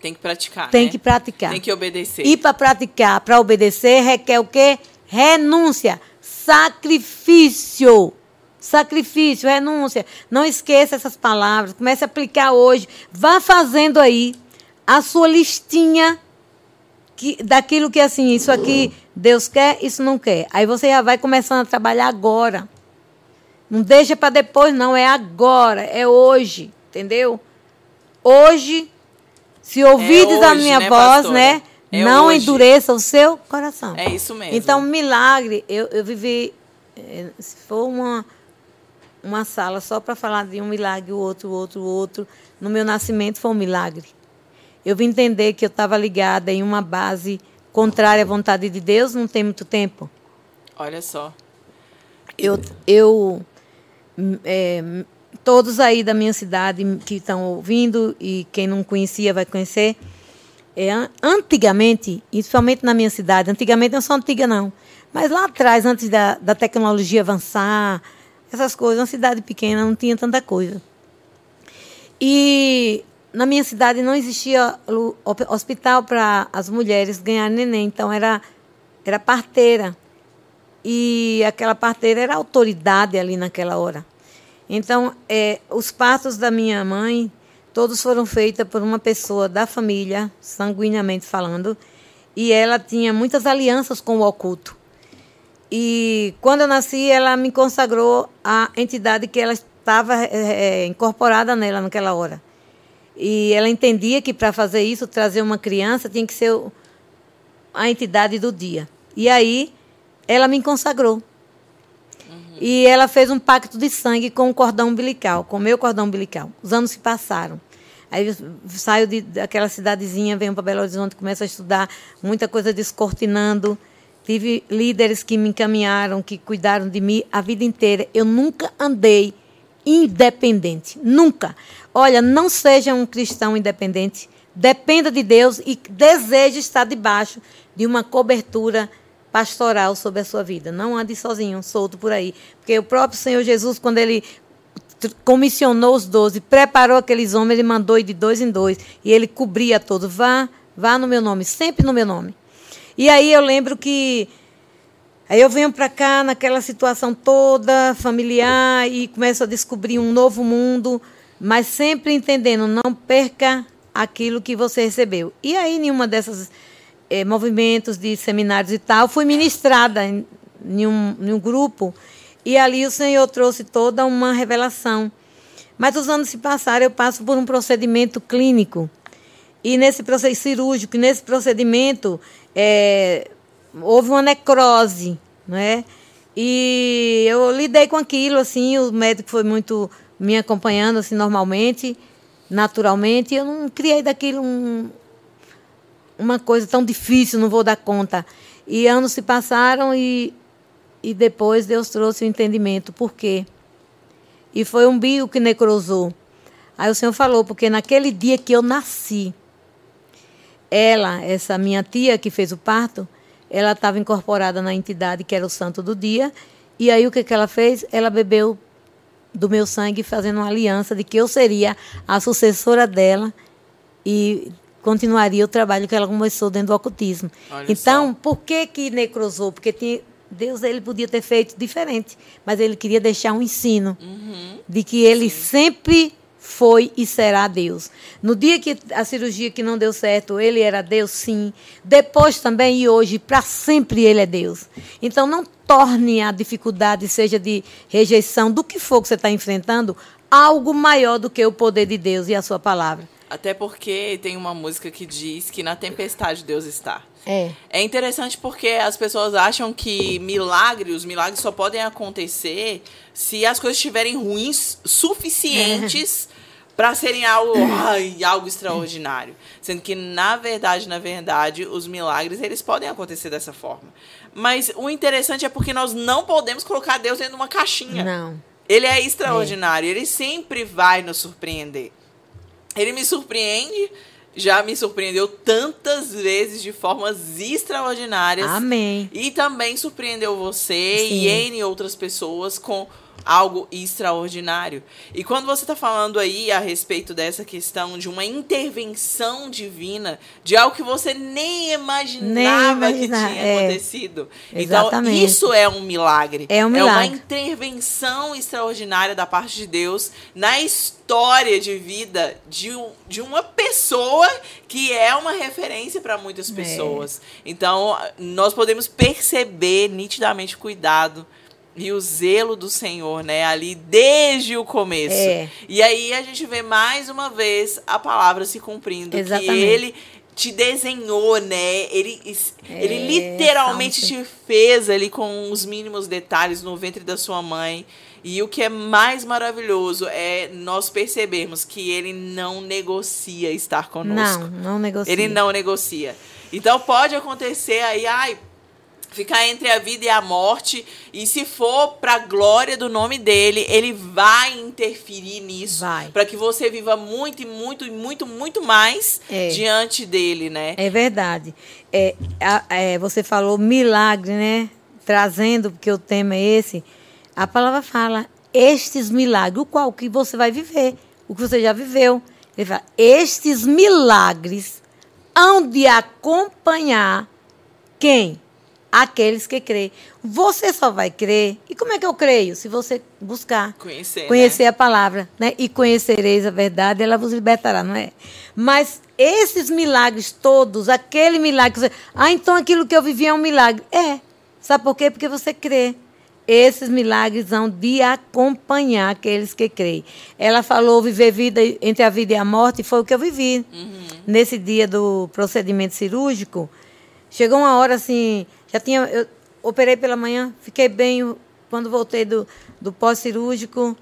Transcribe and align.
Tem 0.00 0.14
que 0.14 0.20
praticar. 0.20 0.70
Tem 0.70 0.86
né? 0.86 0.90
que 0.90 0.98
praticar. 0.98 1.50
Tem 1.50 1.60
que 1.60 1.72
obedecer. 1.72 2.26
E 2.26 2.36
para 2.36 2.54
praticar, 2.54 3.20
para 3.20 3.38
obedecer, 3.38 4.02
requer 4.02 4.40
o 4.40 4.44
quê? 4.44 4.78
Renúncia, 5.06 6.00
sacrifício. 6.20 8.12
Sacrifício, 8.58 9.48
renúncia. 9.48 10.04
Não 10.30 10.44
esqueça 10.44 10.96
essas 10.96 11.16
palavras. 11.16 11.74
Comece 11.74 12.04
a 12.04 12.06
aplicar 12.06 12.52
hoje. 12.52 12.88
Vá 13.12 13.40
fazendo 13.40 13.98
aí 13.98 14.34
a 14.86 15.02
sua 15.02 15.28
listinha 15.28 16.18
que, 17.16 17.36
daquilo 17.42 17.90
que 17.90 18.00
assim, 18.00 18.30
isso 18.30 18.50
aqui 18.50 18.92
Deus 19.14 19.48
quer, 19.48 19.78
isso 19.82 20.02
não 20.02 20.18
quer. 20.18 20.46
Aí 20.50 20.64
você 20.64 20.88
já 20.88 21.02
vai 21.02 21.18
começando 21.18 21.66
a 21.66 21.70
trabalhar 21.70 22.06
agora. 22.06 22.68
Não 23.68 23.82
deixa 23.82 24.16
para 24.16 24.30
depois, 24.30 24.74
não. 24.74 24.96
É 24.96 25.06
agora, 25.06 25.82
é 25.82 26.06
hoje. 26.06 26.72
Entendeu? 26.88 27.38
Hoje 28.24 28.89
se 29.70 29.84
ouvides 29.84 30.40
é 30.40 30.44
a 30.46 30.54
minha 30.56 30.80
né, 30.80 30.88
voz, 30.88 30.98
pastora? 30.98 31.32
né? 31.32 31.62
É 31.92 32.04
não 32.04 32.26
hoje. 32.26 32.42
endureça 32.42 32.92
o 32.92 32.98
seu 32.98 33.36
coração. 33.36 33.94
É 33.96 34.10
isso 34.10 34.34
mesmo. 34.34 34.56
Então, 34.56 34.80
milagre, 34.80 35.64
eu, 35.68 35.86
eu 35.92 36.04
vivi. 36.04 36.52
Eh, 36.96 37.28
se 37.38 37.54
for 37.68 37.86
uma, 37.86 38.26
uma 39.22 39.44
sala 39.44 39.80
só 39.80 40.00
para 40.00 40.16
falar 40.16 40.44
de 40.46 40.60
um 40.60 40.66
milagre, 40.66 41.12
o 41.12 41.18
outro, 41.18 41.48
o 41.50 41.52
outro, 41.52 41.80
o 41.80 41.84
outro. 41.84 42.26
No 42.60 42.68
meu 42.68 42.84
nascimento 42.84 43.38
foi 43.38 43.52
um 43.52 43.54
milagre. 43.54 44.08
Eu 44.84 44.96
vim 44.96 45.04
entender 45.04 45.52
que 45.52 45.64
eu 45.64 45.68
estava 45.68 45.96
ligada 45.96 46.50
em 46.50 46.64
uma 46.64 46.82
base 46.82 47.40
contrária 47.72 48.24
à 48.24 48.26
vontade 48.26 48.68
de 48.68 48.80
Deus 48.80 49.14
não 49.14 49.28
tem 49.28 49.44
muito 49.44 49.64
tempo. 49.64 50.10
Olha 50.76 51.00
só. 51.00 51.32
Eu, 52.36 52.58
eu 52.88 53.40
é, 54.44 55.04
todos 55.44 55.80
aí 55.80 56.02
da 56.02 56.14
minha 56.14 56.32
cidade 56.32 56.84
que 57.04 57.16
estão 57.16 57.44
ouvindo 57.44 58.14
e 58.20 58.46
quem 58.52 58.66
não 58.66 58.82
conhecia 58.82 59.32
vai 59.32 59.44
conhecer. 59.44 59.96
É, 60.76 60.90
antigamente, 61.22 62.22
principalmente 62.30 62.84
na 62.84 62.94
minha 62.94 63.10
cidade, 63.10 63.50
antigamente 63.50 63.92
não 63.92 64.00
sou 64.00 64.16
antiga 64.16 64.46
não, 64.46 64.72
mas 65.12 65.30
lá 65.30 65.46
atrás, 65.46 65.84
antes 65.84 66.08
da, 66.08 66.36
da 66.36 66.54
tecnologia 66.54 67.20
avançar, 67.20 68.00
essas 68.52 68.74
coisas, 68.74 69.00
uma 69.00 69.06
cidade 69.06 69.42
pequena 69.42 69.84
não 69.84 69.94
tinha 69.94 70.16
tanta 70.16 70.40
coisa. 70.40 70.80
E 72.20 73.04
na 73.32 73.46
minha 73.46 73.64
cidade 73.64 74.02
não 74.02 74.14
existia 74.14 74.74
hospital 75.48 76.02
para 76.02 76.48
as 76.52 76.68
mulheres 76.68 77.20
ganharem 77.20 77.56
neném, 77.56 77.86
então 77.86 78.12
era, 78.12 78.40
era 79.04 79.18
parteira. 79.18 79.96
E 80.84 81.42
aquela 81.46 81.74
parteira 81.74 82.20
era 82.20 82.34
autoridade 82.34 83.18
ali 83.18 83.36
naquela 83.36 83.76
hora. 83.76 84.04
Então, 84.72 85.12
é, 85.28 85.58
os 85.68 85.90
partos 85.90 86.36
da 86.36 86.48
minha 86.48 86.84
mãe, 86.84 87.30
todos 87.74 88.00
foram 88.00 88.24
feitos 88.24 88.64
por 88.68 88.80
uma 88.80 89.00
pessoa 89.00 89.48
da 89.48 89.66
família, 89.66 90.30
sanguineamente 90.40 91.26
falando, 91.26 91.76
e 92.36 92.52
ela 92.52 92.78
tinha 92.78 93.12
muitas 93.12 93.46
alianças 93.46 94.00
com 94.00 94.18
o 94.18 94.22
oculto. 94.22 94.76
E 95.72 96.34
quando 96.40 96.60
eu 96.60 96.68
nasci, 96.68 97.10
ela 97.10 97.36
me 97.36 97.50
consagrou 97.50 98.30
à 98.44 98.70
entidade 98.76 99.26
que 99.26 99.40
ela 99.40 99.52
estava 99.52 100.14
é, 100.14 100.84
é 100.84 100.86
incorporada 100.86 101.56
nela 101.56 101.80
naquela 101.80 102.14
hora. 102.14 102.40
E 103.16 103.52
ela 103.52 103.68
entendia 103.68 104.22
que 104.22 104.32
para 104.32 104.52
fazer 104.52 104.82
isso, 104.82 105.04
trazer 105.08 105.42
uma 105.42 105.58
criança, 105.58 106.08
tinha 106.08 106.24
que 106.24 106.32
ser 106.32 106.56
a 107.74 107.90
entidade 107.90 108.38
do 108.38 108.52
dia. 108.52 108.88
E 109.16 109.28
aí, 109.28 109.74
ela 110.28 110.46
me 110.46 110.62
consagrou. 110.62 111.20
E 112.60 112.86
ela 112.86 113.08
fez 113.08 113.30
um 113.30 113.38
pacto 113.38 113.78
de 113.78 113.88
sangue 113.88 114.28
com 114.28 114.50
o 114.50 114.54
cordão 114.54 114.88
umbilical, 114.88 115.44
com 115.44 115.56
o 115.56 115.60
meu 115.60 115.78
cordão 115.78 116.04
umbilical. 116.04 116.52
Os 116.62 116.72
anos 116.72 116.90
se 116.90 116.98
passaram. 116.98 117.58
Aí 118.10 118.36
saio 118.68 119.06
de, 119.06 119.22
daquela 119.22 119.68
cidadezinha, 119.68 120.36
venho 120.36 120.52
para 120.52 120.62
Belo 120.62 120.80
Horizonte, 120.80 121.16
começo 121.16 121.42
a 121.42 121.46
estudar, 121.46 121.88
muita 122.22 122.46
coisa 122.46 122.72
descortinando. 122.72 123.78
Tive 124.24 124.62
líderes 124.68 125.22
que 125.22 125.38
me 125.38 125.48
encaminharam, 125.48 126.22
que 126.22 126.36
cuidaram 126.36 126.88
de 126.88 127.00
mim 127.00 127.22
a 127.32 127.40
vida 127.40 127.64
inteira. 127.64 128.06
Eu 128.12 128.24
nunca 128.24 128.70
andei 128.78 129.32
independente. 129.86 130.98
Nunca. 131.02 131.56
Olha, 131.94 132.20
não 132.20 132.50
seja 132.50 132.92
um 132.92 133.06
cristão 133.06 133.56
independente. 133.56 134.28
Dependa 134.54 135.10
de 135.10 135.22
Deus 135.22 135.60
e 135.64 135.78
deseje 135.88 136.58
estar 136.58 136.84
debaixo 136.84 137.40
de 137.74 137.86
uma 137.86 138.04
cobertura 138.04 138.90
pastoral 139.32 139.94
sobre 139.96 140.20
a 140.20 140.24
sua 140.24 140.42
vida. 140.42 140.70
Não 140.70 140.96
ande 140.96 141.14
sozinho, 141.14 141.62
solto 141.62 141.96
por 141.98 142.12
aí. 142.12 142.34
Porque 142.58 142.78
o 142.78 142.82
próprio 142.82 143.18
Senhor 143.18 143.42
Jesus, 143.42 143.78
quando 143.78 143.98
ele 143.98 144.22
comissionou 145.24 145.94
os 145.94 146.06
doze, 146.06 146.40
preparou 146.40 146.96
aqueles 146.96 147.34
homens, 147.34 147.58
ele 147.58 147.66
mandou 147.66 147.98
ir 147.98 148.02
de 148.02 148.14
dois 148.14 148.40
em 148.40 148.50
dois. 148.50 148.78
E 149.04 149.12
ele 149.12 149.26
cobria 149.26 149.80
todos. 149.80 150.14
Vá, 150.14 150.48
vá 150.76 150.98
no 150.98 151.06
meu 151.06 151.20
nome, 151.20 151.44
sempre 151.44 151.86
no 151.86 151.92
meu 151.92 152.06
nome. 152.06 152.34
E 152.96 153.08
aí 153.08 153.32
eu 153.32 153.40
lembro 153.40 153.76
que. 153.76 154.28
Aí 155.28 155.40
eu 155.40 155.48
venho 155.48 155.72
para 155.72 155.88
cá 155.88 156.24
naquela 156.24 156.60
situação 156.60 157.14
toda 157.14 157.94
familiar 157.94 158.90
e 158.90 159.06
começo 159.06 159.44
a 159.44 159.46
descobrir 159.46 159.96
um 159.96 160.12
novo 160.12 160.42
mundo, 160.42 161.00
mas 161.40 161.68
sempre 161.68 162.12
entendendo, 162.12 162.66
não 162.66 162.92
perca 162.92 163.64
aquilo 163.94 164.40
que 164.40 164.56
você 164.56 164.82
recebeu. 164.82 165.32
E 165.40 165.56
aí, 165.56 165.78
nenhuma 165.78 166.08
dessas 166.08 166.50
é, 167.10 167.24
movimentos 167.24 167.98
de 167.98 168.16
seminários 168.16 168.72
e 168.72 168.78
tal, 168.78 169.08
fui 169.08 169.24
ministrada 169.24 170.04
em, 170.04 170.24
em, 170.64 170.86
um, 170.86 171.16
em 171.20 171.32
um 171.32 171.40
grupo 171.40 171.92
e 172.44 172.56
ali 172.56 172.86
o 172.86 172.90
Senhor 172.90 173.26
trouxe 173.28 173.64
toda 173.64 174.06
uma 174.06 174.32
revelação. 174.32 175.10
Mas 175.76 175.96
os 175.96 176.08
anos 176.08 176.28
se 176.28 176.38
passaram, 176.38 176.84
eu 176.84 176.90
passo 176.90 177.24
por 177.24 177.36
um 177.36 177.44
procedimento 177.44 178.20
clínico. 178.20 178.88
E 179.62 179.76
nesse 179.76 180.02
processo 180.02 180.40
cirúrgico, 180.40 180.96
nesse 180.96 181.22
procedimento, 181.22 182.20
é, 182.54 183.30
houve 183.80 184.10
uma 184.10 184.22
necrose, 184.22 185.18
né? 185.46 185.84
E 186.36 187.26
eu 187.28 187.50
lidei 187.50 187.88
com 187.88 187.96
aquilo, 187.96 188.38
assim, 188.38 188.78
o 188.78 188.92
médico 188.92 189.28
foi 189.28 189.42
muito 189.42 189.90
me 190.18 190.36
acompanhando, 190.36 190.98
assim, 190.98 191.14
normalmente, 191.14 191.96
naturalmente. 192.48 193.34
Eu 193.34 193.44
não 193.44 193.68
criei 193.68 194.02
daquilo 194.02 194.42
um, 194.42 194.90
uma 196.20 196.38
coisa 196.38 196.66
tão 196.66 196.84
difícil, 196.84 197.40
não 197.40 197.48
vou 197.48 197.64
dar 197.64 197.76
conta. 197.76 198.24
E 198.66 198.86
anos 198.86 199.12
se 199.12 199.22
passaram 199.22 199.94
e, 199.94 200.34
e 201.02 201.14
depois 201.14 201.66
Deus 201.66 201.88
trouxe 201.88 202.24
o 202.24 202.28
entendimento. 202.28 202.92
Por 202.92 203.12
quê? 203.12 203.46
E 204.54 204.64
foi 204.64 204.86
um 204.86 204.98
bio 204.98 205.26
que 205.26 205.40
necrosou. 205.40 206.12
Aí 206.76 206.90
o 206.90 206.94
Senhor 206.94 207.12
falou, 207.12 207.44
porque 207.44 207.70
naquele 207.70 208.12
dia 208.12 208.38
que 208.38 208.52
eu 208.52 208.62
nasci, 208.62 209.34
ela, 210.70 211.22
essa 211.22 211.58
minha 211.58 211.82
tia 211.82 212.16
que 212.16 212.30
fez 212.30 212.52
o 212.52 212.56
parto, 212.56 213.08
ela 213.50 213.72
estava 213.72 213.98
incorporada 213.98 214.62
na 214.62 214.72
entidade 214.72 215.24
que 215.24 215.34
era 215.34 215.44
o 215.44 215.50
santo 215.50 215.82
do 215.82 215.96
dia. 215.96 216.32
E 216.78 216.90
aí 216.90 217.06
o 217.06 217.10
que, 217.10 217.24
que 217.24 217.34
ela 217.34 217.48
fez? 217.48 217.84
Ela 217.90 218.10
bebeu 218.10 218.56
do 219.34 219.48
meu 219.48 219.66
sangue, 219.66 220.02
fazendo 220.02 220.38
uma 220.38 220.48
aliança 220.48 220.94
de 220.94 221.04
que 221.04 221.16
eu 221.16 221.26
seria 221.28 221.76
a 222.06 222.20
sucessora 222.20 222.86
dela 222.86 223.32
e 224.04 224.52
continuaria 224.82 225.44
o 225.44 225.48
trabalho 225.48 225.86
que 225.86 225.94
ela 225.94 226.06
começou 226.06 226.50
dentro 226.50 226.68
do 226.68 226.74
ocultismo. 226.74 227.30
Olha 227.50 227.66
então, 227.70 228.08
só. 228.08 228.14
por 228.14 228.36
que 228.38 228.66
que 228.66 228.90
necrosou? 228.90 229.52
Porque 229.52 229.72
tinha, 229.72 230.00
Deus 230.30 230.62
ele 230.62 230.80
podia 230.80 231.08
ter 231.08 231.22
feito 231.22 231.54
diferente, 231.56 232.16
mas 232.44 232.60
ele 232.60 232.76
queria 232.76 233.00
deixar 233.00 233.32
um 233.32 233.42
ensino 233.42 233.96
uhum. 234.00 234.58
de 234.68 234.84
que 234.84 235.02
ele 235.02 235.28
Sim. 235.28 235.36
sempre 235.36 236.14
foi 236.40 236.90
e 236.96 237.06
será 237.06 237.46
Deus. 237.46 237.90
No 238.22 238.34
dia 238.34 238.58
que 238.58 238.76
a 238.92 239.04
cirurgia 239.04 239.50
que 239.50 239.62
não 239.62 239.76
deu 239.76 239.92
certo, 239.92 240.40
ele 240.40 240.60
era 240.60 240.82
Deus, 240.82 241.10
sim. 241.10 241.52
Depois 241.84 242.40
também 242.40 242.80
e 242.80 242.88
hoje, 242.88 243.18
para 243.18 243.42
sempre 243.42 244.04
ele 244.04 244.20
é 244.20 244.26
Deus. 244.26 244.66
Então 245.02 245.26
não 245.26 245.44
torne 245.66 246.22
a 246.22 246.32
dificuldade, 246.32 247.06
seja 247.08 247.38
de 247.38 247.62
rejeição, 247.88 248.50
do 248.50 248.64
que 248.64 248.78
for 248.78 249.02
que 249.02 249.08
você 249.08 249.14
está 249.14 249.30
enfrentando, 249.30 249.96
algo 250.30 250.72
maior 250.72 251.18
do 251.18 251.28
que 251.28 251.44
o 251.44 251.52
poder 251.52 251.86
de 251.86 251.98
Deus 251.98 252.26
e 252.28 252.34
a 252.34 252.40
sua 252.40 252.58
palavra. 252.58 253.06
Até 253.30 253.54
porque 253.54 254.18
tem 254.20 254.36
uma 254.36 254.52
música 254.52 254.90
que 254.90 255.06
diz 255.06 255.50
que 255.50 255.62
na 255.62 255.76
tempestade 255.76 256.42
Deus 256.42 256.64
está. 256.64 257.02
É. 257.24 257.52
É 257.70 257.80
interessante 257.80 258.36
porque 258.36 258.68
as 258.68 258.96
pessoas 258.96 259.34
acham 259.34 259.72
que 259.72 260.18
milagres, 260.18 260.96
os 260.96 261.04
milagres 261.04 261.38
só 261.38 261.52
podem 261.52 261.80
acontecer 261.80 262.82
se 263.14 263.46
as 263.46 263.60
coisas 263.60 263.76
estiverem 263.76 264.16
ruins 264.16 264.78
suficientes 264.84 266.28
para 266.76 266.94
serem 266.94 267.26
algo, 267.26 267.52
ai, 267.86 268.24
algo 268.24 268.48
extraordinário. 268.48 269.36
Sendo 269.60 269.82
que, 269.82 269.94
na 269.94 270.36
verdade, 270.36 270.88
na 270.88 270.98
verdade, 270.98 271.66
os 271.66 271.86
milagres 271.86 272.40
eles 272.40 272.62
podem 272.62 272.88
acontecer 272.88 273.30
dessa 273.30 273.52
forma. 273.52 273.92
Mas 274.34 274.72
o 274.74 274.88
interessante 274.88 275.44
é 275.44 275.48
porque 275.48 275.72
nós 275.72 275.92
não 275.92 276.24
podemos 276.24 276.64
colocar 276.64 276.98
Deus 276.98 277.18
dentro 277.18 277.34
de 277.34 277.36
uma 277.36 277.48
caixinha. 277.48 278.02
Não. 278.02 278.42
Ele 278.68 278.86
é 278.86 279.00
extraordinário, 279.00 279.86
é. 279.86 279.90
ele 279.90 280.06
sempre 280.06 280.64
vai 280.64 281.02
nos 281.02 281.18
surpreender. 281.18 281.92
Ele 282.76 282.92
me 282.92 283.04
surpreende, 283.04 283.90
já 284.34 284.62
me 284.62 284.76
surpreendeu 284.76 285.26
tantas 285.26 286.12
vezes 286.12 286.62
de 286.62 286.72
formas 286.72 287.40
extraordinárias. 287.40 288.48
Amém. 288.48 289.10
E 289.12 289.30
também 289.30 289.76
surpreendeu 289.76 290.36
você 290.36 291.06
Sim. 291.08 291.14
e 291.14 291.28
N 291.28 291.64
outras 291.64 291.94
pessoas 291.94 292.58
com 292.58 292.86
algo 293.24 293.68
extraordinário. 293.70 294.82
E 295.14 295.22
quando 295.22 295.46
você 295.46 295.64
está 295.64 295.76
falando 295.76 296.18
aí 296.18 296.50
a 296.50 296.58
respeito 296.58 297.14
dessa 297.14 297.44
questão 297.44 297.98
de 297.98 298.08
uma 298.08 298.24
intervenção 298.24 299.50
divina, 299.50 300.18
de 300.42 300.56
algo 300.56 300.74
que 300.74 300.82
você 300.82 301.14
nem 301.14 301.72
imaginava 301.72 302.90
nem 302.90 303.00
que 303.00 303.06
tinha 303.08 303.36
é. 303.36 303.58
acontecido. 303.58 304.28
Então, 304.50 304.62
Exatamente. 304.62 305.16
Então, 305.16 305.26
isso 305.26 305.52
é 305.52 305.68
um 305.68 305.80
milagre. 305.80 306.46
É 306.48 306.64
um 306.64 306.70
milagre. 306.70 307.06
É 307.06 307.08
uma 307.08 307.16
intervenção 307.16 308.34
extraordinária 308.34 309.14
da 309.14 309.26
parte 309.26 309.56
de 309.56 309.66
Deus 309.66 310.10
na 310.34 310.60
história 310.60 311.60
de 311.60 311.76
vida 311.76 312.36
de, 312.48 312.74
um, 312.74 312.90
de 313.08 313.20
uma 313.20 313.42
pessoa 313.42 314.28
que 314.68 314.92
é 314.92 315.14
uma 315.14 315.32
referência 315.32 316.00
para 316.00 316.16
muitas 316.16 316.50
é. 316.50 316.54
pessoas. 316.54 317.20
É. 317.44 317.50
Então, 317.50 317.98
nós 318.18 318.54
podemos 318.54 318.86
perceber 318.86 319.88
nitidamente 319.88 320.54
o 320.54 320.58
cuidado 320.58 321.26
e 321.80 321.92
o 321.92 322.00
zelo 322.00 322.54
do 322.54 322.68
Senhor, 322.68 323.24
né? 323.24 323.44
Ali 323.44 323.74
desde 323.74 324.56
o 324.56 324.64
começo. 324.64 325.16
É. 325.16 325.48
E 325.68 325.82
aí 325.82 326.12
a 326.12 326.22
gente 326.22 326.44
vê 326.46 326.62
mais 326.62 327.08
uma 327.08 327.30
vez 327.30 327.80
a 327.86 327.98
palavra 327.98 328.44
se 328.44 328.60
cumprindo. 328.60 329.16
Exatamente. 329.16 329.50
Que 329.50 329.58
ele 329.58 329.94
te 330.34 330.52
desenhou, 330.52 331.38
né? 331.40 331.86
Ele, 331.90 332.20
é, 332.68 332.84
ele 332.84 333.06
literalmente 333.06 334.06
te 334.06 334.24
fez 334.46 334.88
ali 334.88 335.10
com 335.10 335.50
os 335.50 335.64
mínimos 335.64 336.06
detalhes 336.06 336.62
no 336.62 336.76
ventre 336.76 337.02
da 337.02 337.16
sua 337.16 337.42
mãe. 337.42 337.86
E 338.22 338.42
o 338.42 338.48
que 338.48 338.62
é 338.62 338.68
mais 338.68 339.24
maravilhoso 339.24 340.06
é 340.08 340.50
nós 340.52 340.90
percebermos 340.90 341.64
que 341.64 341.90
ele 341.90 342.12
não 342.12 342.60
negocia 342.60 343.50
estar 343.50 343.88
conosco. 343.88 344.44
Não, 344.44 344.72
não 344.72 344.78
negocia. 344.78 345.12
Ele 345.12 345.28
não 345.28 345.50
negocia. 345.50 346.14
Então 346.52 346.78
pode 346.78 347.14
acontecer 347.14 347.80
aí, 347.80 348.06
ai, 348.06 348.38
ficar 349.10 349.46
entre 349.48 349.70
a 349.70 349.78
vida 349.78 350.04
e 350.04 350.08
a 350.08 350.20
morte, 350.20 350.84
e 351.12 351.26
se 351.26 351.44
for 351.44 351.94
para 351.94 352.14
a 352.14 352.18
glória 352.20 352.76
do 352.76 352.88
nome 352.88 353.18
dele, 353.18 353.66
ele 353.68 353.92
vai 353.92 354.58
interferir 354.58 355.40
nisso, 355.40 355.84
para 356.12 356.24
que 356.24 356.36
você 356.36 356.70
viva 356.70 356.96
muito 356.96 357.42
e 357.42 357.46
muito 357.46 357.84
e 357.84 357.90
muito 357.90 358.26
muito 358.26 358.62
mais 358.62 359.20
é. 359.30 359.48
diante 359.48 360.06
dele, 360.06 360.48
né? 360.48 360.74
É 360.76 360.88
verdade. 360.88 361.54
É, 361.92 362.14
é, 362.68 362.98
você 362.98 363.22
falou 363.22 363.58
milagre, 363.58 364.32
né? 364.32 364.70
Trazendo 365.04 365.70
porque 365.70 365.90
o 365.90 365.98
tema 365.98 366.34
é 366.34 366.40
esse. 366.40 366.84
A 367.34 367.46
palavra 367.46 367.82
fala 367.82 368.26
estes 368.52 369.10
milagres, 369.10 369.62
o 369.62 369.66
qual 369.66 369.92
que 369.92 370.08
você 370.08 370.36
vai 370.36 370.50
viver, 370.50 370.94
o 371.28 371.34
que 371.34 371.42
você 371.42 371.60
já 371.60 371.72
viveu. 371.72 372.22
Ele 372.56 372.66
fala, 372.66 372.82
estes 372.96 373.64
milagres 373.64 374.82
hão 375.34 375.66
de 375.66 375.86
acompanhar 375.86 377.28
quem? 377.98 378.40
Aqueles 378.90 379.46
que 379.46 379.60
creem. 379.60 379.92
Você 380.22 380.72
só 380.72 380.90
vai 380.90 381.10
crer. 381.10 381.56
E 381.68 381.74
como 381.74 381.92
é 381.92 381.98
que 381.98 382.06
eu 382.06 382.14
creio? 382.14 382.56
Se 382.56 382.68
você 382.68 383.00
buscar 383.20 383.72
conhecer, 383.74 384.26
conhecer 384.26 384.64
né? 384.64 384.68
a 384.68 384.72
palavra, 384.72 385.28
né? 385.38 385.54
E 385.58 385.68
conhecereis 385.68 386.46
a 386.46 386.50
verdade, 386.50 387.02
ela 387.02 387.16
vos 387.16 387.32
libertará, 387.32 387.82
não 387.82 387.94
é? 387.94 388.12
Mas 388.54 389.00
esses 389.16 389.70
milagres 389.70 390.32
todos, 390.32 390.88
aquele 390.88 391.38
milagre, 391.38 391.80
você, 391.80 391.92
ah, 392.14 392.30
então 392.30 392.54
aquilo 392.54 392.86
que 392.86 392.96
eu 392.96 393.02
vivi 393.02 393.26
é 393.26 393.34
um 393.34 393.38
milagre. 393.38 393.82
É. 393.92 394.20
Sabe 394.60 394.84
por 394.84 394.94
quê? 394.94 395.10
Porque 395.10 395.28
você 395.28 395.54
crê. 395.54 395.94
Esses 396.46 396.88
milagres 396.88 397.48
vão 397.48 397.70
de 397.70 398.02
acompanhar 398.02 399.10
aqueles 399.10 399.54
que 399.54 399.68
creem. 399.68 400.04
Ela 400.36 400.64
falou 400.64 401.00
viver 401.00 401.30
vida 401.30 401.60
entre 401.80 402.02
a 402.02 402.10
vida 402.10 402.32
e 402.32 402.36
a 402.36 402.44
morte, 402.44 402.80
e 402.80 402.84
foi 402.84 403.00
o 403.00 403.04
que 403.04 403.14
eu 403.14 403.18
vivi. 403.20 403.64
Uhum. 403.72 404.06
Nesse 404.26 404.58
dia 404.58 404.88
do 404.88 405.30
procedimento 405.32 405.94
cirúrgico, 405.94 406.68
chegou 407.30 407.58
uma 407.58 407.78
hora 407.78 407.94
assim, 407.94 408.46
já 408.72 408.78
tinha. 408.78 409.00
Eu 409.06 409.26
operei 409.62 409.96
pela 409.96 410.16
manhã, 410.16 410.52
fiquei 410.60 410.88
bem. 410.88 411.34
Quando 411.70 411.88
voltei 411.88 412.24
do, 412.24 412.46
do 412.80 412.92
pós-cirúrgico, 412.92 413.96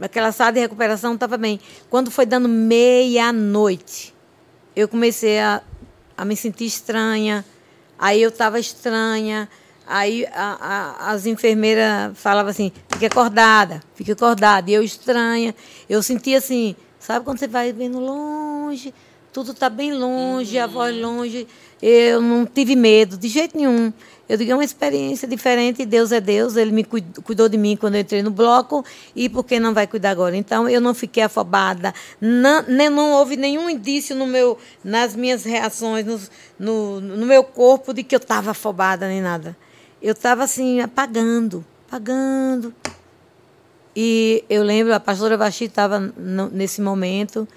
aquela 0.00 0.32
sala 0.32 0.52
de 0.52 0.60
recuperação 0.60 1.14
estava 1.14 1.36
bem. 1.36 1.60
Quando 1.88 2.10
foi 2.10 2.26
dando 2.26 2.48
meia-noite, 2.48 4.12
eu 4.74 4.88
comecei 4.88 5.38
a, 5.38 5.62
a 6.16 6.24
me 6.24 6.36
sentir 6.36 6.66
estranha. 6.66 7.44
Aí 7.98 8.20
eu 8.20 8.30
estava 8.30 8.58
estranha. 8.58 9.48
Aí 9.86 10.26
a, 10.32 10.56
a, 11.00 11.10
as 11.12 11.26
enfermeiras 11.26 12.16
falavam 12.18 12.50
assim: 12.50 12.72
fique 12.92 13.06
acordada, 13.06 13.82
fique 13.94 14.12
acordada. 14.12 14.70
E 14.70 14.74
eu 14.74 14.82
estranha. 14.82 15.54
Eu 15.88 16.02
sentia 16.02 16.38
assim, 16.38 16.74
sabe 16.98 17.24
quando 17.24 17.38
você 17.38 17.48
vai 17.48 17.72
vendo 17.72 17.98
longe, 17.98 18.94
tudo 19.32 19.52
está 19.52 19.68
bem 19.68 19.92
longe, 19.92 20.56
uhum. 20.56 20.64
a 20.64 20.66
voz 20.66 20.96
longe. 20.96 21.48
Eu 21.82 22.20
não 22.20 22.44
tive 22.44 22.76
medo, 22.76 23.16
de 23.16 23.28
jeito 23.28 23.56
nenhum. 23.56 23.92
Eu 24.28 24.36
digo, 24.36 24.52
é 24.52 24.54
uma 24.54 24.62
experiência 24.62 25.26
diferente, 25.26 25.84
Deus 25.84 26.12
é 26.12 26.20
Deus, 26.20 26.54
Ele 26.54 26.70
me 26.70 26.84
cuidou 26.84 27.48
de 27.48 27.58
mim 27.58 27.76
quando 27.76 27.96
eu 27.96 28.00
entrei 28.00 28.22
no 28.22 28.30
bloco, 28.30 28.84
e 29.16 29.28
por 29.28 29.42
que 29.42 29.58
não 29.58 29.74
vai 29.74 29.88
cuidar 29.88 30.10
agora? 30.10 30.36
Então, 30.36 30.68
eu 30.68 30.80
não 30.80 30.94
fiquei 30.94 31.24
afobada, 31.24 31.92
não, 32.20 32.62
nem, 32.68 32.88
não 32.88 33.10
houve 33.10 33.36
nenhum 33.36 33.68
indício 33.68 34.14
no 34.14 34.28
meu, 34.28 34.56
nas 34.84 35.16
minhas 35.16 35.42
reações, 35.42 36.30
no, 36.56 37.00
no, 37.00 37.26
meu 37.26 37.42
corpo, 37.42 37.92
de 37.92 38.04
que 38.04 38.14
eu 38.14 38.18
estava 38.18 38.52
afobada 38.52 39.08
nem 39.08 39.20
nada. 39.20 39.56
Eu 40.00 40.12
estava, 40.12 40.44
assim, 40.44 40.80
apagando, 40.80 41.64
apagando. 41.88 42.72
E 43.96 44.44
eu 44.48 44.62
lembro, 44.62 44.94
a 44.94 45.00
pastora 45.00 45.36
Vaxi 45.36 45.64
estava 45.64 45.98
nesse 46.52 46.80
momento, 46.80 47.48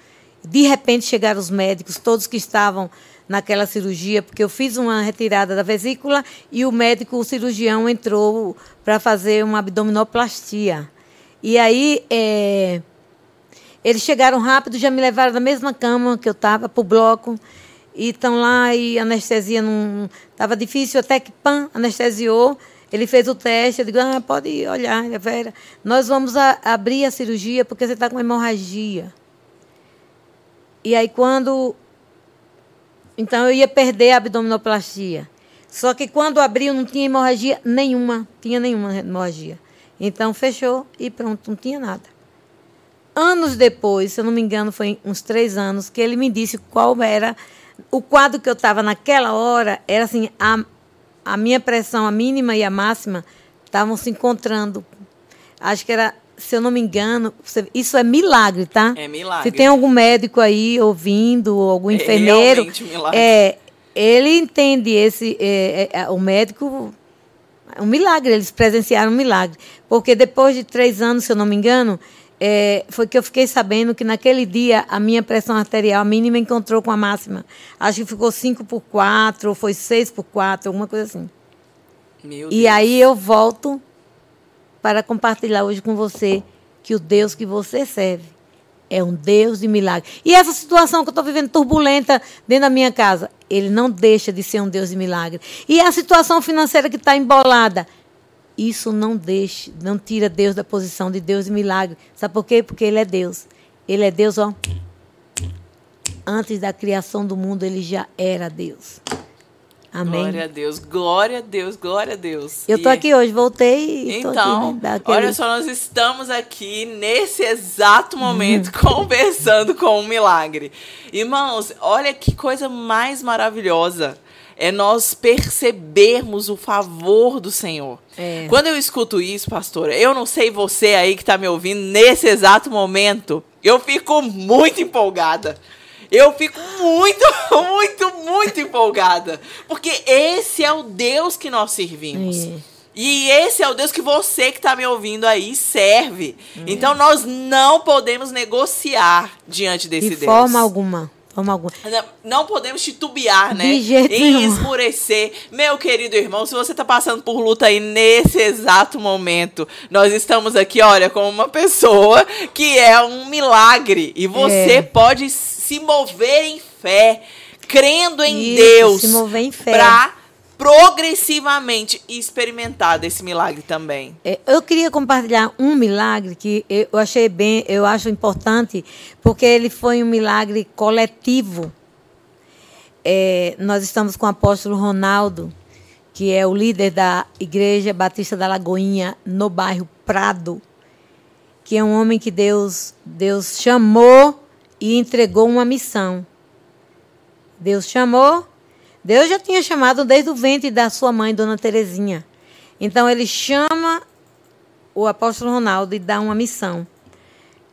de 0.44 0.62
repente 0.62 1.04
chegaram 1.04 1.38
os 1.38 1.50
médicos, 1.50 1.98
todos 1.98 2.26
que 2.26 2.36
estavam 2.36 2.90
naquela 3.28 3.66
cirurgia, 3.66 4.22
porque 4.22 4.44
eu 4.44 4.48
fiz 4.48 4.76
uma 4.76 5.00
retirada 5.00 5.56
da 5.56 5.62
vesícula 5.62 6.24
e 6.52 6.64
o 6.64 6.72
médico, 6.72 7.16
o 7.16 7.24
cirurgião, 7.24 7.88
entrou 7.88 8.56
para 8.84 9.00
fazer 9.00 9.44
uma 9.44 9.58
abdominoplastia. 9.60 10.90
E 11.42 11.58
aí 11.58 12.04
é, 12.10 12.80
Eles 13.84 14.02
chegaram 14.02 14.38
rápido, 14.38 14.78
já 14.78 14.90
me 14.90 15.00
levaram 15.00 15.32
da 15.32 15.40
mesma 15.40 15.74
cama 15.74 16.16
que 16.16 16.28
eu 16.28 16.32
estava 16.32 16.68
para 16.68 16.80
o 16.80 16.84
bloco. 16.84 17.38
E 17.94 18.08
estão 18.08 18.40
lá 18.40 18.74
e 18.74 18.98
anestesia 18.98 19.62
não. 19.62 20.10
Estava 20.32 20.56
difícil, 20.56 20.98
até 20.98 21.20
que 21.20 21.30
pam, 21.30 21.70
anestesiou. 21.72 22.58
Ele 22.92 23.06
fez 23.06 23.28
o 23.28 23.34
teste, 23.34 23.82
eu 23.82 23.84
digo, 23.84 23.98
ah, 23.98 24.20
pode 24.20 24.66
olhar, 24.66 25.02
Vera. 25.18 25.52
Nós 25.84 26.08
vamos 26.08 26.36
a, 26.36 26.58
abrir 26.64 27.04
a 27.04 27.10
cirurgia 27.10 27.64
porque 27.64 27.86
você 27.86 27.92
está 27.92 28.08
com 28.08 28.18
hemorragia. 28.18 29.12
E 30.82 30.94
aí 30.96 31.08
quando. 31.08 31.76
Então 33.16 33.46
eu 33.46 33.52
ia 33.52 33.68
perder 33.68 34.12
a 34.12 34.16
abdominoplastia. 34.16 35.28
Só 35.68 35.94
que 35.94 36.06
quando 36.06 36.40
abriu 36.40 36.72
não 36.72 36.84
tinha 36.84 37.06
hemorragia 37.06 37.60
nenhuma. 37.64 38.28
Tinha 38.40 38.60
nenhuma 38.60 38.94
hemorragia. 38.94 39.58
Então 39.98 40.34
fechou 40.34 40.86
e 40.98 41.10
pronto, 41.10 41.50
não 41.50 41.56
tinha 41.56 41.78
nada. 41.78 42.02
Anos 43.14 43.56
depois, 43.56 44.12
se 44.12 44.20
eu 44.20 44.24
não 44.24 44.32
me 44.32 44.40
engano, 44.40 44.72
foi 44.72 44.98
uns 45.04 45.22
três 45.22 45.56
anos, 45.56 45.88
que 45.88 46.00
ele 46.00 46.16
me 46.16 46.28
disse 46.28 46.58
qual 46.58 47.00
era. 47.00 47.36
O 47.90 48.02
quadro 48.02 48.40
que 48.40 48.48
eu 48.48 48.54
estava 48.54 48.82
naquela 48.82 49.32
hora 49.32 49.80
era 49.86 50.04
assim, 50.04 50.30
a, 50.38 50.64
a 51.24 51.36
minha 51.36 51.60
pressão, 51.60 52.06
a 52.06 52.10
mínima 52.10 52.56
e 52.56 52.64
a 52.64 52.70
máxima, 52.70 53.24
estavam 53.64 53.96
se 53.96 54.10
encontrando. 54.10 54.84
Acho 55.60 55.86
que 55.86 55.92
era, 55.92 56.14
se 56.36 56.56
eu 56.56 56.60
não 56.60 56.70
me 56.70 56.80
engano, 56.80 57.32
isso 57.74 57.96
é 57.96 58.02
milagre, 58.02 58.66
tá? 58.66 58.94
É 58.96 59.06
milagre. 59.08 59.50
Se 59.50 59.56
tem 59.56 59.66
algum 59.66 59.88
médico 59.88 60.40
aí 60.40 60.80
ouvindo, 60.80 61.56
ou 61.56 61.70
algum 61.70 61.90
enfermeiro. 61.90 62.60
É 62.60 62.64
realmente 62.64 62.84
milagre. 62.84 63.18
É, 63.18 63.58
ele 63.94 64.38
entende 64.38 64.90
esse. 64.90 65.36
É, 65.38 65.88
é, 65.92 66.00
é, 66.00 66.08
o 66.08 66.18
médico. 66.18 66.92
Um 67.80 67.86
milagre, 67.86 68.32
eles 68.32 68.50
presenciaram 68.50 69.10
um 69.10 69.14
milagre. 69.14 69.58
Porque 69.88 70.14
depois 70.14 70.54
de 70.54 70.64
três 70.64 71.00
anos, 71.02 71.24
se 71.24 71.32
eu 71.32 71.36
não 71.36 71.46
me 71.46 71.56
engano, 71.56 71.98
é, 72.40 72.84
foi 72.88 73.06
que 73.06 73.16
eu 73.16 73.22
fiquei 73.22 73.46
sabendo 73.46 73.94
que 73.94 74.04
naquele 74.04 74.44
dia 74.44 74.84
a 74.88 75.00
minha 75.00 75.22
pressão 75.22 75.56
arterial 75.56 76.04
mínima 76.04 76.38
encontrou 76.38 76.82
com 76.82 76.90
a 76.90 76.96
máxima. 76.96 77.44
Acho 77.78 78.00
que 78.00 78.06
ficou 78.06 78.30
5 78.30 78.64
por 78.64 78.80
4, 78.80 79.48
ou 79.48 79.54
foi 79.54 79.74
6 79.74 80.10
por 80.10 80.24
4, 80.24 80.68
alguma 80.68 80.86
coisa 80.86 81.04
assim. 81.04 81.30
Meu 82.22 82.48
e 82.48 82.62
Deus. 82.62 82.72
aí 82.72 83.00
eu 83.00 83.14
volto 83.14 83.80
para 84.84 85.02
compartilhar 85.02 85.64
hoje 85.64 85.80
com 85.80 85.96
você 85.96 86.42
que 86.82 86.94
o 86.94 86.98
Deus 86.98 87.34
que 87.34 87.46
você 87.46 87.86
serve 87.86 88.26
é 88.90 89.02
um 89.02 89.14
Deus 89.14 89.60
de 89.60 89.66
milagre. 89.66 90.06
E 90.22 90.34
essa 90.34 90.52
situação 90.52 91.02
que 91.02 91.08
eu 91.08 91.10
estou 91.10 91.24
vivendo 91.24 91.48
turbulenta 91.48 92.20
dentro 92.46 92.64
da 92.64 92.68
minha 92.70 92.92
casa, 92.92 93.30
ele 93.48 93.70
não 93.70 93.88
deixa 93.88 94.30
de 94.30 94.42
ser 94.42 94.60
um 94.60 94.68
Deus 94.68 94.90
de 94.90 94.96
milagre. 94.96 95.40
E 95.66 95.80
a 95.80 95.90
situação 95.90 96.42
financeira 96.42 96.90
que 96.90 96.96
está 96.96 97.16
embolada, 97.16 97.86
isso 98.58 98.92
não 98.92 99.16
deixa, 99.16 99.72
não 99.82 99.98
tira 99.98 100.28
Deus 100.28 100.54
da 100.54 100.62
posição 100.62 101.10
de 101.10 101.18
Deus 101.18 101.46
de 101.46 101.50
milagre. 101.50 101.96
Sabe 102.14 102.34
por 102.34 102.44
quê? 102.44 102.62
Porque 102.62 102.84
Ele 102.84 102.98
é 102.98 103.06
Deus. 103.06 103.46
Ele 103.88 104.04
é 104.04 104.10
Deus, 104.10 104.36
ó. 104.36 104.52
Antes 106.26 106.58
da 106.58 106.74
criação 106.74 107.24
do 107.24 107.38
mundo, 107.38 107.62
Ele 107.62 107.80
já 107.80 108.06
era 108.18 108.50
Deus. 108.50 109.00
Amém. 109.94 110.22
Glória 110.22 110.44
a 110.44 110.46
Deus, 110.48 110.78
glória 110.80 111.38
a 111.38 111.40
Deus, 111.40 111.76
glória 111.76 112.14
a 112.14 112.16
Deus. 112.16 112.64
Eu 112.66 112.82
tô 112.82 112.88
aqui 112.88 113.14
hoje, 113.14 113.30
voltei 113.30 114.08
e 114.08 114.18
Então, 114.18 114.70
aqui, 114.70 114.82
né, 114.82 115.00
olha 115.04 115.32
só, 115.32 115.46
nós 115.46 115.68
estamos 115.68 116.28
aqui 116.30 116.84
nesse 116.84 117.44
exato 117.44 118.16
momento 118.16 118.72
Uhum. 118.74 118.94
conversando 118.94 119.72
com 119.72 120.00
um 120.00 120.02
milagre. 120.02 120.72
Irmãos, 121.12 121.72
olha 121.80 122.12
que 122.12 122.34
coisa 122.34 122.68
mais 122.68 123.22
maravilhosa. 123.22 124.18
É 124.56 124.72
nós 124.72 125.14
percebermos 125.14 126.48
o 126.48 126.56
favor 126.56 127.38
do 127.40 127.50
Senhor. 127.52 127.98
É. 128.18 128.46
Quando 128.48 128.66
eu 128.66 128.76
escuto 128.76 129.20
isso, 129.20 129.48
pastora, 129.48 129.96
eu 129.96 130.12
não 130.12 130.26
sei 130.26 130.50
você 130.50 130.94
aí 130.94 131.14
que 131.14 131.22
está 131.22 131.38
me 131.38 131.46
ouvindo 131.46 131.80
nesse 131.80 132.26
exato 132.26 132.68
momento, 132.68 133.42
eu 133.62 133.78
fico 133.78 134.20
muito 134.22 134.80
empolgada. 134.80 135.56
Eu 136.14 136.32
fico 136.32 136.58
muito, 136.80 137.24
muito, 137.50 138.14
muito 138.24 138.60
empolgada. 138.60 139.40
Porque 139.68 139.90
esse 140.06 140.64
é 140.64 140.72
o 140.72 140.82
Deus 140.82 141.36
que 141.36 141.50
nós 141.50 141.72
servimos. 141.72 142.44
É. 142.44 142.74
E 142.96 143.28
esse 143.28 143.62
é 143.62 143.68
o 143.68 143.74
Deus 143.74 143.90
que 143.90 144.00
você 144.00 144.52
que 144.52 144.58
está 144.58 144.76
me 144.76 144.86
ouvindo 144.86 145.24
aí 145.24 145.56
serve. 145.56 146.36
Então 146.66 146.94
nós 146.94 147.24
não 147.24 147.80
podemos 147.80 148.30
negociar 148.30 149.32
diante 149.48 149.88
desse 149.88 150.10
de 150.10 150.16
Deus. 150.16 150.24
forma 150.24 150.60
alguma. 150.60 151.10
Forma 151.34 151.52
alguma. 151.52 151.72
Não- 151.90 152.04
Não 152.24 152.46
podemos 152.46 152.80
titubear, 152.82 153.54
né? 153.54 153.64
De 153.64 153.82
jeito 153.82 154.14
e 154.14 154.20
nenhum. 154.20 154.40
esmurecer. 154.40 155.32
Meu 155.50 155.76
querido 155.76 156.14
irmão, 156.16 156.46
se 156.46 156.54
você 156.54 156.72
está 156.72 156.84
passando 156.84 157.22
por 157.22 157.40
luta 157.40 157.66
aí 157.66 157.80
nesse 157.80 158.38
exato 158.40 158.98
momento, 159.00 159.66
nós 159.90 160.12
estamos 160.12 160.54
aqui, 160.56 160.80
olha, 160.80 161.10
com 161.10 161.28
uma 161.28 161.48
pessoa 161.48 162.24
que 162.54 162.78
é 162.78 163.00
um 163.02 163.26
milagre. 163.26 164.12
E 164.16 164.26
você 164.26 164.74
É. 164.76 164.82
pode 164.82 165.28
se 165.28 165.80
mover 165.80 166.44
em 166.44 166.60
fé, 166.80 167.22
crendo 167.66 168.22
em 168.22 168.40
Isso, 168.54 168.62
Deus. 168.62 169.00
se 169.00 169.08
mover 169.08 169.42
em 169.42 169.52
fé. 169.52 169.72
Pra 169.72 170.14
progressivamente 170.56 172.00
experimentar 172.08 172.98
desse 172.98 173.22
milagre 173.22 173.62
também. 173.62 174.16
É, 174.24 174.38
Eu 174.46 174.62
queria 174.62 174.90
compartilhar 174.90 175.52
um 175.58 175.74
milagre 175.74 176.34
que 176.34 176.64
eu 176.68 176.98
achei 176.98 177.28
bem, 177.28 177.64
eu 177.68 177.84
acho 177.84 178.08
importante, 178.08 178.84
porque 179.22 179.44
ele 179.44 179.68
foi 179.68 180.02
um 180.02 180.06
milagre 180.06 180.66
coletivo. 180.76 181.72
É, 183.04 183.54
nós 183.58 183.82
estamos 183.82 184.16
com 184.16 184.26
o 184.26 184.28
apóstolo 184.28 184.76
Ronaldo, 184.76 185.52
que 186.12 186.32
é 186.32 186.46
o 186.46 186.54
líder 186.54 186.92
da 186.92 187.26
Igreja 187.38 187.92
Batista 187.92 188.36
da 188.36 188.46
Lagoinha, 188.46 189.16
no 189.26 189.50
bairro 189.50 189.88
Prado, 190.06 190.62
que 191.64 191.76
é 191.76 191.82
um 191.82 191.92
homem 192.00 192.18
que 192.18 192.30
Deus, 192.30 192.94
Deus 193.04 193.60
chamou 193.60 194.42
e 194.80 194.96
entregou 194.96 195.48
uma 195.48 195.64
missão. 195.64 196.24
Deus 197.58 197.88
chamou, 197.88 198.46
Deus 199.04 199.28
já 199.28 199.38
tinha 199.38 199.62
chamado 199.62 200.02
desde 200.02 200.30
o 200.30 200.34
ventre 200.34 200.70
da 200.70 200.88
sua 200.88 201.12
mãe, 201.12 201.34
Dona 201.34 201.58
Terezinha. 201.58 202.24
Então 202.80 203.08
ele 203.08 203.26
chama 203.26 204.00
o 204.94 205.06
apóstolo 205.06 205.50
Ronaldo 205.50 205.94
e 205.94 205.98
dá 205.98 206.18
uma 206.20 206.34
missão. 206.34 206.86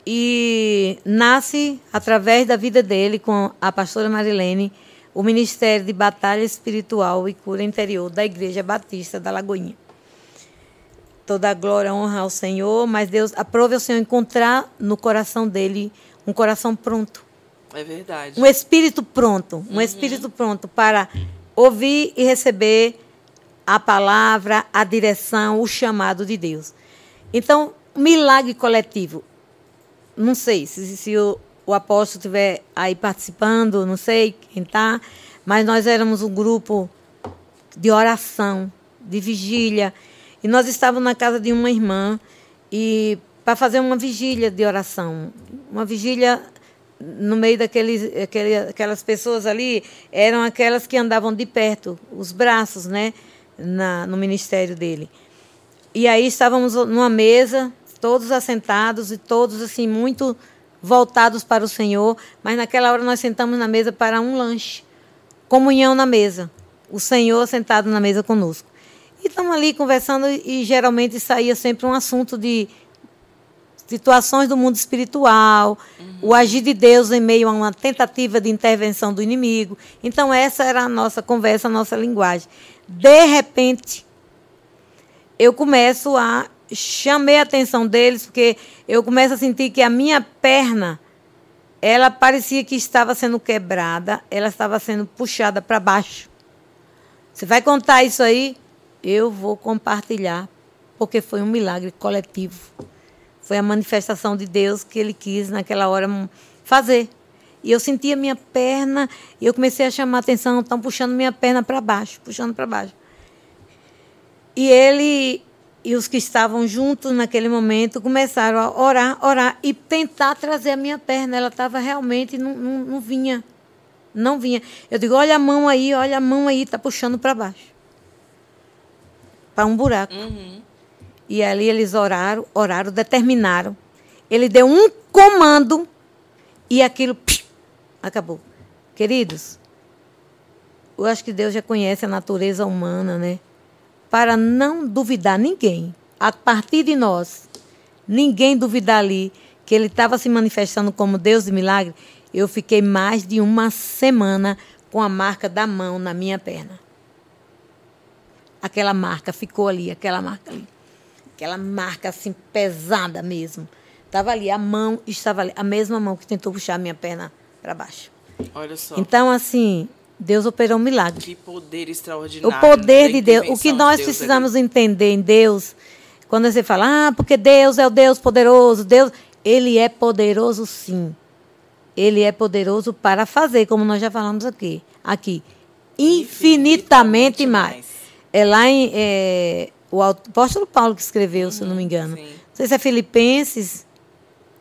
E 0.05 0.99
nasce, 1.05 1.79
através 1.93 2.45
da 2.47 2.57
vida 2.57 2.83
dele, 2.83 3.17
com 3.17 3.49
a 3.61 3.71
pastora 3.71 4.09
Marilene, 4.09 4.73
o 5.13 5.23
Ministério 5.23 5.85
de 5.85 5.93
Batalha 5.93 6.43
Espiritual 6.43 7.29
e 7.29 7.33
Cura 7.33 7.63
Interior 7.63 8.09
da 8.09 8.25
Igreja 8.25 8.61
Batista 8.61 9.17
da 9.17 9.31
Lagoinha. 9.31 9.77
Toda 11.25 11.49
a 11.49 11.53
glória, 11.53 11.93
honra 11.93 12.19
ao 12.19 12.29
Senhor, 12.29 12.85
mas 12.85 13.09
Deus 13.09 13.31
aprove 13.37 13.75
ao 13.75 13.79
Senhor 13.79 13.99
encontrar 13.99 14.69
no 14.77 14.97
coração 14.97 15.47
dele 15.47 15.93
um 16.27 16.33
coração 16.33 16.75
pronto 16.75 17.30
É 17.73 17.83
verdade. 17.83 18.39
um 18.39 18.45
espírito 18.45 19.01
pronto, 19.01 19.65
um 19.69 19.81
espírito 19.81 20.29
pronto 20.29 20.67
para 20.67 21.07
ouvir 21.55 22.13
e 22.15 22.23
receber 22.23 22.99
a 23.65 23.79
palavra, 23.79 24.65
a 24.73 24.83
direção, 24.83 25.61
o 25.61 25.67
chamado 25.67 26.25
de 26.25 26.35
Deus. 26.37 26.73
Então, 27.33 27.73
milagre 27.95 28.53
coletivo. 28.53 29.23
Não 30.15 30.35
sei 30.35 30.65
se, 30.65 30.97
se 30.97 31.17
o, 31.17 31.39
o 31.65 31.73
apóstolo 31.73 32.19
estiver 32.19 32.63
aí 32.75 32.95
participando, 32.95 33.85
não 33.85 33.95
sei 33.95 34.35
quem 34.53 34.63
está, 34.63 34.99
mas 35.45 35.65
nós 35.65 35.87
éramos 35.87 36.21
um 36.21 36.33
grupo 36.33 36.89
de 37.77 37.89
oração, 37.89 38.71
de 38.99 39.19
vigília. 39.19 39.93
E 40.43 40.47
nós 40.47 40.67
estávamos 40.67 41.03
na 41.03 41.15
casa 41.15 41.39
de 41.39 41.53
uma 41.53 41.69
irmã 41.69 42.19
e 42.71 43.17
para 43.45 43.55
fazer 43.55 43.79
uma 43.79 43.95
vigília 43.95 44.51
de 44.51 44.65
oração, 44.65 45.33
uma 45.71 45.85
vigília 45.85 46.41
no 47.01 47.35
meio 47.35 47.57
daqueles 47.57 48.03
aquele, 48.23 48.55
aquelas 48.57 49.03
pessoas 49.03 49.45
ali 49.45 49.83
eram 50.11 50.43
aquelas 50.43 50.85
que 50.87 50.97
andavam 50.97 51.33
de 51.33 51.45
perto, 51.45 51.99
os 52.11 52.31
braços, 52.31 52.85
né, 52.85 53.13
na, 53.57 54.05
no 54.07 54.17
ministério 54.17 54.75
dele. 54.75 55.09
E 55.93 56.07
aí 56.07 56.25
estávamos 56.25 56.73
numa 56.73 57.09
mesa, 57.09 57.71
todos 57.99 58.31
assentados 58.31 59.11
e 59.11 59.17
todos 59.17 59.61
assim 59.61 59.87
muito 59.87 60.35
voltados 60.81 61.43
para 61.43 61.63
o 61.63 61.67
Senhor, 61.67 62.17
mas 62.41 62.57
naquela 62.57 62.91
hora 62.91 63.03
nós 63.03 63.19
sentamos 63.19 63.59
na 63.59 63.67
mesa 63.67 63.91
para 63.91 64.19
um 64.19 64.35
lanche, 64.35 64.83
comunhão 65.47 65.93
na 65.93 66.05
mesa, 66.05 66.49
o 66.89 66.99
Senhor 66.99 67.45
sentado 67.47 67.89
na 67.89 67.99
mesa 67.99 68.23
conosco. 68.23 68.67
E 69.23 69.27
estamos 69.27 69.53
ali 69.53 69.73
conversando 69.73 70.27
e 70.27 70.63
geralmente 70.63 71.19
saía 71.19 71.55
sempre 71.55 71.85
um 71.85 71.93
assunto 71.93 72.37
de 72.37 72.67
situações 73.91 74.47
do 74.47 74.55
mundo 74.55 74.75
espiritual, 74.75 75.77
o 76.21 76.33
agir 76.33 76.61
de 76.61 76.73
Deus 76.73 77.11
em 77.11 77.19
meio 77.19 77.47
a 77.47 77.51
uma 77.51 77.71
tentativa 77.73 78.39
de 78.39 78.49
intervenção 78.49 79.13
do 79.13 79.21
inimigo. 79.21 79.77
Então 80.01 80.33
essa 80.33 80.63
era 80.63 80.83
a 80.83 80.89
nossa 80.89 81.21
conversa, 81.21 81.67
a 81.67 81.71
nossa 81.71 81.95
linguagem. 81.95 82.47
De 82.87 83.25
repente, 83.25 84.05
eu 85.37 85.53
começo 85.53 86.15
a 86.15 86.47
chamei 86.73 87.37
a 87.37 87.41
atenção 87.41 87.85
deles 87.85 88.25
porque 88.25 88.55
eu 88.87 89.03
começo 89.03 89.33
a 89.33 89.37
sentir 89.37 89.69
que 89.69 89.81
a 89.81 89.89
minha 89.89 90.21
perna 90.21 90.97
ela 91.81 92.09
parecia 92.09 92.63
que 92.63 92.75
estava 92.75 93.13
sendo 93.13 93.39
quebrada, 93.39 94.21
ela 94.31 94.47
estava 94.47 94.79
sendo 94.79 95.05
puxada 95.05 95.61
para 95.61 95.79
baixo. 95.79 96.29
Você 97.33 97.45
vai 97.45 97.61
contar 97.61 98.03
isso 98.03 98.23
aí? 98.23 98.55
Eu 99.03 99.31
vou 99.31 99.57
compartilhar, 99.57 100.47
porque 100.97 101.21
foi 101.21 101.41
um 101.41 101.47
milagre 101.47 101.91
coletivo. 101.91 102.71
Foi 103.51 103.57
a 103.57 103.61
manifestação 103.61 104.37
de 104.37 104.45
Deus 104.45 104.81
que 104.81 104.97
ele 104.97 105.11
quis 105.11 105.49
naquela 105.49 105.89
hora 105.89 106.07
fazer. 106.63 107.09
E 107.61 107.69
eu 107.69 107.81
sentia 107.81 108.15
minha 108.15 108.33
perna, 108.33 109.09
e 109.41 109.45
eu 109.45 109.53
comecei 109.53 109.85
a 109.85 109.91
chamar 109.91 110.19
a 110.19 110.21
atenção, 110.21 110.61
estão 110.61 110.79
puxando 110.79 111.11
minha 111.11 111.33
perna 111.33 111.61
para 111.61 111.81
baixo, 111.81 112.21
puxando 112.23 112.55
para 112.55 112.65
baixo. 112.65 112.95
E 114.55 114.69
ele 114.69 115.43
e 115.83 115.97
os 115.97 116.07
que 116.07 116.15
estavam 116.15 116.65
juntos 116.65 117.11
naquele 117.11 117.49
momento 117.49 117.99
começaram 117.99 118.57
a 118.57 118.81
orar, 118.81 119.17
orar 119.21 119.59
e 119.61 119.73
tentar 119.73 120.33
trazer 120.35 120.71
a 120.71 120.77
minha 120.77 120.97
perna. 120.97 121.35
Ela 121.35 121.49
estava 121.49 121.77
realmente, 121.77 122.37
não, 122.37 122.55
não, 122.55 122.85
não, 122.85 123.01
vinha. 123.01 123.43
Não 124.15 124.39
vinha. 124.39 124.61
Eu 124.89 124.97
digo, 124.97 125.13
olha 125.13 125.35
a 125.35 125.39
mão 125.39 125.67
aí, 125.67 125.93
olha 125.93 126.15
a 126.15 126.21
mão 126.21 126.47
aí, 126.47 126.61
está 126.61 126.79
puxando 126.79 127.19
para 127.19 127.35
baixo. 127.35 127.75
Para 129.53 129.65
um 129.65 129.75
buraco. 129.75 130.13
Uhum. 130.13 130.70
E 131.31 131.41
ali 131.41 131.69
eles 131.69 131.93
oraram, 131.93 132.45
oraram, 132.53 132.91
determinaram. 132.91 133.73
Ele 134.29 134.49
deu 134.49 134.67
um 134.67 134.89
comando 135.13 135.87
e 136.69 136.81
aquilo 136.81 137.15
psh, 137.15 137.45
acabou. 138.03 138.37
Queridos, 138.93 139.57
eu 140.97 141.05
acho 141.05 141.23
que 141.23 141.31
Deus 141.31 141.53
já 141.53 141.61
conhece 141.61 142.03
a 142.03 142.09
natureza 142.09 142.65
humana, 142.65 143.17
né? 143.17 143.39
Para 144.09 144.35
não 144.35 144.85
duvidar 144.85 145.39
ninguém, 145.39 145.95
a 146.19 146.33
partir 146.33 146.83
de 146.83 146.97
nós, 146.97 147.47
ninguém 148.05 148.57
duvidar 148.57 148.99
ali 148.99 149.31
que 149.65 149.73
ele 149.73 149.85
estava 149.85 150.17
se 150.17 150.27
manifestando 150.27 150.91
como 150.91 151.17
Deus 151.17 151.45
de 151.45 151.53
milagre, 151.53 151.95
eu 152.33 152.45
fiquei 152.45 152.81
mais 152.81 153.25
de 153.25 153.39
uma 153.39 153.71
semana 153.71 154.57
com 154.91 155.01
a 155.01 155.07
marca 155.07 155.47
da 155.47 155.65
mão 155.65 155.97
na 155.97 156.13
minha 156.13 156.37
perna. 156.37 156.77
Aquela 158.61 158.93
marca 158.93 159.31
ficou 159.31 159.69
ali, 159.69 159.89
aquela 159.89 160.21
marca 160.21 160.51
ali. 160.51 160.67
Aquela 161.41 161.57
marca 161.57 162.09
assim 162.09 162.35
pesada 162.53 163.23
mesmo. 163.23 163.67
Estava 164.05 164.29
ali, 164.29 164.51
a 164.51 164.59
mão 164.59 164.99
estava 165.07 165.41
ali, 165.41 165.51
a 165.55 165.63
mesma 165.63 165.99
mão 165.99 166.15
que 166.15 166.27
tentou 166.27 166.53
puxar 166.53 166.75
a 166.75 166.77
minha 166.77 166.93
perna 166.93 167.33
para 167.63 167.73
baixo. 167.73 168.11
Olha 168.53 168.77
só. 168.77 168.93
Então, 168.95 169.27
assim, 169.27 169.89
Deus 170.19 170.45
operou 170.45 170.77
um 170.77 170.79
milagre. 170.79 171.19
Que 171.19 171.33
poder 171.33 171.89
extraordinário. 171.89 172.55
O 172.55 172.61
poder 172.61 173.11
de 173.11 173.21
Deus. 173.21 173.49
O 173.49 173.59
que 173.59 173.71
nós 173.71 173.97
Deus 173.97 174.05
precisamos 174.05 174.53
ali. 174.53 174.63
entender 174.63 175.13
em 175.13 175.19
Deus, 175.19 175.75
quando 176.29 176.45
você 176.51 176.61
fala, 176.61 177.07
ah, 177.07 177.11
porque 177.11 177.35
Deus 177.37 177.79
é 177.79 177.87
o 177.87 177.89
Deus 177.89 178.19
poderoso, 178.19 178.85
Deus, 178.85 179.11
Ele 179.43 179.79
é 179.79 179.89
poderoso 179.89 180.67
sim. 180.67 181.15
Ele 181.97 182.21
é 182.21 182.31
poderoso 182.31 182.93
para 182.93 183.25
fazer, 183.25 183.65
como 183.65 183.83
nós 183.83 183.99
já 183.99 184.11
falamos 184.11 184.45
aqui. 184.45 184.83
Aqui. 185.03 185.41
Infinitamente, 185.97 186.21
infinitamente 186.21 187.45
mais. 187.47 187.73
mais. 187.73 187.85
É 188.31 188.45
lá 188.45 188.67
em. 188.69 188.91
É, 188.93 189.69
o 189.91 190.01
apóstolo 190.01 190.65
Paulo 190.65 190.95
que 190.95 191.01
escreveu, 191.01 191.47
uhum, 191.47 191.51
se 191.51 191.61
eu 191.61 191.67
não 191.67 191.75
me 191.75 191.83
engano. 191.83 192.15
Sim. 192.15 192.23
Não 192.23 192.55
sei 192.55 192.67
se 192.67 192.73
é 192.73 192.79
Filipenses. 192.79 193.85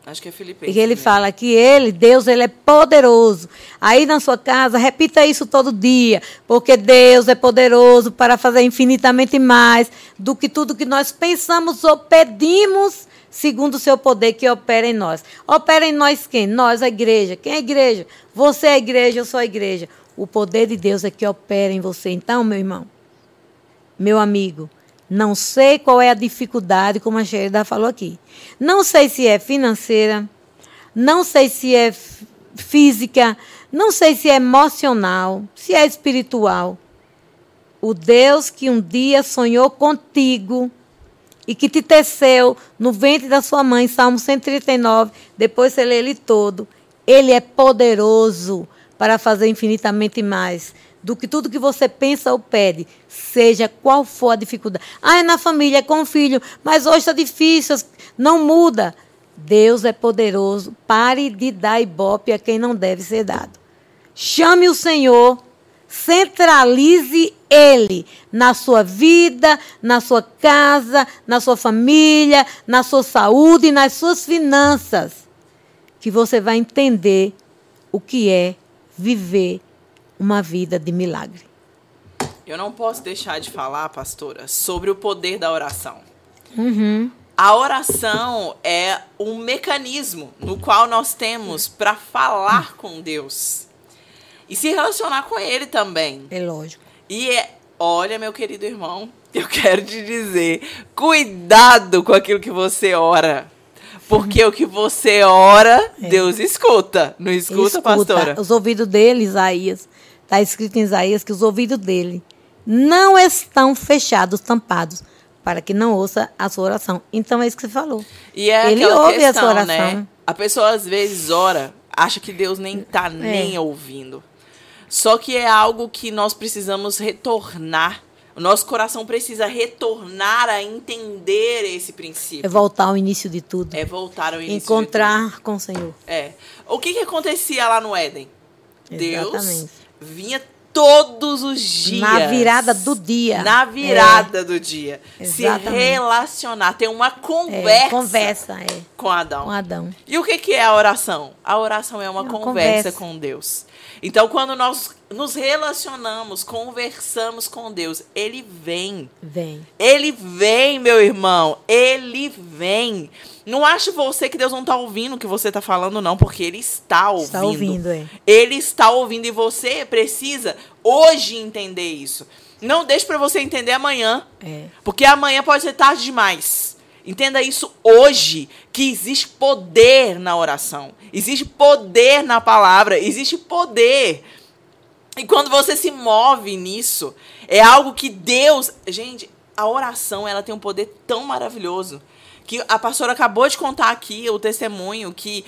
Acho 0.05 0.21
que 0.21 0.29
é 0.29 0.31
Filipenses. 0.31 0.75
E 0.75 0.79
ele 0.79 0.95
mesmo. 0.95 1.03
fala 1.03 1.31
que 1.31 1.53
ele, 1.53 1.91
Deus, 1.91 2.27
ele 2.27 2.43
é 2.43 2.47
poderoso. 2.47 3.47
Aí 3.79 4.05
na 4.05 4.19
sua 4.19 4.37
casa, 4.37 4.77
repita 4.77 5.25
isso 5.25 5.45
todo 5.45 5.71
dia, 5.71 6.21
porque 6.47 6.75
Deus 6.75 7.27
é 7.27 7.35
poderoso 7.35 8.11
para 8.11 8.37
fazer 8.37 8.61
infinitamente 8.61 9.37
mais 9.37 9.91
do 10.17 10.35
que 10.35 10.49
tudo 10.49 10.75
que 10.75 10.85
nós 10.85 11.11
pensamos 11.11 11.83
ou 11.83 11.97
pedimos, 11.97 13.07
segundo 13.29 13.75
o 13.75 13.79
seu 13.79 13.97
poder 13.97 14.33
que 14.33 14.49
opera 14.49 14.87
em 14.87 14.93
nós. 14.93 15.23
Opera 15.47 15.85
em 15.85 15.93
nós 15.93 16.27
quem? 16.27 16.47
Nós, 16.47 16.81
a 16.81 16.87
igreja. 16.87 17.35
Quem 17.35 17.53
é 17.53 17.55
a 17.57 17.59
igreja? 17.59 18.07
Você 18.33 18.67
é 18.67 18.73
a 18.73 18.77
igreja, 18.77 19.19
eu 19.19 19.25
sou 19.25 19.39
a 19.39 19.45
igreja. 19.45 19.87
O 20.17 20.27
poder 20.27 20.67
de 20.67 20.75
Deus 20.75 21.03
é 21.03 21.11
que 21.11 21.25
opera 21.25 21.71
em 21.71 21.79
você. 21.79 22.09
Então, 22.09 22.43
meu 22.43 22.57
irmão, 22.57 22.87
meu 23.97 24.17
amigo, 24.17 24.67
não 25.13 25.35
sei 25.35 25.77
qual 25.77 25.99
é 25.99 26.09
a 26.09 26.13
dificuldade, 26.13 27.01
como 27.01 27.17
a 27.17 27.25
Sherida 27.25 27.65
falou 27.65 27.89
aqui. 27.89 28.17
Não 28.57 28.81
sei 28.81 29.09
se 29.09 29.27
é 29.27 29.37
financeira, 29.39 30.25
não 30.95 31.21
sei 31.25 31.49
se 31.49 31.75
é 31.75 31.93
física, 32.55 33.37
não 33.69 33.91
sei 33.91 34.15
se 34.15 34.29
é 34.29 34.35
emocional, 34.35 35.43
se 35.53 35.75
é 35.75 35.85
espiritual. 35.85 36.77
O 37.81 37.93
Deus 37.93 38.49
que 38.49 38.69
um 38.69 38.79
dia 38.79 39.21
sonhou 39.21 39.69
contigo 39.69 40.71
e 41.45 41.53
que 41.55 41.67
te 41.67 41.81
teceu 41.81 42.55
no 42.79 42.93
ventre 42.93 43.27
da 43.27 43.41
sua 43.41 43.65
mãe, 43.65 43.89
Salmo 43.89 44.17
139, 44.17 45.11
depois 45.37 45.73
você 45.73 45.83
lê 45.83 45.97
ele 45.97 46.15
todo. 46.15 46.65
Ele 47.05 47.33
é 47.33 47.41
poderoso 47.41 48.65
para 48.97 49.17
fazer 49.17 49.47
infinitamente 49.47 50.23
mais 50.23 50.73
do 51.03 51.15
que 51.15 51.27
tudo 51.27 51.49
que 51.49 51.57
você 51.57 51.89
pensa 51.89 52.31
ou 52.31 52.39
pede, 52.39 52.87
seja 53.07 53.67
qual 53.67 54.03
for 54.03 54.31
a 54.31 54.35
dificuldade. 54.35 54.85
Ah, 55.01 55.19
é 55.19 55.23
na 55.23 55.37
família, 55.37 55.79
é 55.79 55.81
com 55.81 56.01
o 56.01 56.05
filho, 56.05 56.41
mas 56.63 56.85
hoje 56.85 56.99
está 56.99 57.13
difícil, 57.13 57.75
não 58.17 58.45
muda. 58.45 58.95
Deus 59.35 59.83
é 59.83 59.91
poderoso. 59.91 60.75
Pare 60.85 61.29
de 61.29 61.51
dar 61.51 61.81
ibope 61.81 62.31
a 62.31 62.37
quem 62.37 62.59
não 62.59 62.75
deve 62.75 63.01
ser 63.01 63.23
dado. 63.23 63.59
Chame 64.13 64.69
o 64.69 64.75
Senhor, 64.75 65.41
centralize 65.87 67.33
Ele 67.49 68.05
na 68.31 68.53
sua 68.53 68.83
vida, 68.83 69.59
na 69.81 69.99
sua 69.99 70.21
casa, 70.21 71.07
na 71.25 71.39
sua 71.39 71.57
família, 71.57 72.45
na 72.67 72.83
sua 72.83 73.01
saúde 73.01 73.67
e 73.67 73.71
nas 73.71 73.93
suas 73.93 74.25
finanças. 74.25 75.27
Que 75.99 76.11
você 76.11 76.39
vai 76.39 76.57
entender 76.57 77.33
o 77.91 77.99
que 77.99 78.29
é 78.29 78.55
viver 78.97 79.61
uma 80.21 80.39
vida 80.39 80.77
de 80.77 80.91
milagre. 80.91 81.41
Eu 82.45 82.55
não 82.55 82.71
posso 82.71 83.01
deixar 83.01 83.39
de 83.39 83.49
falar, 83.49 83.89
pastora, 83.89 84.47
sobre 84.47 84.91
o 84.91 84.95
poder 84.95 85.39
da 85.39 85.51
oração. 85.51 85.97
Uhum. 86.55 87.09
A 87.35 87.55
oração 87.55 88.55
é 88.63 89.01
um 89.17 89.39
mecanismo 89.39 90.31
no 90.39 90.59
qual 90.59 90.85
nós 90.85 91.15
temos 91.15 91.67
para 91.67 91.95
falar 91.95 92.75
com 92.75 93.01
Deus 93.01 93.65
e 94.47 94.55
se 94.55 94.69
relacionar 94.69 95.23
com 95.23 95.39
Ele 95.39 95.65
também. 95.65 96.27
É 96.29 96.39
lógico. 96.39 96.83
E 97.09 97.31
é, 97.31 97.55
olha, 97.79 98.19
meu 98.19 98.31
querido 98.31 98.63
irmão, 98.63 99.09
eu 99.33 99.47
quero 99.47 99.83
te 99.83 100.05
dizer, 100.05 100.85
cuidado 100.93 102.03
com 102.03 102.13
aquilo 102.13 102.39
que 102.39 102.51
você 102.51 102.93
ora. 102.93 103.49
Porque 104.07 104.43
o 104.43 104.51
que 104.51 104.65
você 104.65 105.23
ora, 105.23 105.93
é. 106.01 106.09
Deus 106.09 106.37
escuta. 106.37 107.15
Não 107.17 107.31
escuta, 107.31 107.77
escuta, 107.77 107.81
pastora? 107.81 108.35
Os 108.37 108.51
ouvidos 108.51 108.85
dele, 108.85 109.23
Isaías, 109.23 109.87
Está 110.31 110.41
escrito 110.41 110.77
em 110.77 110.83
Isaías 110.83 111.25
que 111.25 111.33
os 111.33 111.41
ouvidos 111.41 111.77
dele 111.77 112.23
não 112.65 113.19
estão 113.19 113.75
fechados, 113.75 114.39
tampados, 114.39 115.03
para 115.43 115.59
que 115.59 115.73
não 115.73 115.91
ouça 115.93 116.31
a 116.39 116.47
sua 116.47 116.63
oração. 116.63 117.01
Então 117.11 117.41
é 117.41 117.47
isso 117.47 117.57
que 117.57 117.63
você 117.63 117.67
falou. 117.67 118.05
E 118.33 118.49
é 118.49 118.71
Ele 118.71 118.85
ouve 118.85 119.15
questão, 119.15 119.27
a 119.27 119.33
sua 119.33 119.49
oração. 119.49 119.93
Né? 119.93 120.07
A 120.25 120.33
pessoa 120.33 120.69
às 120.69 120.85
vezes 120.85 121.29
ora, 121.29 121.73
acha 121.91 122.21
que 122.21 122.31
Deus 122.31 122.59
nem 122.59 122.79
está 122.79 123.07
é. 123.07 123.09
nem 123.09 123.59
ouvindo. 123.59 124.23
Só 124.87 125.17
que 125.17 125.35
é 125.35 125.45
algo 125.45 125.89
que 125.89 126.11
nós 126.11 126.33
precisamos 126.33 126.97
retornar. 126.97 128.01
O 128.33 128.39
nosso 128.39 128.65
coração 128.65 129.05
precisa 129.05 129.47
retornar 129.47 130.47
a 130.47 130.63
entender 130.63 131.75
esse 131.75 131.91
princípio. 131.91 132.45
É 132.45 132.49
voltar 132.49 132.85
ao 132.85 132.95
início 132.95 133.29
de 133.29 133.41
tudo. 133.41 133.75
É 133.75 133.83
voltar 133.83 134.33
ao 134.33 134.39
início 134.41 134.63
Encontrar 134.63 135.41
com 135.41 135.55
o 135.55 135.59
Senhor. 135.59 135.93
É. 136.07 136.31
O 136.69 136.79
que, 136.79 136.93
que 136.93 136.99
acontecia 136.99 137.67
lá 137.67 137.81
no 137.81 137.93
Éden? 137.93 138.29
Exatamente. 138.89 139.59
Deus 139.59 139.80
vinha 140.01 140.41
todos 140.73 141.43
os 141.43 141.61
dias. 141.61 141.99
Na 141.99 142.27
virada 142.27 142.73
do 142.73 142.95
dia. 142.95 143.43
Na 143.43 143.65
virada 143.65 144.39
é. 144.39 144.43
do 144.43 144.59
dia. 144.59 145.01
Exatamente. 145.19 145.69
Se 145.69 145.91
relacionar, 145.91 146.73
ter 146.73 146.87
uma 146.87 147.11
conversa. 147.11 147.85
É, 147.85 147.89
conversa, 147.89 148.59
é. 148.61 148.81
Com 148.97 149.09
Adão. 149.09 149.45
Com 149.45 149.51
Adão. 149.51 149.89
E 150.07 150.17
o 150.17 150.23
que, 150.23 150.37
que 150.37 150.53
é 150.53 150.63
a 150.63 150.73
oração? 150.73 151.33
A 151.43 151.57
oração 151.57 152.01
é 152.01 152.09
uma, 152.09 152.21
é 152.21 152.23
uma 152.23 152.31
conversa, 152.31 152.91
conversa 152.91 152.91
com 152.93 153.17
Deus. 153.17 153.65
Então, 154.01 154.27
quando 154.27 154.55
nós 154.55 154.95
nos 155.09 155.35
relacionamos, 155.35 156.43
conversamos 156.43 157.47
com 157.47 157.71
Deus, 157.71 158.03
Ele 158.15 158.41
vem. 158.41 159.09
Vem. 159.21 159.65
Ele 159.77 160.11
vem, 160.11 160.79
meu 160.79 161.01
irmão. 161.01 161.59
Ele 161.67 162.29
vem. 162.29 163.09
Não 163.45 163.65
acho 163.65 163.91
você 163.91 164.29
que 164.29 164.37
Deus 164.37 164.51
não 164.51 164.61
está 164.61 164.75
ouvindo 164.75 165.15
o 165.15 165.17
que 165.17 165.27
você 165.27 165.47
está 165.47 165.61
falando, 165.61 166.01
não, 166.01 166.15
porque 166.15 166.43
Ele 166.43 166.59
está 166.59 167.11
ouvindo. 167.11 167.25
Está 167.25 167.43
ouvindo, 167.43 167.89
é. 167.89 168.05
Ele 168.25 168.55
está 168.55 168.89
ouvindo 168.91 169.25
e 169.25 169.31
você 169.31 169.85
precisa 169.85 170.55
hoje 170.83 171.37
entender 171.37 171.91
isso. 171.93 172.27
Não 172.61 172.85
deixe 172.85 173.05
para 173.05 173.17
você 173.17 173.39
entender 173.39 173.71
amanhã. 173.71 174.25
É. 174.43 174.65
Porque 174.83 175.03
amanhã 175.03 175.41
pode 175.41 175.63
ser 175.63 175.73
tarde 175.73 176.03
demais. 176.03 176.77
Entenda 177.05 177.41
isso 177.41 177.71
hoje, 177.83 178.47
que 178.71 178.89
existe 178.89 179.27
poder 179.27 180.19
na 180.19 180.35
oração. 180.35 180.93
Existe 181.11 181.45
poder 181.45 182.23
na 182.23 182.39
palavra, 182.39 182.99
existe 182.99 183.37
poder. 183.37 184.23
E 185.17 185.25
quando 185.25 185.49
você 185.49 185.75
se 185.75 185.91
move 185.91 186.55
nisso, 186.55 187.13
é 187.47 187.59
algo 187.59 187.93
que 187.93 188.09
Deus, 188.09 188.71
gente, 188.87 189.29
a 189.57 189.67
oração, 189.67 190.27
ela 190.27 190.43
tem 190.43 190.53
um 190.53 190.59
poder 190.59 190.87
tão 191.05 191.23
maravilhoso 191.23 192.01
que 192.45 192.63
a 192.67 192.77
pastora 192.77 193.13
acabou 193.13 193.47
de 193.47 193.57
contar 193.57 193.91
aqui 193.91 194.29
o 194.29 194.39
testemunho 194.39 195.13
que 195.13 195.45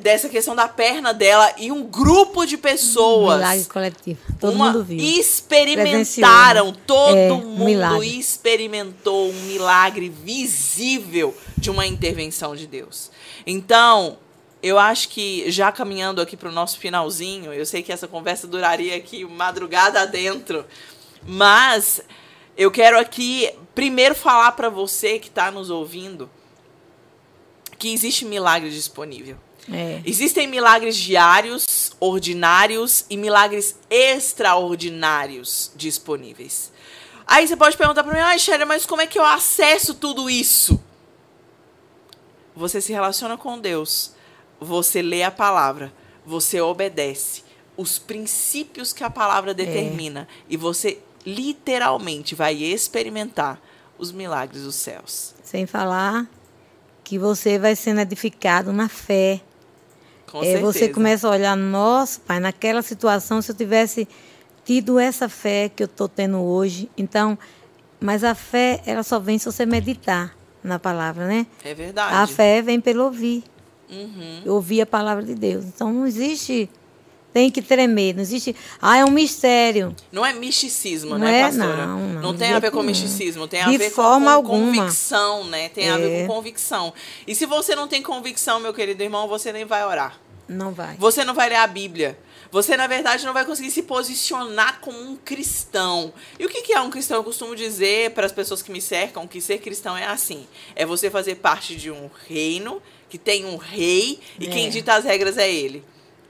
dessa 0.00 0.28
questão 0.28 0.54
da 0.56 0.66
perna 0.68 1.12
dela 1.12 1.52
e 1.58 1.70
um 1.70 1.82
grupo 1.82 2.46
de 2.46 2.56
pessoas. 2.56 3.38
Milagre 3.38 3.64
coletivo. 3.66 4.20
Todo 4.40 4.54
uma, 4.54 4.66
mundo 4.72 4.84
viu. 4.84 4.98
Experimentaram, 4.98 6.72
todo 6.86 7.16
É, 7.16 7.28
mundo 7.28 7.64
milagre. 7.64 8.18
experimentou 8.18 9.28
um 9.30 9.40
milagre 9.42 10.08
visível 10.08 11.36
de 11.56 11.70
uma 11.70 11.86
intervenção 11.86 12.56
de 12.56 12.66
Deus. 12.66 13.10
Então, 13.46 14.18
eu 14.62 14.78
acho 14.78 15.08
que 15.08 15.50
já 15.50 15.70
caminhando 15.72 16.20
aqui 16.20 16.36
para 16.36 16.48
o 16.48 16.52
nosso 16.52 16.78
finalzinho, 16.78 17.52
eu 17.52 17.66
sei 17.66 17.82
que 17.82 17.92
essa 17.92 18.08
conversa 18.08 18.46
duraria 18.46 18.96
aqui 18.96 19.24
madrugada 19.24 20.00
adentro, 20.00 20.64
mas 21.26 22.00
eu 22.56 22.70
quero 22.70 22.98
aqui 22.98 23.50
primeiro 23.74 24.14
falar 24.14 24.52
para 24.52 24.68
você 24.68 25.18
que 25.18 25.28
está 25.28 25.50
nos 25.50 25.68
ouvindo 25.70 26.30
que 27.82 27.92
existe 27.92 28.24
milagre 28.24 28.70
disponível. 28.70 29.36
É. 29.68 30.00
Existem 30.06 30.46
milagres 30.46 30.96
diários, 30.96 31.90
ordinários 31.98 33.04
e 33.10 33.16
milagres 33.16 33.76
extraordinários 33.90 35.72
disponíveis. 35.74 36.70
Aí 37.26 37.48
você 37.48 37.56
pode 37.56 37.76
perguntar 37.76 38.04
para 38.04 38.14
mim, 38.14 38.20
ah, 38.20 38.38
Shéria, 38.38 38.64
mas 38.64 38.86
como 38.86 39.02
é 39.02 39.06
que 39.08 39.18
eu 39.18 39.24
acesso 39.24 39.94
tudo 39.94 40.30
isso? 40.30 40.80
Você 42.54 42.80
se 42.80 42.92
relaciona 42.92 43.36
com 43.36 43.58
Deus, 43.58 44.12
você 44.60 45.02
lê 45.02 45.24
a 45.24 45.30
palavra, 45.32 45.92
você 46.24 46.60
obedece 46.60 47.42
os 47.76 47.98
princípios 47.98 48.92
que 48.92 49.02
a 49.02 49.10
palavra 49.10 49.52
determina 49.52 50.28
e 50.48 50.56
você 50.56 51.00
literalmente 51.26 52.36
vai 52.36 52.54
experimentar 52.54 53.60
os 53.98 54.12
milagres 54.12 54.62
dos 54.62 54.76
céus. 54.76 55.34
Sem 55.42 55.66
falar 55.66 56.28
que 57.04 57.18
você 57.18 57.58
vai 57.58 57.74
sendo 57.76 58.00
edificado 58.00 58.72
na 58.72 58.88
fé. 58.88 59.40
Com 60.30 60.42
É, 60.42 60.58
você 60.58 60.88
começa 60.88 61.28
a 61.28 61.30
olhar, 61.30 61.56
nossa, 61.56 62.20
pai, 62.26 62.40
naquela 62.40 62.82
situação, 62.82 63.42
se 63.42 63.50
eu 63.52 63.56
tivesse 63.56 64.08
tido 64.64 64.98
essa 64.98 65.28
fé 65.28 65.68
que 65.68 65.82
eu 65.82 65.86
estou 65.86 66.08
tendo 66.08 66.38
hoje. 66.38 66.88
Então, 66.96 67.38
mas 68.00 68.24
a 68.24 68.34
fé, 68.34 68.82
ela 68.86 69.02
só 69.02 69.18
vem 69.18 69.38
se 69.38 69.46
você 69.46 69.66
meditar 69.66 70.34
na 70.62 70.78
palavra, 70.78 71.26
né? 71.26 71.46
É 71.64 71.74
verdade. 71.74 72.14
A 72.14 72.26
fé 72.26 72.62
vem 72.62 72.80
pelo 72.80 73.04
ouvir. 73.04 73.44
Uhum. 73.90 74.42
Ouvir 74.46 74.80
a 74.80 74.86
palavra 74.86 75.22
de 75.22 75.34
Deus. 75.34 75.64
Então, 75.64 75.92
não 75.92 76.06
existe. 76.06 76.70
Tem 77.32 77.50
que 77.50 77.62
tremer. 77.62 78.14
Não 78.14 78.20
existe. 78.22 78.54
Ah, 78.80 78.98
é 78.98 79.04
um 79.04 79.10
mistério. 79.10 79.94
Não 80.10 80.24
é 80.24 80.32
misticismo, 80.34 81.10
Não 81.12 81.18
né, 81.18 81.40
é, 81.40 81.42
pastora? 81.44 81.86
não, 81.86 81.98
não, 82.20 82.32
de 82.32 82.38
tem 82.38 82.52
a 82.52 82.58
ver 82.58 82.70
com 82.70 82.82
misticismo, 82.82 83.48
tem 83.48 83.62
a 83.62 83.70
De 83.70 83.78
ver 83.78 83.90
com- 83.90 84.02
forma 84.02 84.36
com, 84.36 84.42
convicção, 84.48 85.44
né? 85.44 85.68
Tem 85.70 85.88
a 85.88 85.96
ver 85.96 86.10
É. 86.10 86.26
com 86.26 86.34
convicção. 86.34 86.92
E 87.26 87.34
se 87.34 87.46
você 87.46 87.74
não 87.74 87.88
tem 87.88 88.02
convicção, 88.02 88.60
meu 88.60 88.74
querido 88.74 89.02
irmão, 89.02 89.26
você 89.28 89.52
nem 89.52 89.64
vai 89.64 89.84
orar. 89.84 90.20
Não 90.48 90.72
vai. 90.72 90.96
Você 90.98 91.24
não 91.24 91.32
vai 91.34 91.48
ler 91.48 91.56
a 91.56 91.66
Bíblia. 91.66 92.18
Você, 92.50 92.76
na 92.76 92.86
verdade, 92.86 93.24
não 93.24 93.32
vai 93.32 93.46
conseguir 93.46 93.70
se 93.70 93.82
posicionar 93.84 94.80
como 94.82 95.00
um 95.00 95.16
cristão. 95.16 96.12
E 96.38 96.44
o 96.44 96.48
que 96.50 96.60
que 96.60 96.74
é 96.74 96.80
um 96.82 96.90
cristão? 96.90 97.16
Eu 97.16 97.24
costumo 97.24 97.56
dizer 97.56 98.10
para 98.10 98.26
as 98.26 98.32
pessoas 98.32 98.60
que 98.60 98.70
me 98.70 98.80
cercam 98.80 99.26
que 99.26 99.40
ser 99.40 99.58
cristão 99.58 99.96
é 99.96 100.04
assim: 100.04 100.46
é 100.76 100.84
você 100.84 101.10
fazer 101.10 101.36
parte 101.36 101.74
de 101.76 101.90
um 101.90 102.10
reino 102.28 102.82
que 103.08 103.16
tem 103.16 103.46
um 103.46 103.56
rei 103.56 104.20
e 104.38 104.46
É. 104.46 104.50
quem 104.50 104.68
dita 104.68 104.94
as 104.94 105.04
regras 105.04 105.38
é 105.38 105.50
ele. 105.50 105.82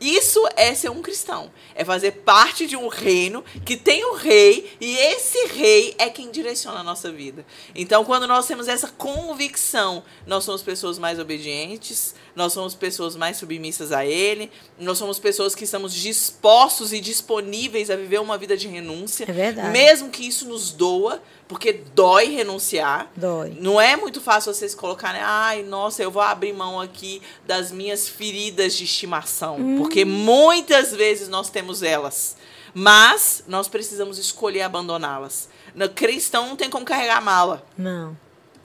Isso 0.02 0.44
é 0.56 0.74
ser 0.74 0.90
um 0.90 1.00
cristão. 1.00 1.48
É 1.76 1.84
fazer 1.84 2.10
parte 2.10 2.66
de 2.66 2.76
um 2.76 2.88
reino 2.88 3.44
que 3.64 3.76
tem 3.76 4.04
um 4.04 4.14
rei 4.14 4.68
e 4.80 4.96
esse 4.96 5.46
rei 5.46 5.94
é 5.96 6.10
quem 6.10 6.32
direciona 6.32 6.80
a 6.80 6.82
nossa 6.82 7.12
vida. 7.12 7.46
Então, 7.72 8.04
quando 8.04 8.26
nós 8.26 8.46
temos 8.48 8.66
essa 8.66 8.88
convicção, 8.88 10.02
nós 10.26 10.42
somos 10.42 10.60
pessoas 10.60 10.98
mais 10.98 11.20
obedientes, 11.20 12.16
nós 12.34 12.52
somos 12.52 12.74
pessoas 12.74 13.14
mais 13.14 13.36
submissas 13.36 13.92
a 13.92 14.04
ele, 14.04 14.50
nós 14.76 14.98
somos 14.98 15.20
pessoas 15.20 15.54
que 15.54 15.62
estamos 15.62 15.94
dispostos 15.94 16.92
e 16.92 17.00
disponíveis 17.00 17.88
a 17.88 17.94
viver 17.94 18.20
uma 18.20 18.36
vida 18.36 18.56
de 18.56 18.66
renúncia. 18.66 19.24
É 19.28 19.32
verdade. 19.32 19.70
Mesmo 19.70 20.10
que 20.10 20.26
isso 20.26 20.48
nos 20.48 20.72
doa, 20.72 21.22
porque 21.52 21.72
dói 21.94 22.26
renunciar. 22.26 23.10
Dói. 23.14 23.56
Não 23.60 23.80
é 23.80 23.94
muito 23.94 24.20
fácil 24.20 24.52
vocês 24.52 24.74
colocarem, 24.74 25.20
ai, 25.20 25.62
nossa, 25.62 26.02
eu 26.02 26.10
vou 26.10 26.22
abrir 26.22 26.52
mão 26.52 26.80
aqui 26.80 27.20
das 27.46 27.70
minhas 27.70 28.08
feridas 28.08 28.74
de 28.74 28.84
estimação. 28.84 29.76
Porque 29.76 30.04
muitas 30.04 30.92
vezes 30.92 31.28
nós 31.28 31.50
temos 31.50 31.82
elas. 31.82 32.36
Mas 32.74 33.44
nós 33.46 33.68
precisamos 33.68 34.18
escolher 34.18 34.62
abandoná-las. 34.62 35.48
No 35.74 35.88
cristão 35.88 36.48
não 36.48 36.56
tem 36.56 36.70
como 36.70 36.86
carregar 36.86 37.22
mala. 37.22 37.64
Não. 37.76 38.16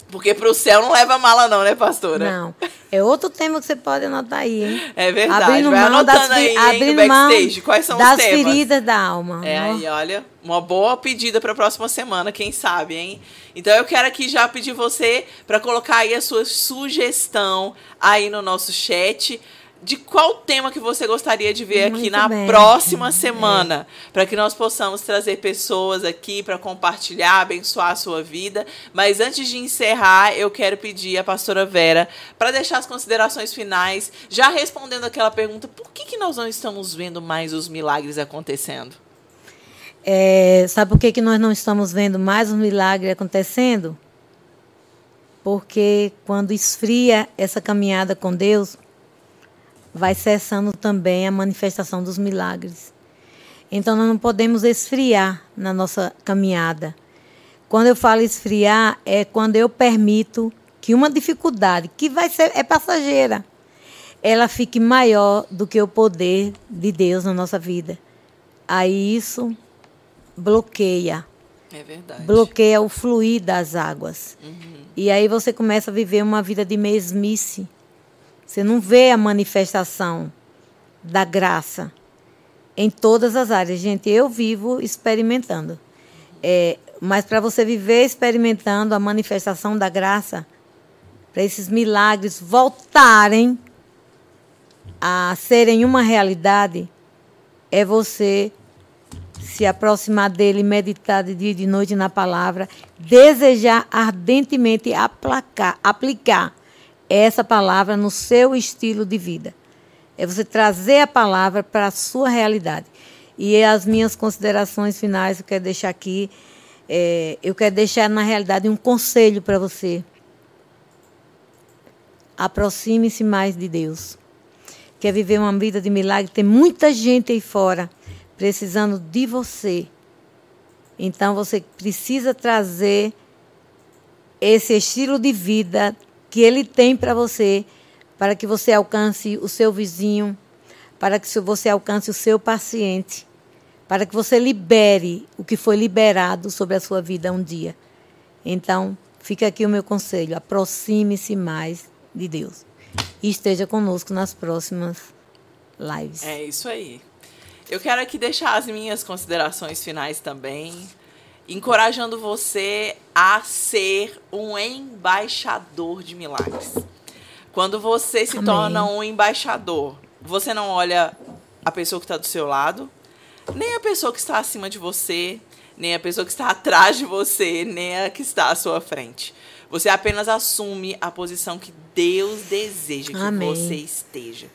Porque 0.09 0.33
pro 0.33 0.53
céu 0.53 0.81
não 0.81 0.91
leva 0.91 1.17
mala, 1.17 1.47
não, 1.47 1.63
né, 1.63 1.75
pastora? 1.75 2.31
Não. 2.31 2.55
É 2.89 3.03
outro 3.03 3.29
tema 3.29 3.59
que 3.59 3.65
você 3.65 3.75
pode 3.75 4.05
anotar 4.05 4.39
aí, 4.39 4.63
hein? 4.63 4.93
É 4.95 5.11
verdade. 5.11 5.43
Abrindo 5.43 5.69
Vai 5.69 5.89
mão 5.89 6.03
das, 6.03 6.15
anotando 6.15 6.33
aí, 6.33 6.47
hein, 6.47 6.55
no 6.55 6.61
abrindo 6.61 7.07
mão 7.07 7.29
backstage. 7.29 7.61
Quais 7.61 7.85
são 7.85 7.97
das 7.97 8.11
os 8.11 8.23
temas? 8.23 8.43
feridas 8.43 8.83
da 8.83 8.97
alma. 8.97 9.45
É 9.45 9.59
Ó, 9.59 9.63
aí, 9.63 9.85
olha, 9.87 10.25
uma 10.41 10.61
boa 10.61 10.95
pedida 10.95 11.41
para 11.41 11.51
a 11.51 11.55
próxima 11.55 11.89
semana, 11.89 12.31
quem 12.31 12.53
sabe, 12.53 12.95
hein? 12.95 13.21
Então 13.53 13.75
eu 13.75 13.83
quero 13.83 14.07
aqui 14.07 14.29
já 14.29 14.47
pedir 14.47 14.71
você 14.71 15.25
para 15.45 15.59
colocar 15.59 15.97
aí 15.97 16.13
a 16.13 16.21
sua 16.21 16.45
sugestão 16.45 17.75
aí 17.99 18.29
no 18.29 18.41
nosso 18.41 18.71
chat 18.71 19.41
de 19.81 19.95
qual 19.95 20.35
tema 20.35 20.71
que 20.71 20.79
você 20.79 21.05
gostaria 21.05 21.53
de 21.53 21.63
ver 21.63 21.85
aqui 21.85 21.99
Muito 21.99 22.11
na 22.11 22.27
bem. 22.27 22.47
próxima 22.47 23.11
semana, 23.11 23.87
para 24.11 24.25
que 24.25 24.35
nós 24.35 24.53
possamos 24.53 25.01
trazer 25.01 25.37
pessoas 25.37 26.03
aqui 26.03 26.41
para 26.41 26.57
compartilhar, 26.57 27.41
abençoar 27.41 27.91
a 27.91 27.95
sua 27.95 28.23
vida. 28.23 28.65
Mas 28.93 29.19
antes 29.19 29.47
de 29.47 29.57
encerrar, 29.57 30.35
eu 30.35 30.49
quero 30.49 30.77
pedir 30.77 31.17
à 31.17 31.23
pastora 31.23 31.65
Vera 31.65 32.07
para 32.37 32.51
deixar 32.51 32.79
as 32.79 32.85
considerações 32.85 33.53
finais, 33.53 34.11
já 34.29 34.49
respondendo 34.49 35.03
aquela 35.03 35.31
pergunta: 35.31 35.67
por 35.67 35.91
que, 35.91 36.05
que 36.05 36.17
nós 36.17 36.37
não 36.37 36.47
estamos 36.47 36.95
vendo 36.95 37.21
mais 37.21 37.53
os 37.53 37.67
milagres 37.67 38.17
acontecendo? 38.17 38.95
É, 40.03 40.65
sabe 40.69 40.89
por 40.89 40.99
que, 40.99 41.11
que 41.11 41.21
nós 41.21 41.39
não 41.39 41.51
estamos 41.51 41.91
vendo 41.91 42.17
mais 42.17 42.51
um 42.51 42.57
milagre 42.57 43.11
acontecendo? 43.11 43.97
Porque 45.43 46.11
quando 46.25 46.51
esfria 46.51 47.27
essa 47.37 47.61
caminhada 47.61 48.15
com 48.15 48.33
Deus, 48.33 48.77
vai 49.97 50.15
cessando 50.15 50.71
também 50.71 51.27
a 51.27 51.31
manifestação 51.31 52.03
dos 52.03 52.17
milagres. 52.17 52.93
Então 53.71 53.95
nós 53.95 54.07
não 54.07 54.17
podemos 54.17 54.63
esfriar 54.63 55.41
na 55.55 55.73
nossa 55.73 56.13
caminhada. 56.23 56.95
Quando 57.67 57.87
eu 57.87 57.95
falo 57.95 58.21
esfriar, 58.21 58.97
é 59.05 59.25
quando 59.25 59.57
eu 59.57 59.67
permito 59.67 60.53
que 60.79 60.93
uma 60.93 61.09
dificuldade, 61.09 61.91
que 61.97 62.07
vai 62.07 62.29
ser 62.29 62.51
é 62.55 62.63
passageira, 62.63 63.43
ela 64.23 64.47
fique 64.47 64.79
maior 64.79 65.45
do 65.51 65.67
que 65.67 65.81
o 65.81 65.87
poder 65.87 66.53
de 66.69 66.91
Deus 66.93 67.25
na 67.25 67.33
nossa 67.33 67.59
vida. 67.59 67.97
Aí 68.65 69.15
isso 69.15 69.55
bloqueia, 70.35 71.25
É 71.73 71.83
verdade. 71.83 72.23
bloqueia 72.23 72.79
o 72.79 72.87
fluir 72.87 73.41
das 73.41 73.75
águas. 73.75 74.37
E 74.95 75.11
aí 75.11 75.27
você 75.27 75.51
começa 75.51 75.91
a 75.91 75.93
viver 75.93 76.23
uma 76.23 76.41
vida 76.41 76.63
de 76.63 76.77
mesmice. 76.77 77.67
Você 78.47 78.63
não 78.63 78.79
vê 78.79 79.11
a 79.11 79.17
manifestação 79.17 80.31
da 81.03 81.25
graça 81.25 81.91
em 82.77 82.89
todas 82.89 83.35
as 83.35 83.51
áreas. 83.51 83.81
Gente, 83.81 84.09
eu 84.09 84.29
vivo 84.29 84.81
experimentando. 84.81 85.77
É, 86.41 86.77
mas 87.01 87.25
para 87.25 87.41
você 87.41 87.65
viver 87.65 88.05
experimentando 88.05 88.95
a 88.95 88.99
manifestação 88.99 89.77
da 89.77 89.89
graça, 89.89 90.47
para 91.33 91.43
esses 91.43 91.67
milagres 91.67 92.39
voltarem 92.39 93.59
a 94.99 95.35
serem 95.37 95.83
uma 95.83 96.01
realidade, 96.01 96.89
é 97.69 97.83
você 97.83 98.49
se 99.41 99.65
aproximar 99.65 100.29
dele, 100.29 100.63
meditar 100.63 101.21
de 101.21 101.35
dia 101.35 101.51
e 101.51 101.53
de 101.53 101.67
noite 101.67 101.95
na 101.95 102.09
palavra, 102.09 102.69
desejar 102.97 103.85
ardentemente 103.91 104.93
aplacar, 104.93 105.77
aplicar 105.83 106.56
essa 107.09 107.43
palavra 107.43 107.95
no 107.95 108.11
seu 108.11 108.55
estilo 108.55 109.05
de 109.05 109.17
vida. 109.17 109.53
É 110.17 110.25
você 110.25 110.43
trazer 110.43 111.01
a 111.01 111.07
palavra 111.07 111.63
para 111.63 111.87
a 111.87 111.91
sua 111.91 112.29
realidade. 112.29 112.87
E 113.37 113.63
as 113.63 113.85
minhas 113.85 114.15
considerações 114.15 114.99
finais 114.99 115.39
eu 115.39 115.45
quero 115.45 115.63
deixar 115.63 115.89
aqui. 115.89 116.29
é, 116.89 117.37
eu 117.43 117.53
quero 117.53 117.75
deixar, 117.75 118.09
na 118.09 118.23
realidade, 118.23 118.67
um 118.67 118.75
conselho 118.75 119.41
para 119.41 119.59
você. 119.59 120.03
Aproxime-se 122.37 123.23
mais 123.23 123.55
de 123.55 123.67
Deus. 123.67 124.17
Quer 124.99 125.11
viver 125.11 125.39
uma 125.39 125.55
vida 125.57 125.79
de 125.79 125.89
milagre? 125.89 126.31
Tem 126.31 126.43
muita 126.43 126.91
gente 126.91 127.31
aí 127.31 127.41
fora 127.41 127.89
precisando 128.37 128.99
de 128.99 129.25
você. 129.25 129.87
Então 130.97 131.35
você 131.35 131.63
precisa 131.77 132.33
trazer 132.33 133.13
esse 134.39 134.75
estilo 134.75 135.19
de 135.19 135.31
vida 135.31 135.95
que 136.29 136.41
ele 136.41 136.63
tem 136.63 136.95
para 136.95 137.13
você, 137.13 137.65
para 138.17 138.35
que 138.35 138.47
você 138.47 138.71
alcance 138.73 139.37
o 139.37 139.47
seu 139.47 139.71
vizinho, 139.71 140.37
para 140.99 141.19
que 141.19 141.27
você 141.39 141.69
alcance 141.69 142.09
o 142.09 142.13
seu 142.13 142.39
paciente, 142.39 143.27
para 143.87 144.05
que 144.05 144.13
você 144.13 144.39
libere 144.39 145.27
o 145.37 145.43
que 145.43 145.55
foi 145.55 145.75
liberado 145.75 146.49
sobre 146.49 146.75
a 146.75 146.79
sua 146.79 147.01
vida 147.01 147.31
um 147.31 147.41
dia. 147.41 147.75
Então, 148.43 148.97
fica 149.19 149.47
aqui 149.47 149.65
o 149.65 149.69
meu 149.69 149.83
conselho: 149.83 150.35
aproxime-se 150.35 151.35
mais 151.35 151.89
de 152.13 152.27
Deus. 152.27 152.65
e 153.21 153.29
esteja 153.29 153.67
conosco 153.67 154.13
nas 154.13 154.33
próximas 154.33 154.97
lives. 155.79 156.23
É 156.23 156.43
isso 156.43 156.67
aí. 156.67 157.01
Eu 157.69 157.79
quero 157.79 158.01
aqui 158.01 158.17
deixar 158.17 158.55
as 158.55 158.65
minhas 158.65 159.03
considerações 159.03 159.83
finais 159.83 160.19
também, 160.19 160.87
encorajando 161.47 162.19
você 162.19 162.95
a 163.15 163.41
ser 163.41 164.21
um 164.31 164.57
embaixador 164.57 166.03
de 166.03 166.15
milagres. 166.15 166.75
Quando 167.51 167.79
você 167.79 168.25
se 168.25 168.37
Amém. 168.37 168.45
torna 168.45 168.85
um 168.85 169.03
embaixador, 169.03 169.95
você 170.21 170.53
não 170.53 170.69
olha 170.69 171.15
a 171.63 171.71
pessoa 171.71 171.99
que 171.99 172.05
está 172.05 172.17
do 172.17 172.25
seu 172.25 172.45
lado, 172.45 172.89
nem 173.55 173.75
a 173.75 173.79
pessoa 173.79 174.11
que 174.11 174.19
está 174.19 174.37
acima 174.37 174.69
de 174.69 174.77
você, 174.77 175.39
nem 175.75 175.95
a 175.95 175.99
pessoa 175.99 176.25
que 176.25 176.31
está 176.31 176.49
atrás 176.51 176.97
de 176.97 177.05
você, 177.05 177.63
nem 177.65 177.99
a 177.99 178.09
que 178.09 178.21
está 178.21 178.49
à 178.49 178.55
sua 178.55 178.81
frente. 178.81 179.33
Você 179.69 179.89
apenas 179.89 180.27
assume 180.27 180.97
a 181.01 181.11
posição 181.11 181.57
que 181.57 181.73
Deus 181.93 182.41
deseja 182.43 183.11
que 183.11 183.17
Amém. 183.17 183.49
você 183.49 183.75
esteja. 183.75 184.47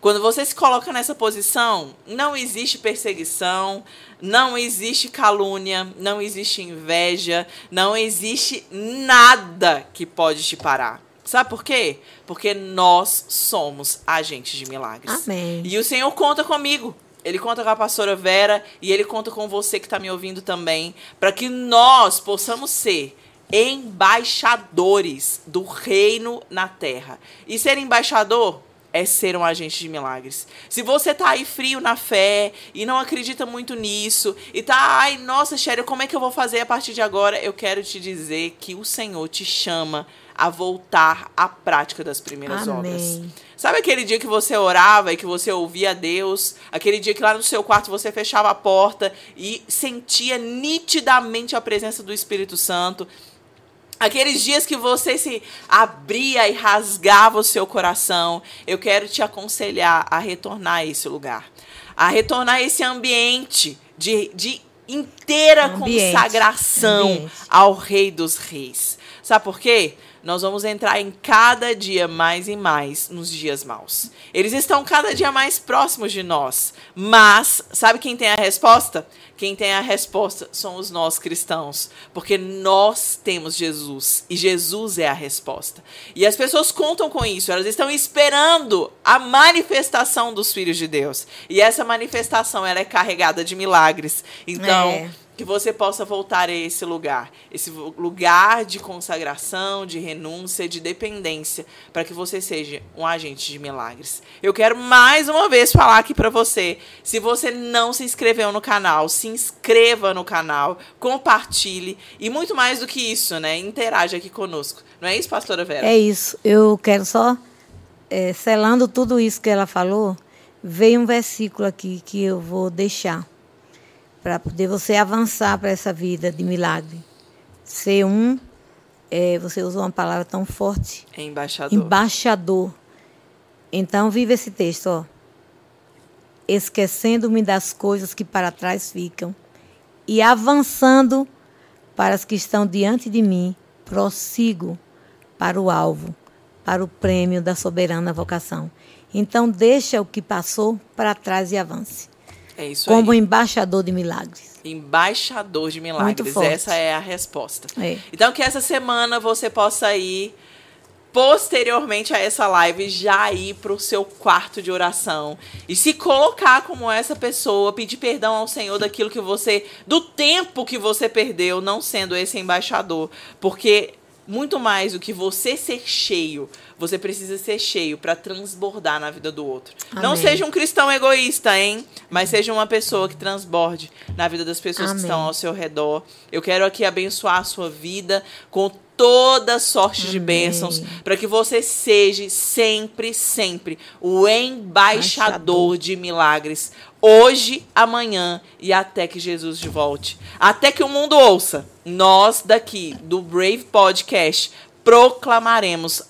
Quando 0.00 0.22
você 0.22 0.44
se 0.44 0.54
coloca 0.54 0.92
nessa 0.92 1.14
posição, 1.14 1.94
não 2.06 2.34
existe 2.34 2.78
perseguição, 2.78 3.84
não 4.20 4.56
existe 4.56 5.10
calúnia, 5.10 5.86
não 5.98 6.22
existe 6.22 6.62
inveja, 6.62 7.46
não 7.70 7.94
existe 7.94 8.64
nada 8.70 9.86
que 9.92 10.06
pode 10.06 10.42
te 10.42 10.56
parar. 10.56 11.02
Sabe 11.22 11.50
por 11.50 11.62
quê? 11.62 11.98
Porque 12.26 12.54
nós 12.54 13.26
somos 13.28 14.00
agentes 14.06 14.58
de 14.58 14.66
milagres. 14.66 15.28
Amém. 15.28 15.62
E 15.64 15.76
o 15.76 15.84
Senhor 15.84 16.10
conta 16.12 16.42
comigo. 16.42 16.96
Ele 17.22 17.38
conta 17.38 17.62
com 17.62 17.68
a 17.68 17.76
pastora 17.76 18.16
Vera 18.16 18.64
e 18.80 18.90
ele 18.90 19.04
conta 19.04 19.30
com 19.30 19.46
você 19.46 19.78
que 19.78 19.86
está 19.86 19.98
me 19.98 20.10
ouvindo 20.10 20.40
também, 20.40 20.94
para 21.20 21.30
que 21.30 21.50
nós 21.50 22.18
possamos 22.18 22.70
ser 22.70 23.14
embaixadores 23.52 25.42
do 25.46 25.62
reino 25.62 26.42
na 26.48 26.66
terra. 26.66 27.18
E 27.46 27.58
ser 27.58 27.76
embaixador 27.76 28.62
é 28.92 29.04
ser 29.04 29.36
um 29.36 29.44
agente 29.44 29.78
de 29.78 29.88
milagres. 29.88 30.46
Se 30.68 30.82
você 30.82 31.14
tá 31.14 31.30
aí 31.30 31.44
frio 31.44 31.80
na 31.80 31.96
fé 31.96 32.52
e 32.74 32.84
não 32.84 32.98
acredita 32.98 33.46
muito 33.46 33.74
nisso 33.74 34.36
e 34.52 34.62
tá, 34.62 34.76
ai, 34.76 35.18
nossa, 35.18 35.56
Shério, 35.56 35.84
como 35.84 36.02
é 36.02 36.06
que 36.06 36.16
eu 36.16 36.20
vou 36.20 36.30
fazer 36.30 36.60
a 36.60 36.66
partir 36.66 36.92
de 36.92 37.00
agora? 37.00 37.38
Eu 37.40 37.52
quero 37.52 37.82
te 37.82 38.00
dizer 38.00 38.56
que 38.60 38.74
o 38.74 38.84
Senhor 38.84 39.28
te 39.28 39.44
chama 39.44 40.06
a 40.34 40.48
voltar 40.48 41.30
à 41.36 41.48
prática 41.48 42.02
das 42.02 42.20
primeiras 42.20 42.66
Amém. 42.66 42.94
obras. 42.94 43.20
Sabe 43.56 43.78
aquele 43.78 44.04
dia 44.04 44.18
que 44.18 44.26
você 44.26 44.56
orava 44.56 45.12
e 45.12 45.16
que 45.18 45.26
você 45.26 45.52
ouvia 45.52 45.94
Deus? 45.94 46.54
Aquele 46.72 46.98
dia 46.98 47.12
que 47.12 47.20
lá 47.20 47.34
no 47.34 47.42
seu 47.42 47.62
quarto 47.62 47.90
você 47.90 48.10
fechava 48.10 48.48
a 48.48 48.54
porta 48.54 49.12
e 49.36 49.62
sentia 49.68 50.38
nitidamente 50.38 51.54
a 51.54 51.60
presença 51.60 52.02
do 52.02 52.10
Espírito 52.10 52.56
Santo? 52.56 53.06
Aqueles 54.00 54.42
dias 54.42 54.64
que 54.64 54.78
você 54.78 55.18
se 55.18 55.42
abria 55.68 56.48
e 56.48 56.54
rasgava 56.54 57.38
o 57.38 57.44
seu 57.44 57.66
coração, 57.66 58.42
eu 58.66 58.78
quero 58.78 59.06
te 59.06 59.20
aconselhar 59.20 60.06
a 60.10 60.18
retornar 60.18 60.76
a 60.76 60.86
esse 60.86 61.06
lugar, 61.06 61.44
a 61.94 62.08
retornar 62.08 62.54
a 62.54 62.62
esse 62.62 62.82
ambiente 62.82 63.78
de, 63.98 64.30
de 64.34 64.62
inteira 64.88 65.66
Ambiente. 65.66 66.14
consagração 66.14 67.12
Ambiente. 67.12 67.32
ao 67.48 67.74
Rei 67.74 68.10
dos 68.10 68.36
Reis. 68.36 68.98
Sabe 69.22 69.44
por 69.44 69.60
quê? 69.60 69.94
Nós 70.22 70.42
vamos 70.42 70.64
entrar 70.64 71.00
em 71.00 71.10
cada 71.10 71.74
dia 71.74 72.06
mais 72.06 72.46
e 72.46 72.54
mais 72.54 73.08
nos 73.08 73.30
dias 73.30 73.64
maus. 73.64 74.10
Eles 74.34 74.52
estão 74.52 74.84
cada 74.84 75.14
dia 75.14 75.32
mais 75.32 75.58
próximos 75.58 76.12
de 76.12 76.22
nós. 76.22 76.74
Mas, 76.94 77.62
sabe 77.72 77.98
quem 77.98 78.16
tem 78.16 78.28
a 78.28 78.34
resposta? 78.34 79.06
Quem 79.36 79.56
tem 79.56 79.72
a 79.72 79.80
resposta 79.80 80.46
somos 80.52 80.90
nós 80.90 81.18
cristãos. 81.18 81.88
Porque 82.12 82.36
nós 82.36 83.18
temos 83.22 83.56
Jesus. 83.56 84.26
E 84.28 84.36
Jesus 84.36 84.98
é 84.98 85.08
a 85.08 85.14
resposta. 85.14 85.82
E 86.14 86.26
as 86.26 86.36
pessoas 86.36 86.70
contam 86.70 87.08
com 87.08 87.24
isso. 87.24 87.50
Elas 87.50 87.64
estão 87.64 87.90
esperando 87.90 88.92
a 89.02 89.18
manifestação 89.18 90.34
dos 90.34 90.52
filhos 90.52 90.76
de 90.76 90.86
Deus. 90.86 91.26
E 91.48 91.62
essa 91.62 91.82
manifestação 91.82 92.66
ela 92.66 92.80
é 92.80 92.84
carregada 92.84 93.42
de 93.42 93.56
milagres. 93.56 94.22
Então. 94.46 94.90
É. 94.90 95.10
Que 95.40 95.44
você 95.44 95.72
possa 95.72 96.04
voltar 96.04 96.50
a 96.50 96.52
esse 96.52 96.84
lugar, 96.84 97.30
esse 97.50 97.70
lugar 97.70 98.62
de 98.62 98.78
consagração, 98.78 99.86
de 99.86 99.98
renúncia, 99.98 100.68
de 100.68 100.80
dependência, 100.80 101.64
para 101.94 102.04
que 102.04 102.12
você 102.12 102.42
seja 102.42 102.82
um 102.94 103.06
agente 103.06 103.50
de 103.50 103.58
milagres. 103.58 104.22
Eu 104.42 104.52
quero 104.52 104.76
mais 104.76 105.30
uma 105.30 105.48
vez 105.48 105.72
falar 105.72 105.96
aqui 105.96 106.12
para 106.12 106.28
você, 106.28 106.76
se 107.02 107.18
você 107.18 107.50
não 107.50 107.90
se 107.90 108.04
inscreveu 108.04 108.52
no 108.52 108.60
canal, 108.60 109.08
se 109.08 109.28
inscreva 109.28 110.12
no 110.12 110.26
canal, 110.26 110.76
compartilhe 110.98 111.96
e 112.18 112.28
muito 112.28 112.54
mais 112.54 112.80
do 112.80 112.86
que 112.86 113.00
isso, 113.10 113.40
né? 113.40 113.56
Interaja 113.56 114.18
aqui 114.18 114.28
conosco. 114.28 114.82
Não 115.00 115.08
é 115.08 115.16
isso, 115.16 115.30
pastora 115.30 115.64
Vera? 115.64 115.86
É 115.86 115.96
isso. 115.96 116.38
Eu 116.44 116.76
quero 116.76 117.06
só, 117.06 117.34
é, 118.10 118.34
selando 118.34 118.86
tudo 118.86 119.18
isso 119.18 119.40
que 119.40 119.48
ela 119.48 119.66
falou, 119.66 120.14
veio 120.62 121.00
um 121.00 121.06
versículo 121.06 121.66
aqui 121.66 122.02
que 122.04 122.22
eu 122.22 122.38
vou 122.38 122.68
deixar 122.68 123.26
para 124.22 124.38
poder 124.38 124.68
você 124.68 124.96
avançar 124.96 125.58
para 125.58 125.70
essa 125.70 125.92
vida 125.92 126.30
de 126.30 126.44
milagre. 126.44 127.02
Ser 127.64 128.04
um, 128.04 128.38
é, 129.10 129.38
você 129.38 129.62
usou 129.62 129.82
uma 129.82 129.90
palavra 129.90 130.24
tão 130.24 130.44
forte, 130.44 131.06
É 131.16 131.22
embaixador. 131.22 131.78
embaixador. 131.78 132.74
Então, 133.72 134.10
vive 134.10 134.34
esse 134.34 134.50
texto, 134.50 134.88
ó. 134.88 135.04
Esquecendo-me 136.46 137.42
das 137.42 137.72
coisas 137.72 138.12
que 138.12 138.24
para 138.24 138.50
trás 138.50 138.90
ficam 138.90 139.34
e 140.06 140.20
avançando 140.20 141.26
para 141.94 142.14
as 142.14 142.24
que 142.24 142.34
estão 142.34 142.66
diante 142.66 143.08
de 143.08 143.22
mim, 143.22 143.54
prossigo 143.84 144.76
para 145.38 145.60
o 145.60 145.70
alvo, 145.70 146.14
para 146.64 146.82
o 146.82 146.88
prêmio 146.88 147.40
da 147.40 147.54
soberana 147.54 148.12
vocação. 148.12 148.70
Então, 149.14 149.48
deixa 149.48 150.00
o 150.00 150.04
que 150.04 150.20
passou 150.20 150.78
para 150.96 151.14
trás 151.14 151.52
e 151.52 151.56
avance. 151.56 152.09
É 152.62 152.66
isso 152.68 152.86
Como 152.86 153.12
aí. 153.12 153.18
embaixador 153.18 153.82
de 153.82 153.92
milagres. 153.92 154.60
Embaixador 154.64 155.70
de 155.70 155.80
milagres. 155.80 156.36
Essa 156.36 156.74
é 156.74 156.94
a 156.94 156.98
resposta. 156.98 157.68
É. 157.80 157.98
Então, 158.12 158.32
que 158.32 158.42
essa 158.42 158.60
semana 158.60 159.18
você 159.18 159.48
possa 159.48 159.96
ir, 159.96 160.34
posteriormente 161.12 162.14
a 162.14 162.18
essa 162.18 162.46
live, 162.46 162.88
já 162.88 163.32
ir 163.32 163.54
para 163.54 163.72
o 163.72 163.80
seu 163.80 164.04
quarto 164.04 164.62
de 164.62 164.70
oração 164.70 165.38
e 165.68 165.74
se 165.74 165.94
colocar 165.94 166.62
como 166.62 166.90
essa 166.90 167.16
pessoa, 167.16 167.72
pedir 167.72 167.96
perdão 167.96 168.34
ao 168.34 168.46
Senhor 168.46 168.78
daquilo 168.78 169.10
que 169.10 169.20
você, 169.20 169.66
do 169.86 170.00
tempo 170.00 170.64
que 170.64 170.78
você 170.78 171.08
perdeu, 171.08 171.60
não 171.60 171.80
sendo 171.80 172.14
esse 172.14 172.38
embaixador. 172.38 173.10
Porque 173.40 173.94
muito 174.26 174.58
mais 174.58 174.92
do 174.92 175.00
que 175.00 175.12
você 175.12 175.56
ser 175.56 175.82
cheio, 175.84 176.48
você 176.78 176.98
precisa 176.98 177.36
ser 177.36 177.58
cheio 177.58 177.98
para 177.98 178.14
transbordar 178.16 179.00
na 179.00 179.10
vida 179.10 179.30
do 179.30 179.44
outro. 179.44 179.74
Não 179.92 180.12
Amém. 180.12 180.22
seja 180.22 180.44
um 180.44 180.50
cristão 180.50 180.90
egoísta, 180.90 181.58
hein? 181.58 181.84
Mas 182.08 182.30
seja 182.30 182.52
uma 182.52 182.66
pessoa 182.66 183.08
que 183.08 183.16
transborde 183.16 183.90
na 184.16 184.28
vida 184.28 184.44
das 184.44 184.60
pessoas 184.60 184.88
que 184.88 184.92
Amém. 184.92 185.04
estão 185.04 185.20
ao 185.20 185.34
seu 185.34 185.52
redor. 185.52 186.02
Eu 186.30 186.40
quero 186.40 186.64
aqui 186.64 186.84
abençoar 186.84 187.38
a 187.38 187.44
sua 187.44 187.68
vida 187.68 188.22
com 188.50 188.70
toda 189.00 189.58
sorte 189.58 190.02
de 190.02 190.18
Amém. 190.18 190.26
bênçãos, 190.26 190.82
para 191.02 191.16
que 191.16 191.26
você 191.26 191.62
seja 191.62 192.28
sempre, 192.28 193.14
sempre 193.14 193.78
o 193.98 194.28
embaixador 194.28 194.58
Embaixador. 194.58 195.78
de 195.78 195.96
milagres, 195.96 196.72
hoje, 197.00 197.66
amanhã 197.74 198.42
e 198.60 198.74
até 198.74 199.06
que 199.06 199.18
Jesus 199.18 199.62
volte. 199.62 200.18
Até 200.38 200.70
que 200.70 200.84
o 200.84 200.88
mundo 200.88 201.16
ouça. 201.16 201.66
Nós 201.82 202.42
daqui 202.44 202.94
do 203.02 203.22
Brave 203.22 203.64
Podcast 203.72 204.52
proclamaremos 204.84 205.98